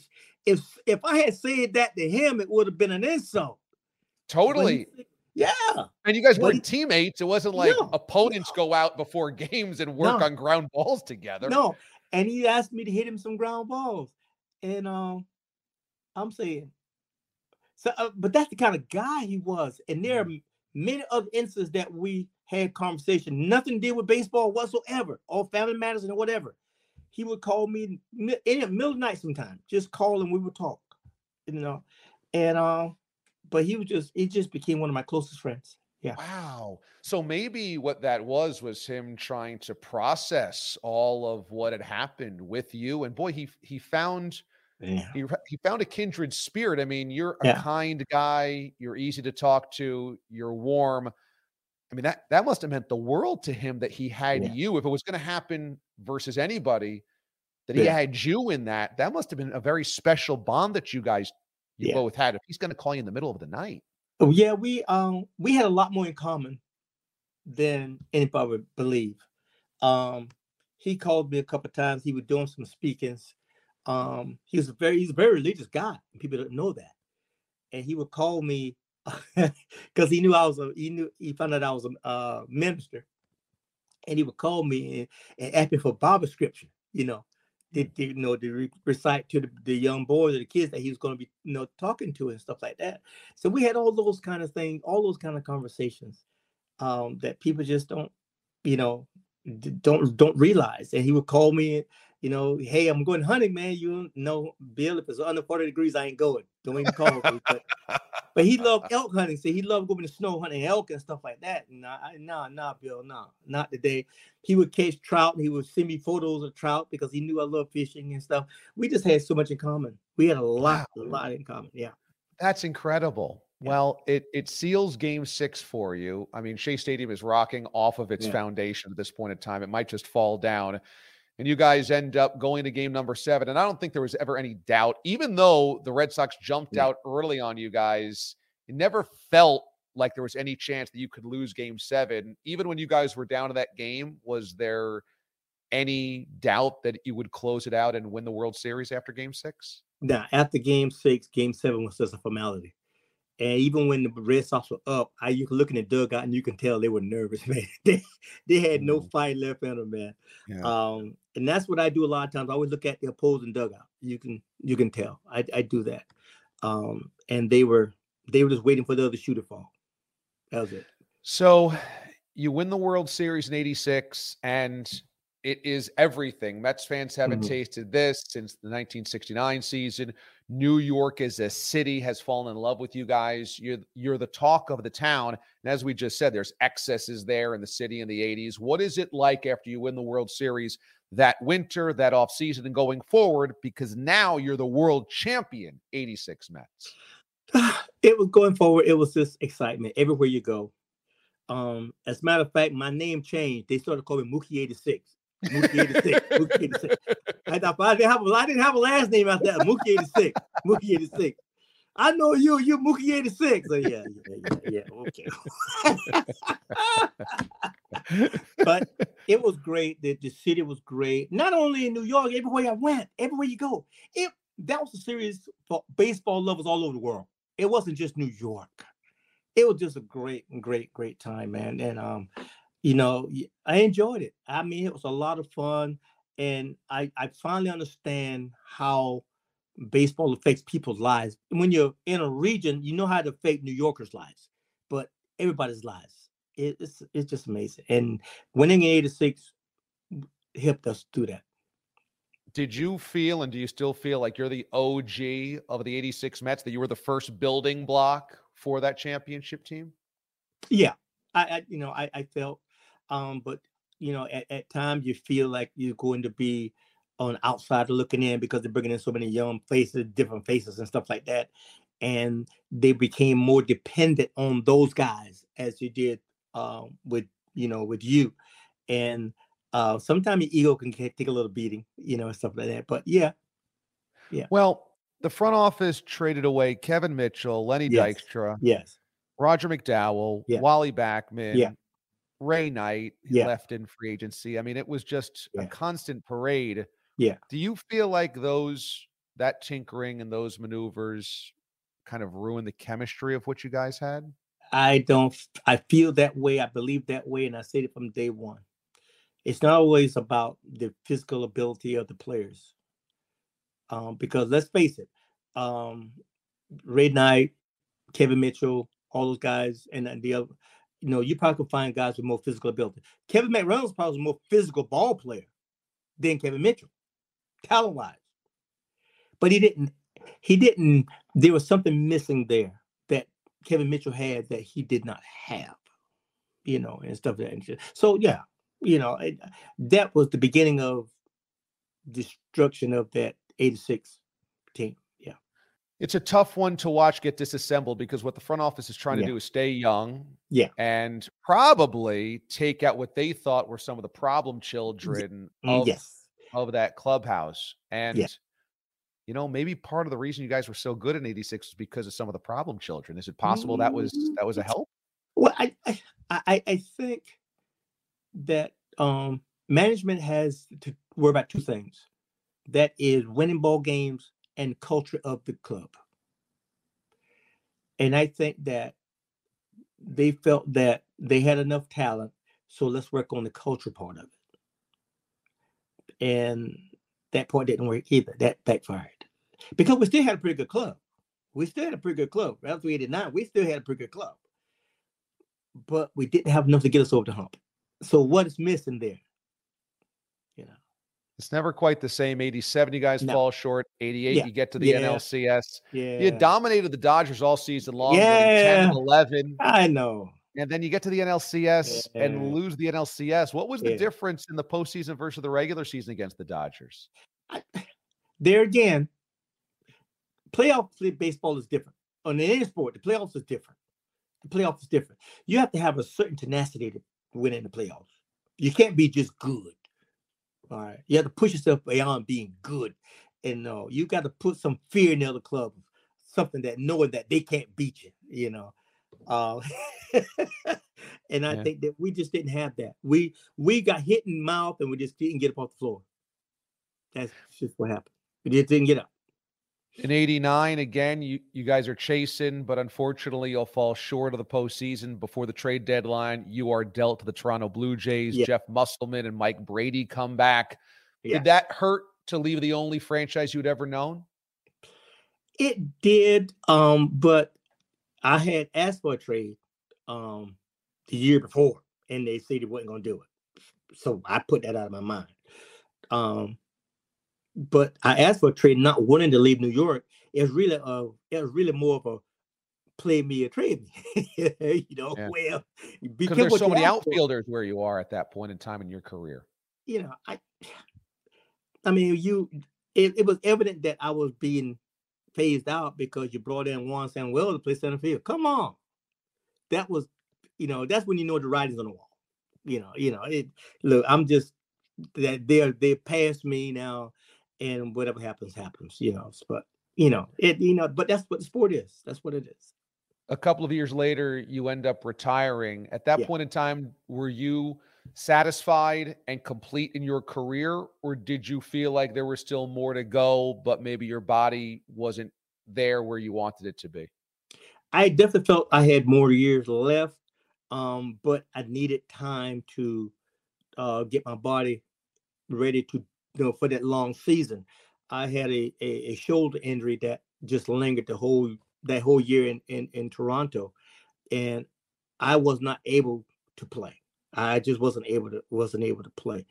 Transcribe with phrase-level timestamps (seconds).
[0.46, 3.58] If if I had said that to him, it would have been an insult.
[4.28, 4.88] He Totally.
[5.36, 5.52] Yeah,
[6.06, 7.22] And you guys but weren't he- teammates.
[7.22, 10.26] It wasn't like No, opponents go out before games and work No.
[10.26, 11.50] on ground balls together.
[11.50, 11.76] no.
[12.12, 14.14] And he asked me to hit him some ground balls,
[14.62, 15.26] and um,
[16.16, 16.70] I'm saying,
[17.76, 17.92] so.
[17.98, 19.82] Uh, but that's the kind of guy he was.
[19.90, 20.44] And there are Mm.
[20.76, 25.74] many other instances that we had conversation, nothing to do with baseball whatsoever, all family
[25.74, 26.56] matters and whatever.
[27.10, 28.28] He would call me in
[28.60, 30.82] the middle of the night sometime, just call and we would talk,
[31.48, 31.84] you know.
[32.36, 32.96] And um,
[33.54, 35.78] but he was just he just became one of my closest friends.
[36.02, 36.18] Yeah.
[36.18, 36.80] Wow.
[37.02, 42.42] So maybe what that was was him trying to process all of what had happened
[42.42, 43.06] with you.
[43.06, 44.42] And boy, he he found
[44.80, 45.14] Yeah.
[45.14, 46.80] he, he found a kindred spirit.
[46.80, 47.56] I mean, you're a Yeah.
[47.64, 48.74] kind guy.
[48.80, 50.20] You're easy to talk to.
[50.30, 51.10] You're warm.
[51.92, 54.50] I mean that that must have meant the world to him that he had Yeah.
[54.50, 54.78] you.
[54.78, 57.04] If it was going to happen versus anybody,
[57.68, 58.98] that he had you in that.
[58.98, 61.32] That must have been a very special bond that you guys
[61.80, 61.94] you Yeah.
[61.94, 62.36] both had.
[62.36, 63.84] If he's going to call you in the middle of the night,
[64.20, 66.60] Oh, yeah, we um we had a lot more in common
[67.46, 69.18] than anybody would believe.
[69.82, 70.30] Um,
[70.78, 72.04] he called me a couple of times.
[72.04, 73.36] He was doing some speakings.
[73.86, 75.98] Um, he was a very he's a very religious guy.
[76.14, 76.92] and People don't know that.
[77.74, 78.76] And he would call me
[79.36, 82.44] because he knew I was a he knew he found out I was a uh,
[82.50, 83.06] minister,
[84.08, 85.08] and he would call me and,
[85.48, 86.68] and ask me for Bible scripture.
[86.94, 87.26] You know,
[87.74, 90.82] to, you know to re- recite to the, the young boys or the kids that
[90.82, 93.02] he was going to be you know talking to and stuff like that.
[93.36, 96.26] So we had all those kind of things, all those kind of conversations
[96.80, 98.12] um, that people just don't,
[98.64, 99.08] you know,
[99.82, 100.94] don't don't realize.
[100.94, 101.84] And he would call me,
[102.24, 103.74] you know, hey, I'm going hunting, man.
[103.74, 106.46] You know, Bill, if it's under 40 degrees, I ain't going.
[106.64, 107.42] Don't even call me.
[107.50, 107.64] But,
[108.34, 111.20] but he loved elk hunting, so he loved going to snow hunting elk and stuff
[111.26, 111.68] like that.
[111.70, 114.06] And I, nah, nah, Bill, nah, not today.
[114.42, 117.42] He would catch trout and he would send me photos of trout because he knew
[117.42, 118.46] I love fishing and stuff.
[118.78, 119.98] We just had so much in common.
[120.16, 121.72] We had a lot, a lot in common.
[121.74, 121.92] Yeah.
[122.40, 123.44] That's incredible.
[123.60, 126.28] Well, it it seals game six for you.
[126.34, 128.32] I mean, Shea Stadium is rocking off of its Yeah.
[128.34, 129.64] foundation at this point in time.
[129.64, 130.82] It might just fall down.
[131.40, 133.50] And you guys end up going to game number seven.
[133.50, 136.76] And I don't think there was ever any doubt, even though the Red Sox jumped
[136.76, 136.86] Yeah.
[136.86, 138.36] out early on you guys,
[138.68, 139.66] it never felt
[139.96, 142.36] like there was any chance that you could lose game seven.
[142.46, 145.02] Even when you guys were down to that game, was there
[145.72, 149.34] any doubt that you would close it out and win the World Series after game
[149.34, 149.82] six?
[150.02, 152.76] Now, after game six, game seven was just a formality.
[153.40, 156.24] And even when the Red Sox were up, I you can look in the dugout
[156.24, 157.66] and you can tell they were nervous, man.
[157.84, 158.04] They
[158.48, 159.12] they had no Mm.
[159.12, 160.14] fight left in them, man.
[160.48, 160.62] Yeah.
[160.62, 162.50] Um, and that's what I do a lot of times.
[162.50, 163.88] I always look at the opposing dugout.
[164.02, 165.20] You can you can tell.
[165.32, 166.04] I, I do that.
[166.62, 167.94] Um, and they were
[168.32, 169.72] they were just waiting for the other shoe to fall.
[170.52, 170.86] That was it.
[171.24, 171.74] So
[172.36, 174.90] you win the World Series in 86, and
[175.44, 176.62] it is everything.
[176.62, 177.48] Mets fans haven't Mhm.
[177.48, 180.14] tasted this since the 1969 season.
[180.50, 183.60] New York as a city has fallen in love with you guys.
[183.60, 185.38] You're you're the talk of the town.
[185.64, 188.60] And as we just said, there's excesses there in the city in the 80s.
[188.60, 190.78] What is it like after you win the World Series
[191.16, 193.54] that winter, that offseason, and going forward?
[193.62, 196.94] Because now you're the world champion, 86 Mets.
[198.02, 198.86] it was going forward.
[198.86, 200.72] It was just excitement everywhere you go.
[201.50, 203.68] Um, as a matter of fact, my name changed.
[203.68, 205.10] They started calling me Mookie 86.
[205.46, 206.28] Mookie 86.
[206.38, 206.96] Mookie 86.
[207.48, 209.60] I thought I didn't have a, I didn't have a last name after that.
[209.62, 210.40] Mookie 86.
[210.66, 211.40] Mookie 86.
[211.96, 213.68] I know you, you Mookie 86.
[213.68, 214.82] So yeah, yeah, yeah, yeah.
[215.02, 215.28] Okay.
[218.66, 218.90] but
[219.28, 220.02] it was great.
[220.02, 221.32] The, the city was great.
[221.32, 223.86] Not only in New York, everywhere I went, everywhere you go.
[224.16, 227.26] It that was a series for baseball lovers all over the world.
[227.58, 228.70] It wasn't just New York.
[229.56, 231.80] It was just a great, great, great time, man.
[231.80, 232.30] And um,
[232.82, 233.30] you know,
[233.66, 234.34] I enjoyed it.
[234.48, 236.00] I mean, it was a lot of fun,
[236.38, 239.24] and I I finally understand how
[239.90, 241.38] baseball affects people's lives.
[241.50, 244.50] When you're in a region, you know how to affect New Yorkers' lives,
[244.90, 245.10] but
[245.40, 246.30] everybody's lives.
[246.56, 247.86] It, it's it's just amazing.
[247.90, 248.20] And
[248.54, 249.54] winning in '86
[250.62, 251.42] helped us do that.
[252.54, 256.42] Did you feel and do you still feel like you're the OG of the 86
[256.44, 259.92] Mets, that you were the first building block for that championship team?
[260.70, 260.94] Yeah,
[261.34, 262.60] I, I you know I, I felt,
[263.10, 263.60] um, but
[264.00, 266.74] you know at, at times you feel like you're going to be
[267.20, 270.88] on outsider looking in because they're bringing in so many young faces, different faces and
[270.88, 271.50] stuff like that,
[272.02, 276.20] and they became more dependent on those guys as you did
[276.54, 278.34] um, with you know with you,
[278.90, 279.34] and
[279.74, 282.88] uh, sometimes your ego can take a little beating, you know, and stuff like that.
[282.88, 283.32] But yeah,
[284.32, 284.48] yeah.
[284.50, 284.88] Well,
[285.22, 288.16] the front office traded away Kevin Mitchell, Lenny Yes.
[288.16, 289.00] Dykstra, Yes.
[289.40, 290.60] Roger McDowell, Yeah.
[290.60, 291.72] Wally Backman, Yeah.
[292.40, 293.48] Ray Knight Yeah.
[293.48, 294.60] left in free agency.
[294.60, 296.86] I mean, it was just a constant parade.
[297.24, 297.38] Yeah.
[297.50, 299.08] Do you feel like those
[299.38, 301.54] that tinkering and those maneuvers
[302.06, 304.32] kind of ruined the chemistry of what you guys had?
[304.72, 305.36] I don't.
[305.66, 306.60] I feel that way.
[306.60, 308.60] I believe that way, and I said it from day one.
[309.46, 312.74] It's not always about the physical ability of the players,
[313.90, 315.10] um, because let's face it,
[315.56, 316.12] um,
[316.86, 317.52] Ray Knight,
[318.14, 320.48] Kevin Mitchell, all those guys, and, and the other,
[321.02, 323.02] you know, you probably could find guys with more physical ability.
[323.28, 325.46] Kevin McReynolds probably was a more physical ball player
[326.18, 326.90] than Kevin Mitchell,
[327.64, 328.16] talent wise,
[329.40, 329.92] but he didn't.
[330.42, 331.08] He didn't.
[331.36, 333.28] There was something missing there that
[333.66, 335.76] Kevin Mitchell had that he did not have,
[336.64, 337.80] you know, and stuff like that.
[337.94, 338.40] So yeah,
[338.82, 339.40] you know, it,
[339.80, 341.10] that was the beginning of
[342.12, 344.20] destruction of that '86
[344.74, 344.96] team.
[345.20, 345.34] Yeah,
[346.00, 349.18] It's a tough one to watch get disassembled because what the front office is trying
[349.20, 349.26] Yeah.
[349.26, 353.98] to do is stay young yeah, and probably take out what they thought were some
[353.98, 356.23] of the problem children of, yes,
[356.54, 357.76] of that clubhouse.
[357.92, 358.28] And Yeah.
[359.28, 361.74] you know, maybe part of the reason you guys were so good in 86 was
[361.76, 363.18] because of some of the problem children.
[363.18, 364.90] Is it possible that was that was a help?
[365.36, 366.00] Well, I I
[366.30, 367.24] I, I think
[368.34, 372.08] that um management has to worry about two things.
[372.70, 375.90] That is winning ball games and culture of the club.
[378.00, 378.96] And I think that
[380.00, 382.32] they felt that they had enough talent,
[382.68, 384.30] so let's work on the culture part of it.
[386.22, 386.78] And
[387.32, 388.36] that part didn't work either.
[388.40, 389.10] That backfired.
[389.76, 390.98] Because we still had a pretty good club.
[391.54, 392.58] We still had a pretty good club.
[392.66, 394.36] After 89, we still had a pretty good club
[395.88, 397.58] but we didn't have enough to get us over the hump.
[398.02, 399.20] So what is missing there?
[400.56, 400.74] You know,
[401.40, 402.42] It's never quite the same.
[402.42, 403.34] 87, you guys No.
[403.34, 403.88] fall short.
[404.00, 404.46] 88, Yeah.
[404.46, 405.00] you get to the Yeah.
[405.00, 405.82] NLCS.
[405.92, 406.20] yeah.
[406.20, 408.84] You dominated the Dodgers all season long, 10 Yeah.
[408.88, 409.56] and 11.
[409.60, 410.30] I know.
[410.56, 412.26] And then you get to the NLCS Yeah.
[412.26, 413.54] and lose the NLCS.
[413.54, 413.98] What was the Yeah.
[413.98, 417.10] difference in the postseason versus the regular season against the Dodgers?
[417.50, 417.64] I,
[418.40, 419.10] there again,
[420.52, 421.96] playoff baseball is different.
[422.26, 423.78] On any sport, the playoffs is different.
[424.44, 425.20] The playoffs is different.
[425.46, 427.02] You have to have a certain tenacity to
[427.34, 428.12] win in the playoffs.
[428.58, 429.74] You can't be just good.
[430.70, 431.00] All right.
[431.08, 432.94] You have to push yourself beyond being good.
[433.44, 435.74] And uh, you got to put some fear in the other club,
[436.24, 438.74] something that knowing that they can't beat you, you know.
[439.28, 439.60] Uh,
[441.30, 441.64] and I Yeah.
[441.64, 442.94] think that we just didn't have that.
[443.04, 445.78] We we got hit in the mouth and we just didn't get up off the
[445.78, 446.02] floor.
[447.14, 448.14] That's just what happened.
[448.44, 449.10] We just didn't get up.
[449.98, 454.46] In 89, again, you, you guys are chasing, but unfortunately, you'll fall short of the
[454.46, 455.20] postseason.
[455.20, 458.36] Before the trade deadline, you are dealt to the Toronto Blue Jays.
[458.36, 458.48] Yeah.
[458.48, 460.80] Jeff Musselman and Mike Brady come back.
[461.22, 461.38] Yeah.
[461.38, 464.24] Did that hurt to leave the only franchise you'd ever known?
[465.60, 467.54] It did, um, but
[468.24, 469.58] I had asked for a trade
[470.08, 470.56] um
[471.08, 473.98] the year before, and they said they wasn't gonna do it.
[473.98, 475.28] So I put that out of my mind.
[476.12, 476.58] Um,
[477.56, 480.06] but I asked for a trade, not wanting to leave New York.
[480.34, 482.18] It was really it was really more of a
[482.98, 483.84] play me or trade
[484.18, 484.34] me.
[484.90, 485.30] you know, Yeah.
[485.30, 485.64] well,
[486.02, 487.10] be Because there's so many ask for.
[487.10, 489.46] outfielders where you are at that point in time in your career.
[489.86, 490.40] you know, I
[491.86, 492.50] I mean you
[492.96, 494.78] it, it was evident that I was being
[495.34, 498.24] phased out because you brought in Juan Samuel to play center field.
[498.24, 498.76] Come on.
[499.72, 500.08] That was,
[500.58, 502.10] you know, that's when you know the writing's on the wall.
[502.66, 503.48] You know, you know, it
[503.84, 504.54] look, I'm just
[505.16, 507.14] that they're they're past me now
[507.60, 509.32] and whatever happens, happens, you know.
[509.50, 509.64] But
[509.96, 512.02] you know, it you know, but that's what the sport is.
[512.06, 512.74] That's what it is.
[513.30, 515.88] A couple of years later, you end up retiring.
[515.92, 516.28] At that Yeah.
[516.28, 517.80] point in time, were you
[518.14, 522.94] satisfied and complete in your career, or did you feel like there was still more
[522.94, 525.32] to go, but maybe your body wasn't
[525.68, 527.08] there where you wanted it to be?
[527.92, 530.18] I definitely felt I had more years left,
[530.72, 533.12] um, but I needed time to
[533.78, 534.82] uh, get my body
[535.50, 536.04] ready to,
[536.36, 537.66] you know, for that long season.
[538.10, 542.48] I had a, a, a shoulder injury that just lingered the whole that whole year
[542.48, 543.74] in, in in Toronto,
[544.32, 544.66] and
[545.20, 546.26] I was not able
[546.58, 547.03] to play.
[547.34, 549.46] I just wasn't able to wasn't able to play.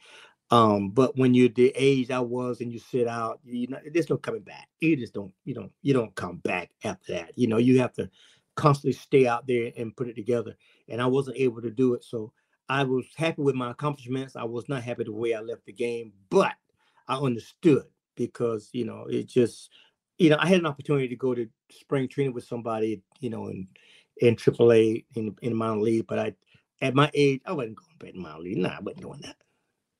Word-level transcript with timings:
Um, 0.52 0.90
but 0.90 1.16
when 1.16 1.32
you're 1.32 1.48
the 1.48 1.72
age 1.74 2.10
I 2.10 2.20
was 2.20 2.60
and 2.60 2.70
you 2.70 2.78
sit 2.78 3.08
out, 3.08 3.40
you 3.42 3.68
know, 3.68 3.78
there's 3.90 4.10
no 4.10 4.18
coming 4.18 4.42
back. 4.42 4.68
You 4.80 4.96
just 4.96 5.14
don't, 5.14 5.32
you 5.46 5.54
don't, 5.54 5.72
you 5.80 5.94
don't 5.94 6.14
come 6.14 6.36
back 6.38 6.70
after 6.84 7.14
that. 7.14 7.32
You 7.36 7.46
know, 7.46 7.56
you 7.56 7.80
have 7.80 7.94
to 7.94 8.10
constantly 8.54 8.92
stay 8.92 9.26
out 9.26 9.46
there 9.46 9.72
and 9.78 9.96
put 9.96 10.08
it 10.08 10.14
together. 10.14 10.54
And 10.90 11.00
I 11.00 11.06
wasn't 11.06 11.38
able 11.38 11.62
to 11.62 11.70
do 11.70 11.94
it. 11.94 12.04
So 12.04 12.34
I 12.68 12.84
was 12.84 13.06
happy 13.16 13.40
with 13.40 13.54
my 13.54 13.70
accomplishments. 13.70 14.36
I 14.36 14.44
was 14.44 14.68
not 14.68 14.82
happy 14.82 15.04
the 15.04 15.12
way 15.12 15.32
I 15.32 15.40
left 15.40 15.64
the 15.64 15.72
game, 15.72 16.12
but 16.28 16.52
I 17.08 17.16
understood 17.16 17.84
because, 18.14 18.68
you 18.72 18.84
know, 18.84 19.06
it 19.08 19.28
just, 19.28 19.70
you 20.18 20.28
know, 20.28 20.36
I 20.38 20.48
had 20.48 20.58
an 20.58 20.66
opportunity 20.66 21.08
to 21.08 21.16
go 21.16 21.34
to 21.34 21.48
spring 21.70 22.08
training 22.08 22.34
with 22.34 22.44
somebody, 22.44 23.00
you 23.20 23.30
know, 23.30 23.48
in 23.48 23.68
in 24.18 24.36
AAA 24.36 25.06
in 25.14 25.34
in 25.40 25.56
minor 25.56 25.80
league, 25.80 26.06
but 26.06 26.18
I 26.18 26.34
at 26.82 26.94
my 26.94 27.10
age, 27.14 27.40
I 27.46 27.52
wasn't 27.52 27.78
going 27.98 28.20
minor 28.20 28.40
league. 28.40 28.58
Nah, 28.58 28.76
I 28.76 28.80
wasn't 28.80 29.02
doing 29.02 29.20
that. 29.22 29.36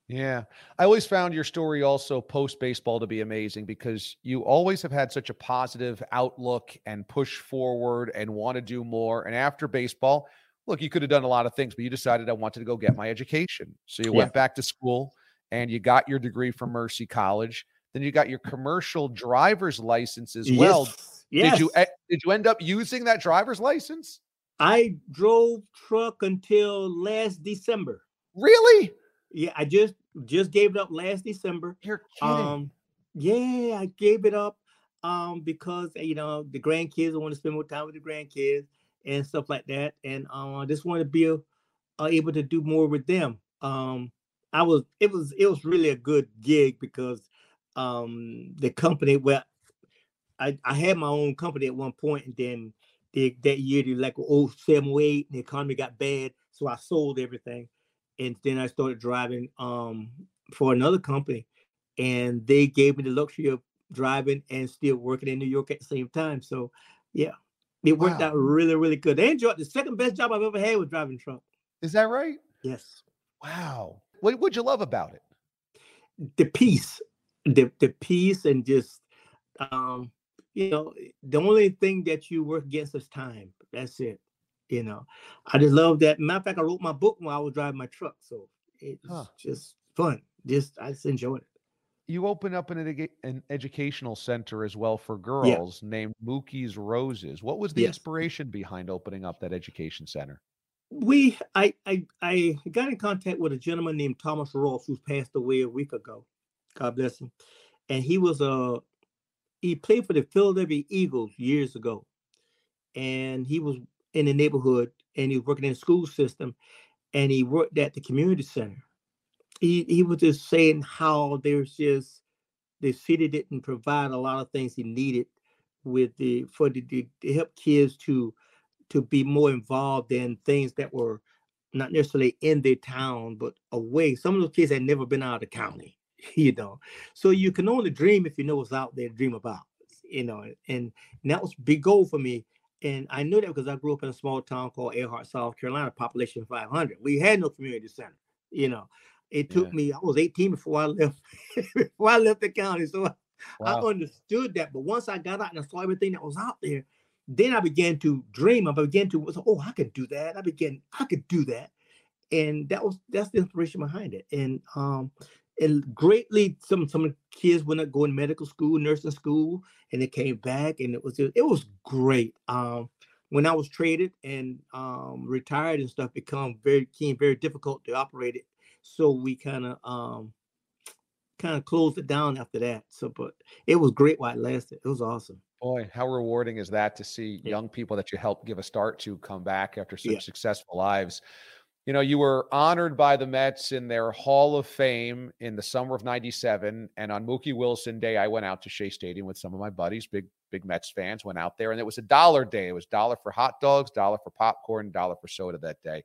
Yeah. 0.09 0.43
I 0.79 0.85
always 0.85 1.07
found 1.07 1.33
your 1.33 1.45
story 1.45 1.83
also 1.83 2.21
post 2.21 2.61
baseball 2.61 3.01
to 3.01 3.07
be 3.07 3.23
amazing 3.23 3.65
because 3.65 4.17
you 4.23 4.43
always 4.45 4.83
have 4.83 4.93
had 4.93 5.11
such 5.11 5.31
a 5.31 5.35
positive 5.35 6.03
outlook 6.13 6.77
and 6.85 7.09
push 7.09 7.39
forward 7.39 8.11
and 8.15 8.29
want 8.29 8.57
to 8.57 8.61
do 8.61 8.85
more. 8.85 9.23
And 9.23 9.35
after 9.35 9.67
baseball, 9.67 10.27
look, 10.67 10.83
you 10.83 10.91
could 10.91 11.03
have 11.03 11.11
done 11.11 11.23
a 11.23 11.29
lot 11.29 11.47
of 11.47 11.55
things, 11.55 11.75
but 11.75 11.85
you 11.85 11.91
decided 11.91 12.29
I 12.29 12.33
wanted 12.33 12.61
to 12.61 12.67
go 12.67 12.77
get 12.77 12.97
my 12.97 13.09
education. 13.09 13.75
So 13.87 14.03
you 14.05 14.13
yeah. 14.13 14.19
went 14.19 14.35
back 14.35 14.55
to 14.57 14.63
school 14.63 15.15
and 15.51 15.71
you 15.71 15.79
got 15.79 16.09
your 16.09 16.19
degree 16.19 16.51
from 16.51 16.71
Mercy 16.71 17.07
College. 17.07 17.65
Then 17.95 18.03
you 18.03 18.11
got 18.11 18.29
your 18.29 18.39
commercial 18.41 19.09
driver's 19.09 19.79
license 19.79 20.35
as 20.37 20.51
well. 20.51 20.87
Yes. 20.89 21.25
yes. 21.31 21.53
Did 21.53 21.61
you 21.61 21.71
did 22.11 22.21
you 22.25 22.33
end 22.33 22.47
up 22.47 22.61
using 22.61 23.05
that 23.05 23.23
driver's 23.23 23.61
license? 23.61 24.21
I 24.63 24.95
drove 25.11 25.63
truck 25.75 26.23
until 26.23 26.89
last 26.89 27.43
December. 27.43 28.03
Really? 28.37 28.93
Yeah, 29.33 29.53
I 29.57 29.65
just 29.65 29.95
just 30.25 30.53
gave 30.53 30.77
it 30.77 30.77
up 30.77 30.89
last 30.93 31.25
December. 31.25 31.77
You're 31.83 32.03
kidding. 32.17 32.47
Um, 32.47 32.71
yeah, 33.15 33.79
I 33.81 33.91
gave 33.99 34.25
it 34.25 34.35
up 34.35 34.57
um 35.03 35.41
because 35.41 35.91
you 35.97 36.15
know 36.15 36.45
the 36.45 36.61
grandkids 36.61 37.13
I 37.13 37.17
want 37.19 37.33
to 37.33 37.37
spend 37.37 37.55
more 37.55 37.65
time 37.65 37.87
with 37.87 37.97
the 37.97 38.01
grandkids 38.01 38.67
and 39.05 39.27
stuff 39.27 39.51
like 39.51 39.67
that, 39.67 39.95
and 40.05 40.29
uh, 40.33 40.59
I 40.59 40.67
just 40.67 40.85
want 40.85 41.01
to 41.01 41.05
be 41.05 41.27
uh, 41.27 42.09
able 42.09 42.33
to 42.33 42.43
do 42.45 42.63
more 42.63 42.87
with 42.87 43.05
them. 43.07 43.39
Um, 43.63 44.13
I 44.53 44.63
was 44.63 44.85
it 45.01 45.11
was 45.11 45.33
it 45.37 45.47
was 45.47 45.65
really 45.65 45.89
a 45.89 45.97
good 45.97 46.29
gig 46.41 46.79
because 46.79 47.21
um 47.75 48.55
the 48.59 48.71
company 48.71 49.17
well 49.17 49.43
I, 50.39 50.59
I 50.65 50.75
had 50.75 50.99
my 50.99 51.09
own 51.09 51.35
company 51.35 51.67
at 51.67 51.75
one 51.75 51.93
point 51.93 52.27
and 52.27 52.37
then 52.37 52.73
the, 53.13 53.37
that 53.43 53.59
year 53.59 53.83
the 53.83 53.95
like 53.95 54.15
oh 54.19 54.51
seven 54.65 54.91
oh 54.93 55.01
eight 55.01 55.31
the 55.31 55.39
economy 55.39 55.75
got 55.75 55.99
bad 55.99 56.33
so 56.51 56.69
I 56.69 56.77
sold 56.77 57.19
everything. 57.19 57.69
And 58.19 58.37
then 58.45 58.59
I 58.59 58.67
started 58.67 59.01
driving 59.01 59.49
um 59.59 60.11
for 60.53 60.73
another 60.73 60.99
company 60.99 61.47
and 61.99 62.47
they 62.47 62.67
gave 62.67 62.97
me 62.97 63.05
the 63.05 63.11
luxury 63.11 63.47
of 63.47 63.61
driving 63.91 64.43
and 64.51 64.69
still 64.69 64.97
working 64.97 65.29
in 65.29 65.39
New 65.39 65.47
York 65.47 65.71
at 65.71 65.81
the 65.81 65.85
same 65.85 66.09
time. 66.09 66.43
So 66.43 66.71
yeah 67.13 67.33
it 67.85 67.99
worked 67.99 68.21
wow. 68.21 68.29
out 68.29 68.35
really 68.35 68.77
really 68.77 68.97
good. 68.97 69.19
I 69.19 69.25
enjoyed 69.25 69.59
the 69.59 69.65
second 69.65 69.97
best 69.97 70.17
job 70.17 70.33
I've 70.33 70.43
ever 70.43 70.59
had 70.59 70.77
was 70.77 70.89
driving 70.89 71.19
truck. 71.19 71.43
Is 71.81 71.93
that 71.93 72.09
right? 72.09 72.37
Yes. 72.63 73.03
Wow. 73.43 74.03
What 74.21 74.39
would 74.39 74.55
you 74.55 74.63
love 74.63 74.81
about 74.81 75.15
it? 75.15 75.23
The 76.37 76.45
peace, 76.45 77.01
the 77.45 77.71
the 77.81 77.89
peace, 77.89 78.45
and 78.45 78.65
just 78.65 79.01
um, 79.59 80.13
you 80.55 80.71
know, 80.71 80.93
the 81.23 81.39
only 81.39 81.71
thing 81.71 82.05
that 82.05 82.31
you 82.31 82.45
work 82.45 82.65
against 82.65 82.95
is 82.95 83.09
time. 83.09 83.53
That's 83.73 84.01
it. 84.01 84.21
You 84.69 84.83
know, 84.83 85.05
I 85.47 85.59
just 85.59 85.75
love 85.75 85.99
that. 86.01 86.19
Matter 86.19 86.39
of 86.39 86.45
fact, 86.45 86.59
I 86.59 86.63
wrote 86.63 86.81
my 86.81 86.93
book 86.93 87.17
while 87.19 87.37
I 87.37 87.41
was 87.41 87.53
driving 87.53 87.79
my 87.79 87.87
truck, 87.87 88.15
so 88.21 88.49
it's 88.81 89.07
huh. 89.07 89.25
just 89.39 89.75
fun. 89.95 90.23
Just 90.47 90.79
I 90.81 90.93
just 90.93 91.05
enjoyed 91.05 91.43
it. 91.43 91.47
You 92.09 92.27
open 92.27 92.55
up 92.55 92.71
an, 92.71 93.09
an 93.23 93.43
educational 93.51 94.17
center 94.17 94.65
as 94.65 94.77
well 94.77 94.97
for 94.97 95.19
girls 95.19 95.81
yeah. 95.83 95.89
named 95.89 96.15
Mookie's 96.25 96.77
Roses. 96.77 97.43
What 97.43 97.59
was 97.59 97.75
the 97.75 97.83
yes. 97.83 97.89
inspiration 97.89 98.49
behind 98.49 98.91
opening 98.91 99.25
up 99.25 99.41
that 99.41 99.53
education 99.53 100.07
center? 100.07 100.41
we 100.93 101.39
I, 101.55 101.75
I 101.87 102.05
I 102.21 102.59
got 102.71 102.89
in 102.89 102.97
contact 102.97 103.39
with 103.39 103.53
a 103.53 103.57
gentleman 103.57 103.97
named 103.97 104.19
Thomas 104.19 104.55
Ross 104.55 104.85
who's 104.87 105.01
passed 105.01 105.31
away 105.35 105.63
a 105.63 105.69
week 105.69 105.93
ago. 105.93 106.27
God 106.75 106.97
bless 106.97 107.19
him. 107.19 107.31
And 107.89 108.05
he 108.05 108.19
was 108.19 108.41
a 108.41 108.79
he 109.63 109.77
played 109.77 110.07
for 110.07 110.13
the 110.13 110.23
Philadelphia 110.23 110.85
Eagles 110.89 111.31
years 111.37 111.77
ago. 111.77 112.05
And 112.95 113.47
he 113.47 113.61
was 113.61 113.77
in 114.13 114.27
the 114.27 114.35
neighborhood 114.35 114.91
and 115.17 115.31
he 115.31 115.39
was 115.39 115.47
working 115.47 115.65
in 115.65 115.73
the 115.73 115.79
school 115.79 116.07
system 116.07 116.55
and 117.15 117.31
he 117.31 117.43
worked 117.43 117.79
at 117.79 117.95
the 117.95 118.01
community 118.01 118.43
center. 118.43 118.83
He 119.61 119.85
he 119.85 120.03
was 120.03 120.19
just 120.19 120.49
saying 120.51 120.83
how 120.83 121.41
there's 121.43 121.77
just 121.77 122.23
the 122.81 122.93
city 122.93 123.29
didn't 123.29 123.63
provide 123.63 124.11
a 124.11 124.17
lot 124.17 124.41
of 124.41 124.51
things 124.51 124.75
he 124.75 124.83
needed 124.83 125.27
with 125.85 126.11
the 126.19 126.45
for 126.45 126.69
the, 126.69 126.81
the 126.83 127.09
to 127.21 127.33
help 127.33 127.55
kids 127.55 127.97
to 127.99 128.35
to 128.91 129.03
be 129.03 129.23
more 129.25 129.51
involved 129.51 130.13
in 130.13 130.37
things 130.45 130.73
that 130.75 130.93
were 130.93 131.23
not 131.73 131.93
necessarily 131.93 132.37
in 132.43 132.61
their 132.61 132.75
town, 132.75 133.37
but 133.37 133.55
away. 133.71 134.15
Some 134.15 134.35
of 134.35 134.43
those 134.43 134.51
kids 134.51 134.73
had 134.73 134.83
never 134.83 135.07
been 135.07 135.23
out 135.23 135.37
of 135.37 135.41
the 135.41 135.47
county, 135.47 135.97
you 136.35 136.53
know. 136.53 136.81
So 137.15 137.31
you 137.31 137.53
can 137.53 137.69
only 137.69 137.91
dream 137.91 138.27
if 138.27 138.39
you 138.39 138.45
know 138.45 138.57
what's 138.57 138.73
out 138.73 138.95
there 138.95 139.09
to 139.09 139.15
dream 139.15 139.35
about, 139.35 139.61
you 140.05 140.25
know. 140.25 140.45
And, 140.69 140.93
and 141.23 141.31
that 141.31 141.43
was 141.43 141.55
big 141.55 141.83
goal 141.83 142.05
for 142.05 142.19
me. 142.19 142.45
And 142.83 143.07
I 143.11 143.23
knew 143.23 143.41
that 143.41 143.47
because 143.47 143.69
I 143.69 143.77
grew 143.77 143.93
up 143.93 144.03
in 144.03 144.09
a 144.09 144.13
small 144.15 144.43
town 144.43 144.71
called 144.71 144.95
Ehrhardt, 144.95 145.27
South 145.27 145.57
Carolina, 145.57 145.91
population 145.91 146.45
500. 146.45 146.99
We 147.01 147.19
had 147.19 147.41
no 147.41 147.49
community 147.49 147.89
center, 147.89 148.17
you 148.51 148.69
know. 148.69 148.89
It 149.31 149.51
took 149.51 149.69
yeah. 149.69 149.75
me, 149.75 149.93
I 149.93 149.99
was 150.03 150.19
18 150.19 150.51
before 150.51 150.83
I 150.83 150.87
left, 150.87 151.21
before 151.75 152.11
I 152.11 152.19
left 152.19 152.41
the 152.41 152.51
county. 152.51 152.87
So 152.87 153.07
I, 153.07 153.13
wow. 153.61 153.81
I 153.81 153.89
understood 153.89 154.55
that. 154.55 154.73
But 154.73 154.81
once 154.81 155.09
I 155.09 155.19
got 155.19 155.41
out 155.41 155.51
and 155.51 155.61
I 155.61 155.67
saw 155.67 155.81
everything 155.81 156.13
that 156.13 156.23
was 156.23 156.37
out 156.37 156.57
there, 156.61 156.85
then 157.29 157.55
I 157.55 157.61
began 157.61 157.99
to 158.01 158.25
dream. 158.33 158.69
I 158.69 158.73
began 158.73 159.09
to, 159.11 159.33
oh, 159.47 159.63
I 159.65 159.73
could 159.73 159.93
do 159.93 160.07
that. 160.09 160.37
I 160.37 160.43
began, 160.43 160.83
I 160.99 161.05
could 161.05 161.27
do 161.29 161.45
that. 161.47 161.71
And 162.31 162.69
that 162.71 162.85
was 162.85 162.99
that's 163.11 163.31
the 163.31 163.39
inspiration 163.39 163.81
behind 163.81 164.15
it. 164.15 164.27
And 164.33 164.61
um, 164.75 165.11
and 165.63 165.95
greatly 165.95 166.57
some 166.65 166.89
some 166.89 167.15
kids 167.31 167.65
went 167.65 167.81
up 167.81 167.93
going 167.93 168.15
medical 168.15 168.47
school, 168.47 168.79
nursing 168.79 169.11
school, 169.11 169.63
and 169.93 170.03
they 170.03 170.07
came 170.07 170.37
back, 170.37 170.81
and 170.81 170.95
it 170.95 171.05
was 171.05 171.19
it 171.19 171.33
was 171.37 171.67
great. 171.85 172.35
Um, 172.49 172.91
when 173.31 173.47
I 173.47 173.53
was 173.53 173.69
traded 173.69 174.13
and 174.25 174.59
um, 174.75 175.25
retired 175.27 175.81
and 175.81 175.89
stuff, 175.89 176.13
become 176.13 176.59
very 176.63 176.87
keen, 176.87 177.17
very 177.17 177.37
difficult 177.37 177.83
to 177.85 177.93
operate 177.93 178.37
it. 178.37 178.47
So 178.83 179.11
we 179.11 179.37
kind 179.37 179.65
of 179.65 179.79
um, 179.85 180.33
kind 181.39 181.57
of 181.57 181.65
closed 181.65 181.99
it 181.99 182.07
down 182.07 182.37
after 182.37 182.59
that. 182.59 182.85
So, 182.89 183.09
but 183.09 183.35
it 183.67 183.77
was 183.77 183.91
great 183.93 184.21
while 184.21 184.35
it 184.35 184.41
lasted. 184.41 184.81
It 184.85 184.89
was 184.89 185.01
awesome. 185.01 185.41
Boy, 185.63 185.89
how 185.95 186.09
rewarding 186.09 186.57
is 186.57 186.69
that 186.71 186.97
to 186.97 187.05
see 187.05 187.41
yeah. 187.45 187.51
young 187.51 187.69
people 187.69 187.97
that 187.97 188.11
you 188.11 188.19
helped 188.19 188.47
give 188.47 188.59
a 188.59 188.63
start 188.63 188.99
to 189.01 189.17
come 189.19 189.45
back 189.45 189.79
after 189.79 189.97
such 189.97 190.13
yeah. 190.13 190.19
successful 190.19 190.77
lives? 190.77 191.23
You 191.85 191.93
know, 191.93 192.01
you 192.01 192.19
were 192.19 192.47
honored 192.53 192.97
by 192.97 193.17
the 193.17 193.27
Mets 193.27 193.73
in 193.73 193.89
their 193.89 194.13
Hall 194.13 194.57
of 194.57 194.69
Fame 194.69 195.33
in 195.41 195.57
the 195.57 195.63
summer 195.63 195.97
of 195.97 196.05
97. 196.05 196.89
And 196.97 197.11
on 197.11 197.27
Mookie 197.27 197.57
Wilson 197.57 197.99
Day, 197.99 198.17
I 198.17 198.29
went 198.29 198.47
out 198.47 198.63
to 198.63 198.69
Shea 198.69 198.89
Stadium 198.89 199.27
with 199.27 199.37
some 199.37 199.53
of 199.53 199.59
my 199.59 199.69
buddies, 199.69 200.07
big, 200.07 200.27
big 200.53 200.65
Mets 200.65 200.93
fans, 200.93 201.25
went 201.25 201.39
out 201.39 201.59
there. 201.59 201.73
And 201.73 201.81
it 201.81 201.85
was 201.85 201.99
a 201.99 202.03
dollar 202.03 202.45
day. 202.45 202.69
It 202.69 202.73
was 202.73 202.87
dollar 202.87 203.17
for 203.21 203.33
hot 203.33 203.61
dogs, 203.61 203.91
dollar 203.91 204.19
for 204.23 204.31
popcorn, 204.31 204.93
dollar 204.93 205.17
for 205.21 205.27
soda 205.27 205.59
that 205.59 205.83
day. 205.83 206.05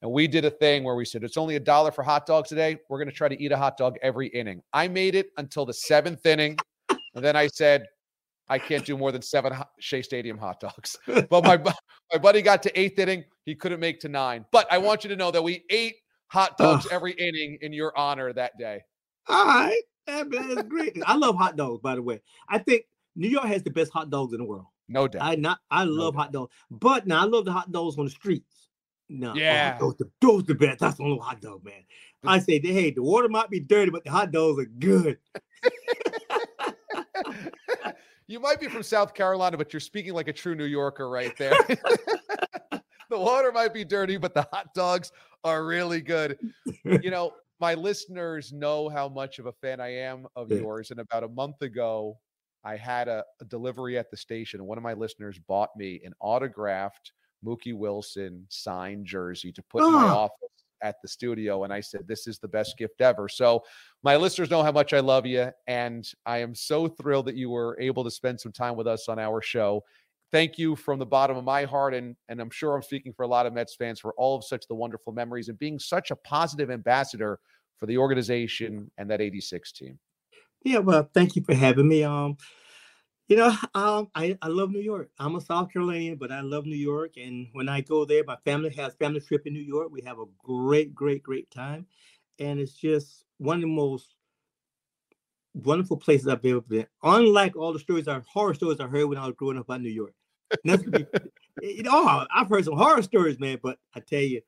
And 0.00 0.10
we 0.10 0.28
did 0.28 0.46
a 0.46 0.50
thing 0.50 0.82
where 0.82 0.94
we 0.94 1.04
said, 1.04 1.22
it's 1.24 1.36
only 1.36 1.56
a 1.56 1.60
dollar 1.60 1.92
for 1.92 2.02
hot 2.02 2.24
dogs 2.24 2.48
today. 2.48 2.78
We're 2.88 2.98
going 2.98 3.10
to 3.10 3.14
try 3.14 3.28
to 3.28 3.42
eat 3.42 3.52
a 3.52 3.56
hot 3.58 3.76
dog 3.76 3.98
every 4.00 4.28
inning. 4.28 4.62
I 4.72 4.88
made 4.88 5.14
it 5.14 5.30
until 5.36 5.66
the 5.66 5.74
seventh 5.74 6.24
inning. 6.24 6.56
And 6.88 7.22
then 7.22 7.36
I 7.36 7.48
said, 7.48 7.84
I 8.48 8.58
can't 8.58 8.84
do 8.84 8.96
more 8.96 9.12
than 9.12 9.22
seven 9.22 9.52
Shea 9.78 10.02
Stadium 10.02 10.38
hot 10.38 10.60
dogs. 10.60 10.96
But 11.06 11.44
my 11.44 11.56
my 12.12 12.18
buddy 12.18 12.42
got 12.42 12.62
to 12.64 12.78
eighth 12.80 12.98
inning. 12.98 13.24
He 13.44 13.54
couldn't 13.54 13.80
make 13.80 14.00
to 14.00 14.08
nine. 14.08 14.46
But 14.52 14.66
I 14.72 14.78
want 14.78 15.04
you 15.04 15.10
to 15.10 15.16
know 15.16 15.30
that 15.30 15.42
we 15.42 15.64
ate 15.70 15.96
hot 16.28 16.56
dogs 16.56 16.86
every 16.90 17.12
inning 17.12 17.58
in 17.60 17.72
your 17.72 17.96
honor 17.96 18.32
that 18.32 18.52
day. 18.58 18.80
All 19.28 19.44
right. 19.44 19.82
That, 20.06 20.30
that's 20.30 20.62
great. 20.68 20.98
I 21.04 21.16
love 21.16 21.36
hot 21.36 21.56
dogs, 21.56 21.80
by 21.82 21.94
the 21.94 22.02
way. 22.02 22.22
I 22.48 22.58
think 22.58 22.84
New 23.14 23.28
York 23.28 23.44
has 23.46 23.62
the 23.62 23.70
best 23.70 23.92
hot 23.92 24.08
dogs 24.10 24.32
in 24.32 24.38
the 24.38 24.44
world. 24.44 24.66
No 24.88 25.06
doubt. 25.06 25.22
I 25.22 25.34
not 25.34 25.58
I 25.70 25.84
love 25.84 26.14
no 26.14 26.20
hot 26.20 26.32
dogs. 26.32 26.52
But 26.70 27.06
now 27.06 27.22
I 27.22 27.24
love 27.24 27.44
the 27.44 27.52
hot 27.52 27.70
dogs 27.70 27.98
on 27.98 28.06
the 28.06 28.10
streets. 28.10 28.68
No, 29.10 29.30
oh, 29.30 29.34
yeah, 29.34 29.78
those, 29.78 29.96
the, 29.96 30.10
those 30.20 30.44
the 30.44 30.54
best. 30.54 30.80
That's 30.80 30.98
the 30.98 31.04
only 31.04 31.18
hot 31.18 31.40
dog, 31.40 31.64
man. 31.64 31.82
I 32.24 32.40
say, 32.40 32.60
hey, 32.60 32.90
the 32.90 33.02
water 33.02 33.28
might 33.28 33.48
be 33.48 33.60
dirty, 33.60 33.90
but 33.90 34.04
the 34.04 34.10
hot 34.10 34.32
dogs 34.32 34.60
are 34.60 34.66
good. 34.66 35.18
You 38.28 38.40
might 38.40 38.60
be 38.60 38.68
from 38.68 38.82
South 38.82 39.14
Carolina, 39.14 39.56
but 39.56 39.72
you're 39.72 39.80
speaking 39.80 40.12
like 40.12 40.28
a 40.28 40.32
true 40.32 40.54
New 40.54 40.66
Yorker 40.66 41.08
right 41.08 41.34
there. 41.38 41.56
the 43.10 43.18
water 43.18 43.50
might 43.50 43.72
be 43.72 43.84
dirty, 43.84 44.18
but 44.18 44.34
the 44.34 44.46
hot 44.52 44.74
dogs 44.74 45.12
are 45.44 45.64
really 45.64 46.02
good. 46.02 46.38
You 46.84 47.10
know, 47.10 47.32
my 47.58 47.72
listeners 47.72 48.52
know 48.52 48.90
how 48.90 49.08
much 49.08 49.38
of 49.38 49.46
a 49.46 49.52
fan 49.52 49.80
I 49.80 49.94
am 49.94 50.26
of 50.36 50.50
yours. 50.50 50.90
And 50.90 51.00
about 51.00 51.24
a 51.24 51.28
month 51.28 51.62
ago, 51.62 52.18
I 52.64 52.76
had 52.76 53.08
a, 53.08 53.24
a 53.40 53.46
delivery 53.46 53.96
at 53.96 54.10
the 54.10 54.16
station. 54.16 54.64
One 54.66 54.76
of 54.76 54.84
my 54.84 54.92
listeners 54.92 55.38
bought 55.38 55.70
me 55.74 56.02
an 56.04 56.12
autographed 56.20 57.12
Mookie 57.44 57.74
Wilson 57.74 58.44
signed 58.50 59.06
jersey 59.06 59.52
to 59.52 59.62
put 59.62 59.82
oh. 59.82 59.88
in 59.88 59.94
my 59.94 60.08
ah! 60.08 60.16
office 60.24 60.57
at 60.82 60.96
the 61.02 61.08
studio 61.08 61.64
and 61.64 61.72
I 61.72 61.80
said, 61.80 62.06
This 62.06 62.26
is 62.26 62.38
the 62.38 62.48
best 62.48 62.76
gift 62.78 63.00
ever. 63.00 63.28
So, 63.28 63.62
my 64.02 64.16
listeners 64.16 64.50
know 64.50 64.62
how 64.62 64.72
much 64.72 64.92
I 64.92 65.00
love 65.00 65.26
you. 65.26 65.50
And 65.66 66.06
I 66.24 66.38
am 66.38 66.54
so 66.54 66.88
thrilled 66.88 67.26
that 67.26 67.36
you 67.36 67.50
were 67.50 67.76
able 67.80 68.04
to 68.04 68.10
spend 68.10 68.40
some 68.40 68.52
time 68.52 68.76
with 68.76 68.86
us 68.86 69.08
on 69.08 69.18
our 69.18 69.42
show. 69.42 69.82
Thank 70.30 70.58
you 70.58 70.76
from 70.76 70.98
the 70.98 71.06
bottom 71.06 71.36
of 71.36 71.44
my 71.44 71.64
heart. 71.64 71.94
And, 71.94 72.14
and 72.28 72.40
I'm 72.40 72.50
sure 72.50 72.76
I'm 72.76 72.82
speaking 72.82 73.12
for 73.12 73.22
a 73.22 73.28
lot 73.28 73.46
of 73.46 73.54
Mets 73.54 73.74
fans 73.74 73.98
for 73.98 74.12
all 74.18 74.36
of 74.36 74.44
such 74.44 74.66
the 74.68 74.74
wonderful 74.74 75.12
memories 75.12 75.48
and 75.48 75.58
being 75.58 75.78
such 75.78 76.10
a 76.10 76.16
positive 76.16 76.70
ambassador 76.70 77.38
for 77.78 77.86
the 77.86 77.96
organization 77.96 78.90
and 78.98 79.10
that 79.10 79.20
86 79.20 79.72
team. 79.72 79.98
Yeah, 80.64 80.78
well, 80.78 81.08
thank 81.14 81.36
you 81.36 81.42
for 81.42 81.54
having 81.54 81.88
me. 81.88 82.04
Um, 82.04 82.36
you 83.28 83.36
know, 83.36 83.54
um, 83.74 84.08
I, 84.14 84.36
I 84.42 84.48
love 84.48 84.70
New 84.70 84.80
York. 84.80 85.10
I'm 85.18 85.36
a 85.36 85.40
South 85.40 85.72
Carolinian, 85.72 86.16
but 86.16 86.32
I 86.32 86.40
love 86.40 86.66
New 86.66 86.76
York. 86.76 87.12
And 87.16 87.48
when 87.52 87.68
I 87.68 87.80
go 87.82 88.04
there, 88.04 88.24
my 88.26 88.36
family 88.44 88.70
has 88.70 88.94
family 88.94 89.20
trip 89.20 89.46
in 89.46 89.52
New 89.54 89.60
York. 89.62 89.88
We 89.90 90.02
have 90.06 90.18
a 90.18 90.24
great, 90.42 90.94
great, 90.94 91.22
great 91.22 91.50
time. 91.50 91.86
and 92.40 92.60
it's 92.60 92.74
just 92.74 93.24
one 93.38 93.58
of 93.58 93.62
the 93.62 93.68
most 93.68 94.16
wonderful 95.54 95.96
places 95.96 96.28
I've 96.28 96.44
ever 96.44 96.60
been. 96.60 96.86
Unlike 97.02 97.56
all 97.56 97.72
the 97.72 97.78
stories, 97.78 98.08
I 98.08 98.20
horror 98.26 98.54
stories 98.54 98.80
I 98.80 98.86
heard 98.86 99.06
when 99.06 99.18
I 99.18 99.26
was 99.26 99.34
growing 99.36 99.58
up 99.58 99.70
in 99.70 99.82
New 99.82 99.88
York. 99.90 100.14
you 100.64 101.82
know, 101.82 101.90
oh, 101.92 102.26
I've 102.34 102.48
heard 102.48 102.64
some 102.64 102.76
horror 102.76 103.02
stories, 103.02 103.38
man. 103.38 103.58
But 103.62 103.78
I 103.94 104.00
tell 104.00 104.20
you, 104.20 104.40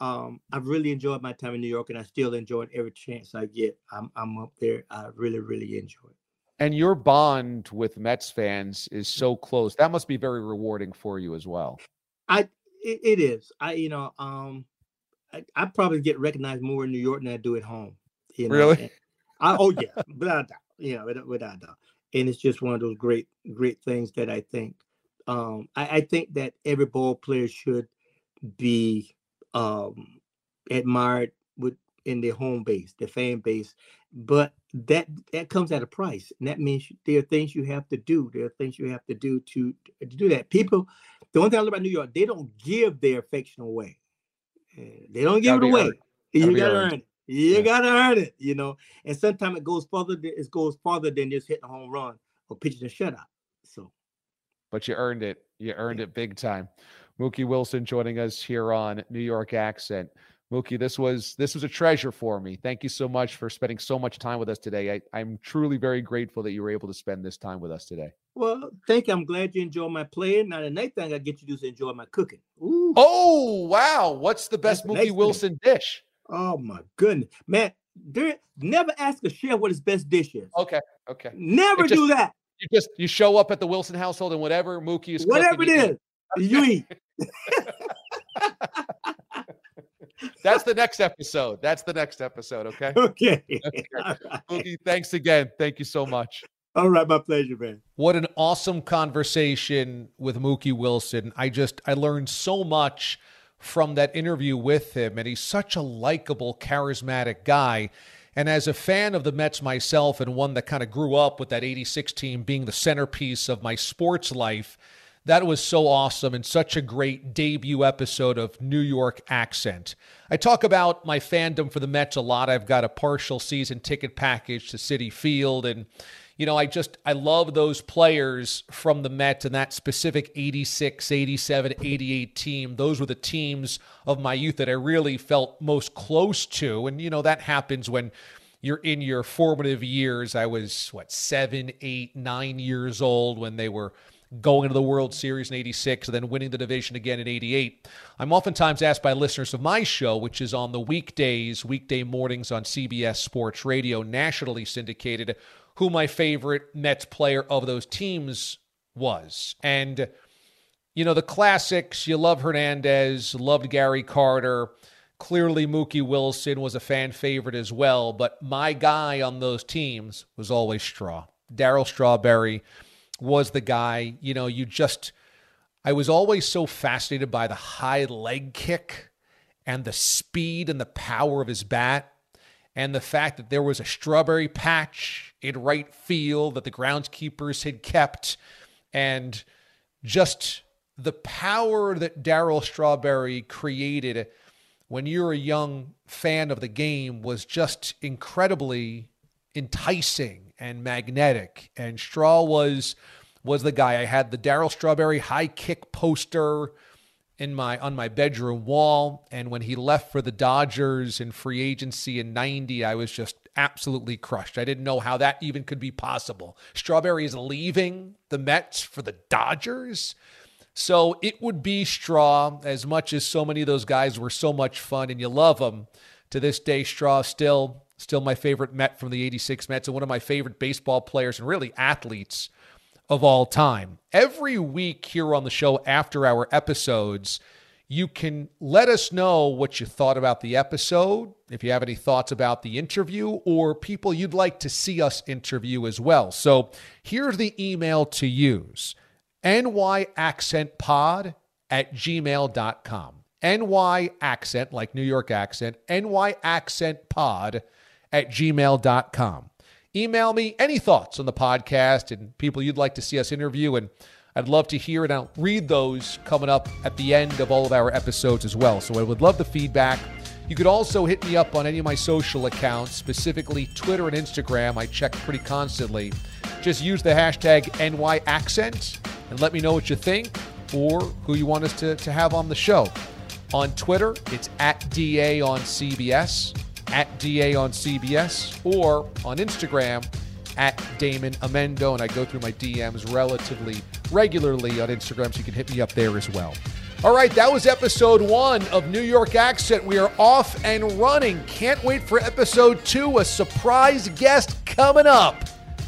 um, 0.00 0.40
I've 0.52 0.66
really 0.66 0.92
enjoyed 0.92 1.22
my 1.22 1.32
time 1.32 1.54
in 1.54 1.60
New 1.60 1.68
York, 1.68 1.90
and 1.90 1.98
I 1.98 2.02
still 2.02 2.34
enjoy 2.34 2.62
it 2.62 2.70
every 2.74 2.92
chance 2.92 3.34
I 3.34 3.46
get. 3.46 3.78
I'm 3.92 4.10
I'm 4.16 4.38
up 4.38 4.52
there. 4.60 4.84
I 4.90 5.06
really 5.14 5.40
really 5.40 5.78
enjoy 5.78 6.08
it. 6.10 6.16
And 6.62 6.72
your 6.72 6.94
bond 6.94 7.68
with 7.72 7.96
Mets 7.96 8.30
fans 8.30 8.88
is 8.92 9.08
so 9.08 9.34
close. 9.34 9.74
That 9.74 9.90
must 9.90 10.06
be 10.06 10.16
very 10.16 10.40
rewarding 10.40 10.92
for 10.92 11.18
you 11.18 11.34
as 11.34 11.44
well. 11.44 11.80
I 12.28 12.42
it, 12.84 13.00
it 13.02 13.18
is. 13.18 13.50
I 13.58 13.72
you 13.72 13.88
know 13.88 14.14
um 14.16 14.64
I, 15.32 15.44
I, 15.56 15.64
probably 15.64 16.00
get 16.00 16.20
recognized 16.20 16.62
more 16.62 16.84
in 16.84 16.92
New 16.92 17.00
York 17.00 17.24
than 17.24 17.32
I 17.32 17.36
do 17.36 17.56
at 17.56 17.64
home. 17.64 17.96
You 18.36 18.48
know? 18.48 18.54
Really? 18.54 18.90
I, 19.40 19.56
oh 19.58 19.70
yeah, 19.70 19.88
without 20.16 20.46
doubt. 20.46 20.58
You 20.78 20.98
know, 20.98 21.06
without, 21.06 21.26
without 21.26 21.60
doubt. 21.60 21.78
And 22.14 22.28
it's 22.28 22.38
just 22.38 22.62
one 22.62 22.74
of 22.74 22.80
those 22.80 22.96
great 22.96 23.26
great 23.54 23.82
things 23.82 24.12
that 24.12 24.30
I 24.30 24.42
think 24.42 24.76
um, 25.26 25.68
I, 25.74 25.86
I, 25.86 26.00
think 26.02 26.32
that 26.34 26.54
every 26.64 26.86
ball 26.86 27.16
player 27.16 27.48
should 27.48 27.88
be 28.56 29.12
um, 29.52 30.20
admired 30.70 31.32
with 31.58 31.74
in 32.04 32.20
their 32.20 32.34
home 32.34 32.62
base, 32.62 32.94
their 32.98 33.08
fan 33.08 33.38
base. 33.38 33.74
But 34.12 34.52
that 34.74 35.06
that 35.32 35.48
comes 35.50 35.70
at 35.72 35.82
a 35.82 35.86
price, 35.86 36.32
and 36.38 36.48
that 36.48 36.58
means 36.58 36.90
there 37.04 37.18
are 37.18 37.22
things 37.22 37.54
you 37.54 37.64
have 37.64 37.88
to 37.88 37.96
do. 37.96 38.30
There 38.32 38.46
are 38.46 38.54
things 38.58 38.78
you 38.78 38.88
have 38.90 39.04
to 39.06 39.14
do 39.14 39.40
to, 39.40 39.74
to 40.00 40.16
do 40.16 40.28
that. 40.30 40.48
People, 40.50 40.86
the 41.32 41.40
one 41.40 41.50
thing 41.50 41.58
I 41.58 41.62
love 41.62 41.68
about 41.68 41.82
New 41.82 41.90
York, 41.90 42.14
they 42.14 42.24
don't 42.24 42.50
give 42.58 43.00
their 43.00 43.20
affection 43.20 43.62
away. 43.62 43.98
They 44.76 45.22
don't 45.22 45.42
give 45.42 45.62
it 45.62 45.64
away. 45.64 45.82
Earned. 45.82 45.94
You 46.32 46.56
gotta 46.56 46.74
earn 46.74 46.94
it. 46.94 47.06
You 47.26 47.56
yeah. 47.56 47.60
gotta 47.60 47.88
earn 47.88 48.18
it. 48.18 48.34
You 48.38 48.54
know, 48.54 48.76
and 49.04 49.16
sometimes 49.16 49.58
it 49.58 49.64
goes 49.64 49.86
further. 49.90 50.16
It 50.22 50.50
goes 50.50 50.76
farther 50.82 51.10
than 51.10 51.30
just 51.30 51.48
hitting 51.48 51.64
a 51.64 51.68
home 51.68 51.90
run 51.90 52.18
or 52.48 52.56
pitching 52.56 52.86
a 52.86 52.90
shutout. 52.90 53.26
So 53.64 53.92
but 54.70 54.88
you 54.88 54.94
earned 54.94 55.22
it. 55.22 55.44
You 55.58 55.74
earned 55.74 56.00
it 56.00 56.14
big 56.14 56.34
time. 56.34 56.68
Mookie 57.20 57.46
Wilson 57.46 57.84
joining 57.84 58.18
us 58.18 58.42
here 58.42 58.72
on 58.72 59.04
New 59.10 59.20
York 59.20 59.52
Accent. 59.52 60.08
Mookie, 60.52 60.78
this 60.78 60.98
was 60.98 61.34
this 61.36 61.54
was 61.54 61.64
a 61.64 61.68
treasure 61.68 62.12
for 62.12 62.38
me. 62.38 62.56
Thank 62.56 62.82
you 62.82 62.90
so 62.90 63.08
much 63.08 63.36
for 63.36 63.48
spending 63.48 63.78
so 63.78 63.98
much 63.98 64.18
time 64.18 64.38
with 64.38 64.50
us 64.50 64.58
today. 64.58 65.00
I, 65.12 65.20
am 65.20 65.38
truly 65.42 65.78
very 65.78 66.02
grateful 66.02 66.42
that 66.42 66.50
you 66.52 66.62
were 66.62 66.70
able 66.70 66.88
to 66.88 66.94
spend 66.94 67.24
this 67.24 67.38
time 67.38 67.58
with 67.58 67.72
us 67.72 67.86
today. 67.86 68.12
Well, 68.34 68.70
thank 68.86 69.06
you. 69.06 69.14
I'm 69.14 69.24
glad 69.24 69.54
you 69.54 69.62
enjoy 69.62 69.88
my 69.88 70.04
playing. 70.04 70.50
Now 70.50 70.60
the 70.60 70.68
next 70.68 70.94
thing 70.94 71.14
I 71.14 71.18
get 71.18 71.40
you 71.40 71.46
to 71.46 71.46
do 71.46 71.54
is 71.54 71.62
enjoy 71.62 71.94
my 71.94 72.04
cooking. 72.06 72.40
Ooh. 72.62 72.92
Oh 72.96 73.66
wow! 73.66 74.12
What's 74.12 74.48
the 74.48 74.58
best 74.58 74.84
That's 74.86 75.00
Mookie 75.00 75.12
Wilson 75.12 75.58
thing. 75.62 75.74
dish? 75.74 76.04
Oh 76.28 76.58
my 76.58 76.80
goodness, 76.96 77.30
man! 77.46 77.72
There, 77.96 78.36
never 78.58 78.92
ask 78.98 79.24
a 79.24 79.30
chef 79.30 79.58
what 79.58 79.70
his 79.70 79.80
best 79.80 80.10
dish 80.10 80.34
is. 80.34 80.50
Okay, 80.58 80.80
okay. 81.08 81.30
Never 81.34 81.84
just, 81.84 81.94
do 81.94 82.06
that 82.08 82.32
you 82.62 82.68
just 82.72 82.88
you 82.96 83.06
show 83.06 83.36
up 83.36 83.50
at 83.50 83.60
the 83.60 83.66
Wilson 83.66 83.96
household 83.96 84.32
and 84.32 84.40
whatever 84.40 84.80
Mookie 84.80 85.14
is 85.16 85.26
whatever 85.26 85.56
cooking, 85.56 85.74
it 85.74 86.00
is, 86.36 86.50
you 86.50 86.64
eat. 86.64 86.86
That's 90.42 90.62
the 90.62 90.74
next 90.74 91.00
episode. 91.00 91.60
That's 91.62 91.82
the 91.82 91.92
next 91.92 92.20
episode. 92.20 92.66
Okay. 92.66 92.92
Okay. 93.02 93.42
okay. 93.66 93.84
Right. 93.92 94.18
Mookie, 94.48 94.76
thanks 94.84 95.12
again. 95.14 95.50
Thank 95.58 95.78
you 95.78 95.84
so 95.84 96.06
much. 96.06 96.44
All 96.74 96.88
right, 96.88 97.06
my 97.06 97.18
pleasure, 97.18 97.56
man. 97.56 97.82
What 97.96 98.16
an 98.16 98.26
awesome 98.36 98.80
conversation 98.80 100.08
with 100.18 100.40
Mookie 100.40 100.72
Wilson. 100.72 101.32
I 101.36 101.48
just 101.50 101.80
I 101.86 101.92
learned 101.94 102.28
so 102.28 102.64
much 102.64 103.18
from 103.58 103.94
that 103.96 104.14
interview 104.16 104.56
with 104.56 104.94
him, 104.94 105.18
and 105.18 105.28
he's 105.28 105.40
such 105.40 105.76
a 105.76 105.82
likable, 105.82 106.56
charismatic 106.60 107.44
guy. 107.44 107.90
And 108.34 108.48
as 108.48 108.66
a 108.66 108.74
fan 108.74 109.14
of 109.14 109.24
the 109.24 109.32
Mets 109.32 109.60
myself, 109.60 110.20
and 110.20 110.34
one 110.34 110.54
that 110.54 110.66
kind 110.66 110.82
of 110.82 110.90
grew 110.90 111.14
up 111.14 111.38
with 111.38 111.50
that 111.50 111.62
86 111.62 112.12
team 112.14 112.42
being 112.42 112.64
the 112.64 112.72
centerpiece 112.72 113.48
of 113.50 113.62
my 113.62 113.74
sports 113.74 114.32
life, 114.32 114.78
that 115.24 115.46
was 115.46 115.62
so 115.62 115.86
awesome 115.86 116.34
and 116.34 116.44
such 116.44 116.76
a 116.76 116.82
great 116.82 117.32
debut 117.32 117.84
episode 117.84 118.38
of 118.38 118.60
New 118.60 118.80
York 118.80 119.20
Accent. 119.28 119.94
I 120.30 120.36
talk 120.36 120.64
about 120.64 121.04
my 121.04 121.20
fandom 121.20 121.70
for 121.70 121.80
the 121.80 121.86
Mets 121.86 122.16
a 122.16 122.20
lot. 122.20 122.50
I've 122.50 122.66
got 122.66 122.84
a 122.84 122.88
partial 122.88 123.38
season 123.38 123.80
ticket 123.80 124.16
package 124.16 124.70
to 124.70 124.76
Citi 124.76 125.12
Field 125.12 125.66
and 125.66 125.86
you 126.38 126.46
know, 126.46 126.56
I 126.56 126.66
just 126.66 126.96
I 127.04 127.12
love 127.12 127.54
those 127.54 127.82
players 127.82 128.64
from 128.70 129.02
the 129.02 129.10
Mets 129.10 129.44
and 129.44 129.54
that 129.54 129.72
specific 129.72 130.32
86, 130.34 131.12
87, 131.12 131.74
88 131.80 132.34
team. 132.34 132.76
Those 132.76 132.98
were 132.98 133.06
the 133.06 133.14
teams 133.14 133.78
of 134.06 134.18
my 134.18 134.34
youth 134.34 134.56
that 134.56 134.68
I 134.68 134.72
really 134.72 135.18
felt 135.18 135.60
most 135.60 135.94
close 135.94 136.46
to. 136.46 136.86
And 136.86 137.00
you 137.00 137.10
know, 137.10 137.22
that 137.22 137.42
happens 137.42 137.88
when 137.88 138.10
you're 138.60 138.78
in 138.78 139.02
your 139.02 139.22
formative 139.22 139.84
years. 139.84 140.34
I 140.34 140.46
was 140.46 140.88
what, 140.88 141.12
seven, 141.12 141.70
eight, 141.80 142.16
nine 142.16 142.58
years 142.58 143.02
old 143.02 143.38
when 143.38 143.56
they 143.56 143.68
were 143.68 143.92
going 144.40 144.68
to 144.68 144.74
the 144.74 144.82
World 144.82 145.12
Series 145.12 145.50
in 145.50 145.56
86 145.56 146.08
and 146.08 146.14
then 146.14 146.28
winning 146.28 146.50
the 146.50 146.58
division 146.58 146.96
again 146.96 147.20
in 147.20 147.28
88. 147.28 147.86
I'm 148.18 148.32
oftentimes 148.32 148.80
asked 148.80 149.02
by 149.02 149.12
listeners 149.12 149.52
of 149.52 149.60
my 149.60 149.82
show, 149.82 150.16
which 150.16 150.40
is 150.40 150.54
on 150.54 150.72
the 150.72 150.80
weekdays, 150.80 151.64
weekday 151.64 152.02
mornings 152.02 152.50
on 152.50 152.64
CBS 152.64 153.16
Sports 153.16 153.64
Radio, 153.64 154.02
nationally 154.02 154.64
syndicated, 154.64 155.36
who 155.76 155.90
my 155.90 156.06
favorite 156.06 156.74
Mets 156.74 157.04
player 157.04 157.42
of 157.42 157.66
those 157.66 157.84
teams 157.84 158.58
was. 158.94 159.54
And, 159.62 160.08
you 160.94 161.04
know, 161.04 161.14
the 161.14 161.22
classics, 161.22 162.06
you 162.06 162.16
love 162.16 162.40
Hernandez, 162.40 163.34
loved 163.34 163.68
Gary 163.68 164.02
Carter. 164.02 164.68
Clearly, 165.18 165.66
Mookie 165.66 166.06
Wilson 166.06 166.60
was 166.60 166.74
a 166.74 166.80
fan 166.80 167.12
favorite 167.12 167.54
as 167.54 167.72
well, 167.72 168.12
but 168.12 168.42
my 168.42 168.72
guy 168.72 169.20
on 169.20 169.40
those 169.40 169.62
teams 169.62 170.24
was 170.36 170.50
always 170.50 170.82
Straw. 170.82 171.26
Darryl 171.54 171.86
Strawberry 171.86 172.62
was 173.22 173.52
the 173.52 173.60
guy. 173.60 174.14
You 174.20 174.34
know, 174.34 174.46
you 174.46 174.66
just, 174.66 175.12
I 175.84 175.92
was 175.92 176.08
always 176.08 176.46
so 176.46 176.66
fascinated 176.66 177.30
by 177.30 177.46
the 177.46 177.54
high 177.54 178.04
leg 178.04 178.52
kick 178.52 179.10
and 179.64 179.84
the 179.84 179.92
speed 179.92 180.68
and 180.68 180.80
the 180.80 180.86
power 180.86 181.40
of 181.40 181.48
his 181.48 181.62
bat 181.62 182.12
and 182.74 182.94
the 182.94 183.00
fact 183.00 183.36
that 183.36 183.50
there 183.50 183.62
was 183.62 183.80
a 183.80 183.84
strawberry 183.84 184.48
patch 184.48 185.34
in 185.42 185.62
right 185.62 185.94
field 185.94 186.54
that 186.54 186.64
the 186.64 186.70
groundskeepers 186.70 187.64
had 187.64 187.82
kept, 187.82 188.36
and 188.92 189.44
just 190.02 190.62
the 190.96 191.12
power 191.12 191.98
that 191.98 192.22
Darryl 192.22 192.62
Strawberry 192.62 193.42
created 193.42 194.26
when 194.88 195.06
you're 195.06 195.32
a 195.32 195.36
young 195.36 195.94
fan 196.06 196.50
of 196.50 196.60
the 196.60 196.68
game 196.68 197.22
was 197.22 197.44
just 197.44 197.94
incredibly 198.00 199.08
enticing 199.54 200.41
and 200.58 200.84
magnetic. 200.84 201.70
And 201.76 201.98
Straw 201.98 202.42
was 202.42 202.96
was 203.44 203.62
the 203.62 203.72
guy. 203.72 204.00
I 204.00 204.04
had 204.04 204.30
the 204.30 204.38
Darryl 204.38 204.70
Strawberry 204.70 205.18
high 205.18 205.48
kick 205.48 205.92
poster 205.92 206.72
in 207.38 207.54
my 207.54 207.78
on 207.78 207.96
my 207.96 208.08
bedroom 208.08 208.64
wall 208.64 209.26
and 209.32 209.50
when 209.50 209.62
he 209.62 209.74
left 209.74 210.12
for 210.12 210.22
the 210.22 210.30
Dodgers 210.30 211.20
in 211.20 211.32
free 211.32 211.60
agency 211.60 212.20
in 212.20 212.32
90 212.32 212.84
I 212.84 212.94
was 212.94 213.10
just 213.10 213.36
absolutely 213.56 214.16
crushed. 214.16 214.58
I 214.58 214.64
didn't 214.64 214.84
know 214.84 215.00
how 215.00 215.16
that 215.18 215.38
even 215.42 215.64
could 215.64 215.80
be 215.80 215.90
possible. 215.90 216.56
Strawberry 216.74 217.24
is 217.24 217.34
leaving 217.34 218.14
the 218.28 218.38
Mets 218.38 218.80
for 218.80 219.02
the 219.02 219.16
Dodgers. 219.28 220.14
So 220.74 221.18
it 221.20 221.42
would 221.42 221.62
be 221.62 221.84
Straw 221.84 222.60
as 222.64 222.86
much 222.86 223.12
as 223.12 223.26
so 223.26 223.44
many 223.44 223.60
of 223.60 223.66
those 223.66 223.84
guys 223.84 224.18
were 224.18 224.30
so 224.30 224.52
much 224.52 224.80
fun 224.80 225.10
and 225.10 225.20
you 225.20 225.28
love 225.28 225.58
them. 225.58 225.88
To 226.30 226.40
this 226.40 226.60
day 226.60 226.82
Straw 226.82 227.20
still 227.22 227.81
still 228.02 228.20
my 228.20 228.34
favorite 228.34 228.74
Met 228.74 228.98
from 228.98 229.10
the 229.10 229.22
86 229.22 229.68
Mets 229.68 229.88
and 229.88 229.94
one 229.94 230.02
of 230.02 230.08
my 230.08 230.18
favorite 230.18 230.58
baseball 230.58 231.00
players 231.00 231.38
and 231.38 231.48
really 231.48 231.72
athletes 231.76 232.50
of 233.08 233.22
all 233.24 233.46
time. 233.46 233.98
Every 234.12 234.58
week 234.58 235.06
here 235.06 235.34
on 235.34 235.44
the 235.44 235.50
show 235.50 235.82
after 235.86 236.26
our 236.26 236.48
episodes, 236.52 237.40
you 237.88 238.08
can 238.08 238.48
let 238.58 238.88
us 238.88 239.12
know 239.12 239.48
what 239.48 239.78
you 239.78 239.86
thought 239.86 240.16
about 240.16 240.40
the 240.40 240.56
episode, 240.56 241.34
if 241.50 241.62
you 241.62 241.70
have 241.72 241.82
any 241.82 241.94
thoughts 241.94 242.32
about 242.32 242.62
the 242.62 242.78
interview, 242.78 243.28
or 243.44 243.74
people 243.74 244.14
you'd 244.14 244.32
like 244.32 244.58
to 244.60 244.70
see 244.70 245.02
us 245.02 245.22
interview 245.26 245.86
as 245.86 246.00
well. 246.00 246.30
So 246.30 246.70
here's 247.02 247.36
the 247.36 247.54
email 247.62 248.06
to 248.06 248.26
use 248.26 248.94
nyaccentpod 249.44 251.34
at 251.68 251.94
gmail.com. 251.94 253.14
NY 253.42 254.10
accent, 254.20 254.72
like 254.72 254.94
New 254.94 255.02
York 255.02 255.30
accent, 255.30 255.76
nyaccentpod 255.88 257.60
at 258.12 258.30
gmail.com 258.30 259.50
email 259.94 260.32
me 260.32 260.54
any 260.58 260.78
thoughts 260.78 261.20
on 261.20 261.26
the 261.26 261.32
podcast 261.32 262.10
and 262.10 262.36
people 262.38 262.62
you'd 262.62 262.78
like 262.78 262.94
to 262.94 263.02
see 263.02 263.18
us 263.18 263.30
interview. 263.30 263.76
And 263.76 263.90
I'd 264.34 264.48
love 264.48 264.66
to 264.68 264.78
hear 264.78 265.04
and 265.04 265.12
I'll 265.12 265.30
read 265.36 265.68
those 265.68 266.18
coming 266.24 266.48
up 266.48 266.68
at 266.84 266.96
the 266.96 267.14
end 267.14 267.40
of 267.40 267.50
all 267.50 267.66
of 267.66 267.72
our 267.72 267.94
episodes 267.94 268.44
as 268.44 268.56
well. 268.56 268.80
So 268.80 268.98
I 268.98 269.02
would 269.02 269.20
love 269.20 269.36
the 269.36 269.44
feedback. 269.44 269.98
You 270.48 270.56
could 270.56 270.66
also 270.66 271.04
hit 271.04 271.24
me 271.26 271.36
up 271.36 271.54
on 271.54 271.66
any 271.66 271.78
of 271.78 271.84
my 271.84 271.94
social 271.94 272.46
accounts, 272.46 272.92
specifically 272.92 273.68
Twitter 273.74 274.08
and 274.08 274.16
Instagram. 274.16 274.76
I 274.76 274.86
check 274.86 275.12
pretty 275.12 275.38
constantly. 275.40 276.12
Just 276.62 276.82
use 276.82 277.02
the 277.02 277.10
hashtag 277.10 277.64
NYAccent 277.72 278.98
and 279.30 279.40
let 279.40 279.52
me 279.52 279.60
know 279.60 279.74
what 279.74 279.90
you 279.90 279.96
think 279.96 280.30
or 280.74 281.00
who 281.00 281.36
you 281.36 281.44
want 281.44 281.64
us 281.64 281.72
to, 281.80 281.96
to 281.96 282.12
have 282.12 282.32
on 282.32 282.48
the 282.48 282.54
show. 282.54 282.88
On 283.52 283.70
Twitter, 283.74 284.14
it's 284.30 284.48
at 284.58 284.88
DA 284.90 285.42
on 285.42 285.60
CBS. 285.60 286.58
At 286.92 287.18
DA 287.18 287.54
on 287.54 287.72
CBS 287.72 288.60
or 288.64 289.08
on 289.24 289.38
Instagram 289.38 290.06
at 290.56 290.80
Damon 290.98 291.32
Amendo. 291.34 291.94
And 291.94 292.02
I 292.02 292.06
go 292.08 292.24
through 292.24 292.40
my 292.40 292.52
DMs 292.52 293.12
relatively 293.12 293.76
regularly 294.10 294.80
on 294.80 294.88
Instagram, 294.88 295.32
so 295.32 295.38
you 295.38 295.44
can 295.44 295.54
hit 295.54 295.70
me 295.70 295.80
up 295.80 295.92
there 295.92 296.16
as 296.16 296.28
well. 296.30 296.54
All 297.04 297.14
right, 297.14 297.32
that 297.32 297.52
was 297.52 297.66
episode 297.66 298.22
one 298.22 298.62
of 298.68 298.88
New 298.88 299.00
York 299.00 299.34
Accent. 299.34 299.82
We 299.84 299.98
are 299.98 300.12
off 300.18 300.64
and 300.64 300.92
running. 300.92 301.42
Can't 301.46 301.82
wait 301.82 302.02
for 302.02 302.20
episode 302.20 302.84
two, 302.84 303.18
a 303.18 303.24
surprise 303.24 304.08
guest 304.10 304.64
coming 304.66 305.06
up. 305.06 305.34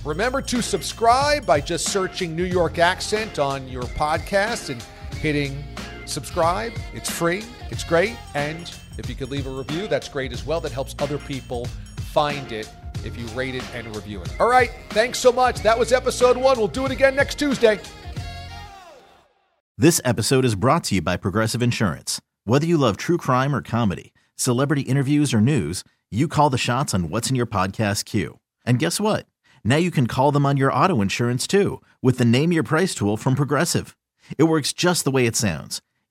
Remember 0.05 0.43
to 0.43 0.61
subscribe 0.61 1.47
by 1.47 1.61
just 1.61 1.89
searching 1.89 2.35
New 2.35 2.45
York 2.45 2.79
Accent 2.79 3.39
on 3.39 3.69
your 3.69 3.85
podcast 3.85 4.71
and 4.71 4.83
hitting 5.19 5.63
subscribe. 6.05 6.73
It's 6.93 7.11
free, 7.11 7.45
it's 7.71 7.85
great. 7.85 8.17
And 8.35 8.75
if 8.99 9.09
you 9.09 9.15
could 9.15 9.31
leave 9.31 9.47
a 9.47 9.51
review, 9.51 9.89
that's 9.89 10.09
great 10.09 10.33
as 10.33 10.47
well. 10.47 10.61
That 10.61 10.73
helps 10.73 10.95
other 10.99 11.19
people 11.19 11.67
find 12.13 12.53
it 12.53 12.71
if 13.05 13.19
you 13.19 13.27
rate 13.29 13.55
it 13.55 13.65
and 13.75 13.95
review 13.95 14.23
it. 14.23 14.35
All 14.41 14.49
right, 14.49 14.71
thanks 14.91 15.19
so 15.19 15.33
much. 15.33 15.61
That 15.63 15.79
was 15.79 15.93
episode 15.93 16.37
one. 16.37 16.59
We'll 16.59 16.69
do 16.69 16.87
it 16.87 16.93
again 16.93 17.15
next 17.15 17.39
Tuesday. 17.39 17.81
This 19.77 20.01
episode 20.05 20.45
is 20.45 20.55
brought 20.55 20.85
to 20.85 20.95
you 20.95 21.03
by 21.03 21.17
Progressive 21.17 21.61
Insurance. 21.61 22.21
Whether 22.45 22.67
you 22.67 22.77
love 22.79 22.97
true 22.97 23.17
crime 23.19 23.55
or 23.55 23.61
comedy, 23.61 24.13
celebrity 24.37 24.83
interviews 24.83 25.35
or 25.35 25.41
news, 25.41 25.83
you 26.11 26.29
call 26.29 26.49
the 26.49 26.59
shots 26.59 26.95
on 26.95 27.09
what's 27.09 27.29
in 27.29 27.35
your 27.35 27.47
podcast 27.47 28.05
queue. 28.05 28.39
And 28.65 28.79
guess 28.79 29.01
what? 29.01 29.27
Now 29.65 29.77
you 29.77 29.91
can 29.91 30.07
call 30.07 30.31
them 30.31 30.47
on 30.47 30.57
your 30.57 30.73
auto 30.73 31.01
insurance 31.01 31.47
too 31.49 31.83
with 32.01 32.19
the 32.19 32.25
Name 32.25 32.53
Your 32.53 32.63
Price 32.63 32.95
tool 32.95 33.17
from 33.17 33.35
Progressive. 33.35 33.97
It 34.39 34.45
works 34.45 34.73
just 34.73 35.05
the 35.05 35.11
way 35.11 35.27
it 35.27 35.35
sounds. 35.37 35.83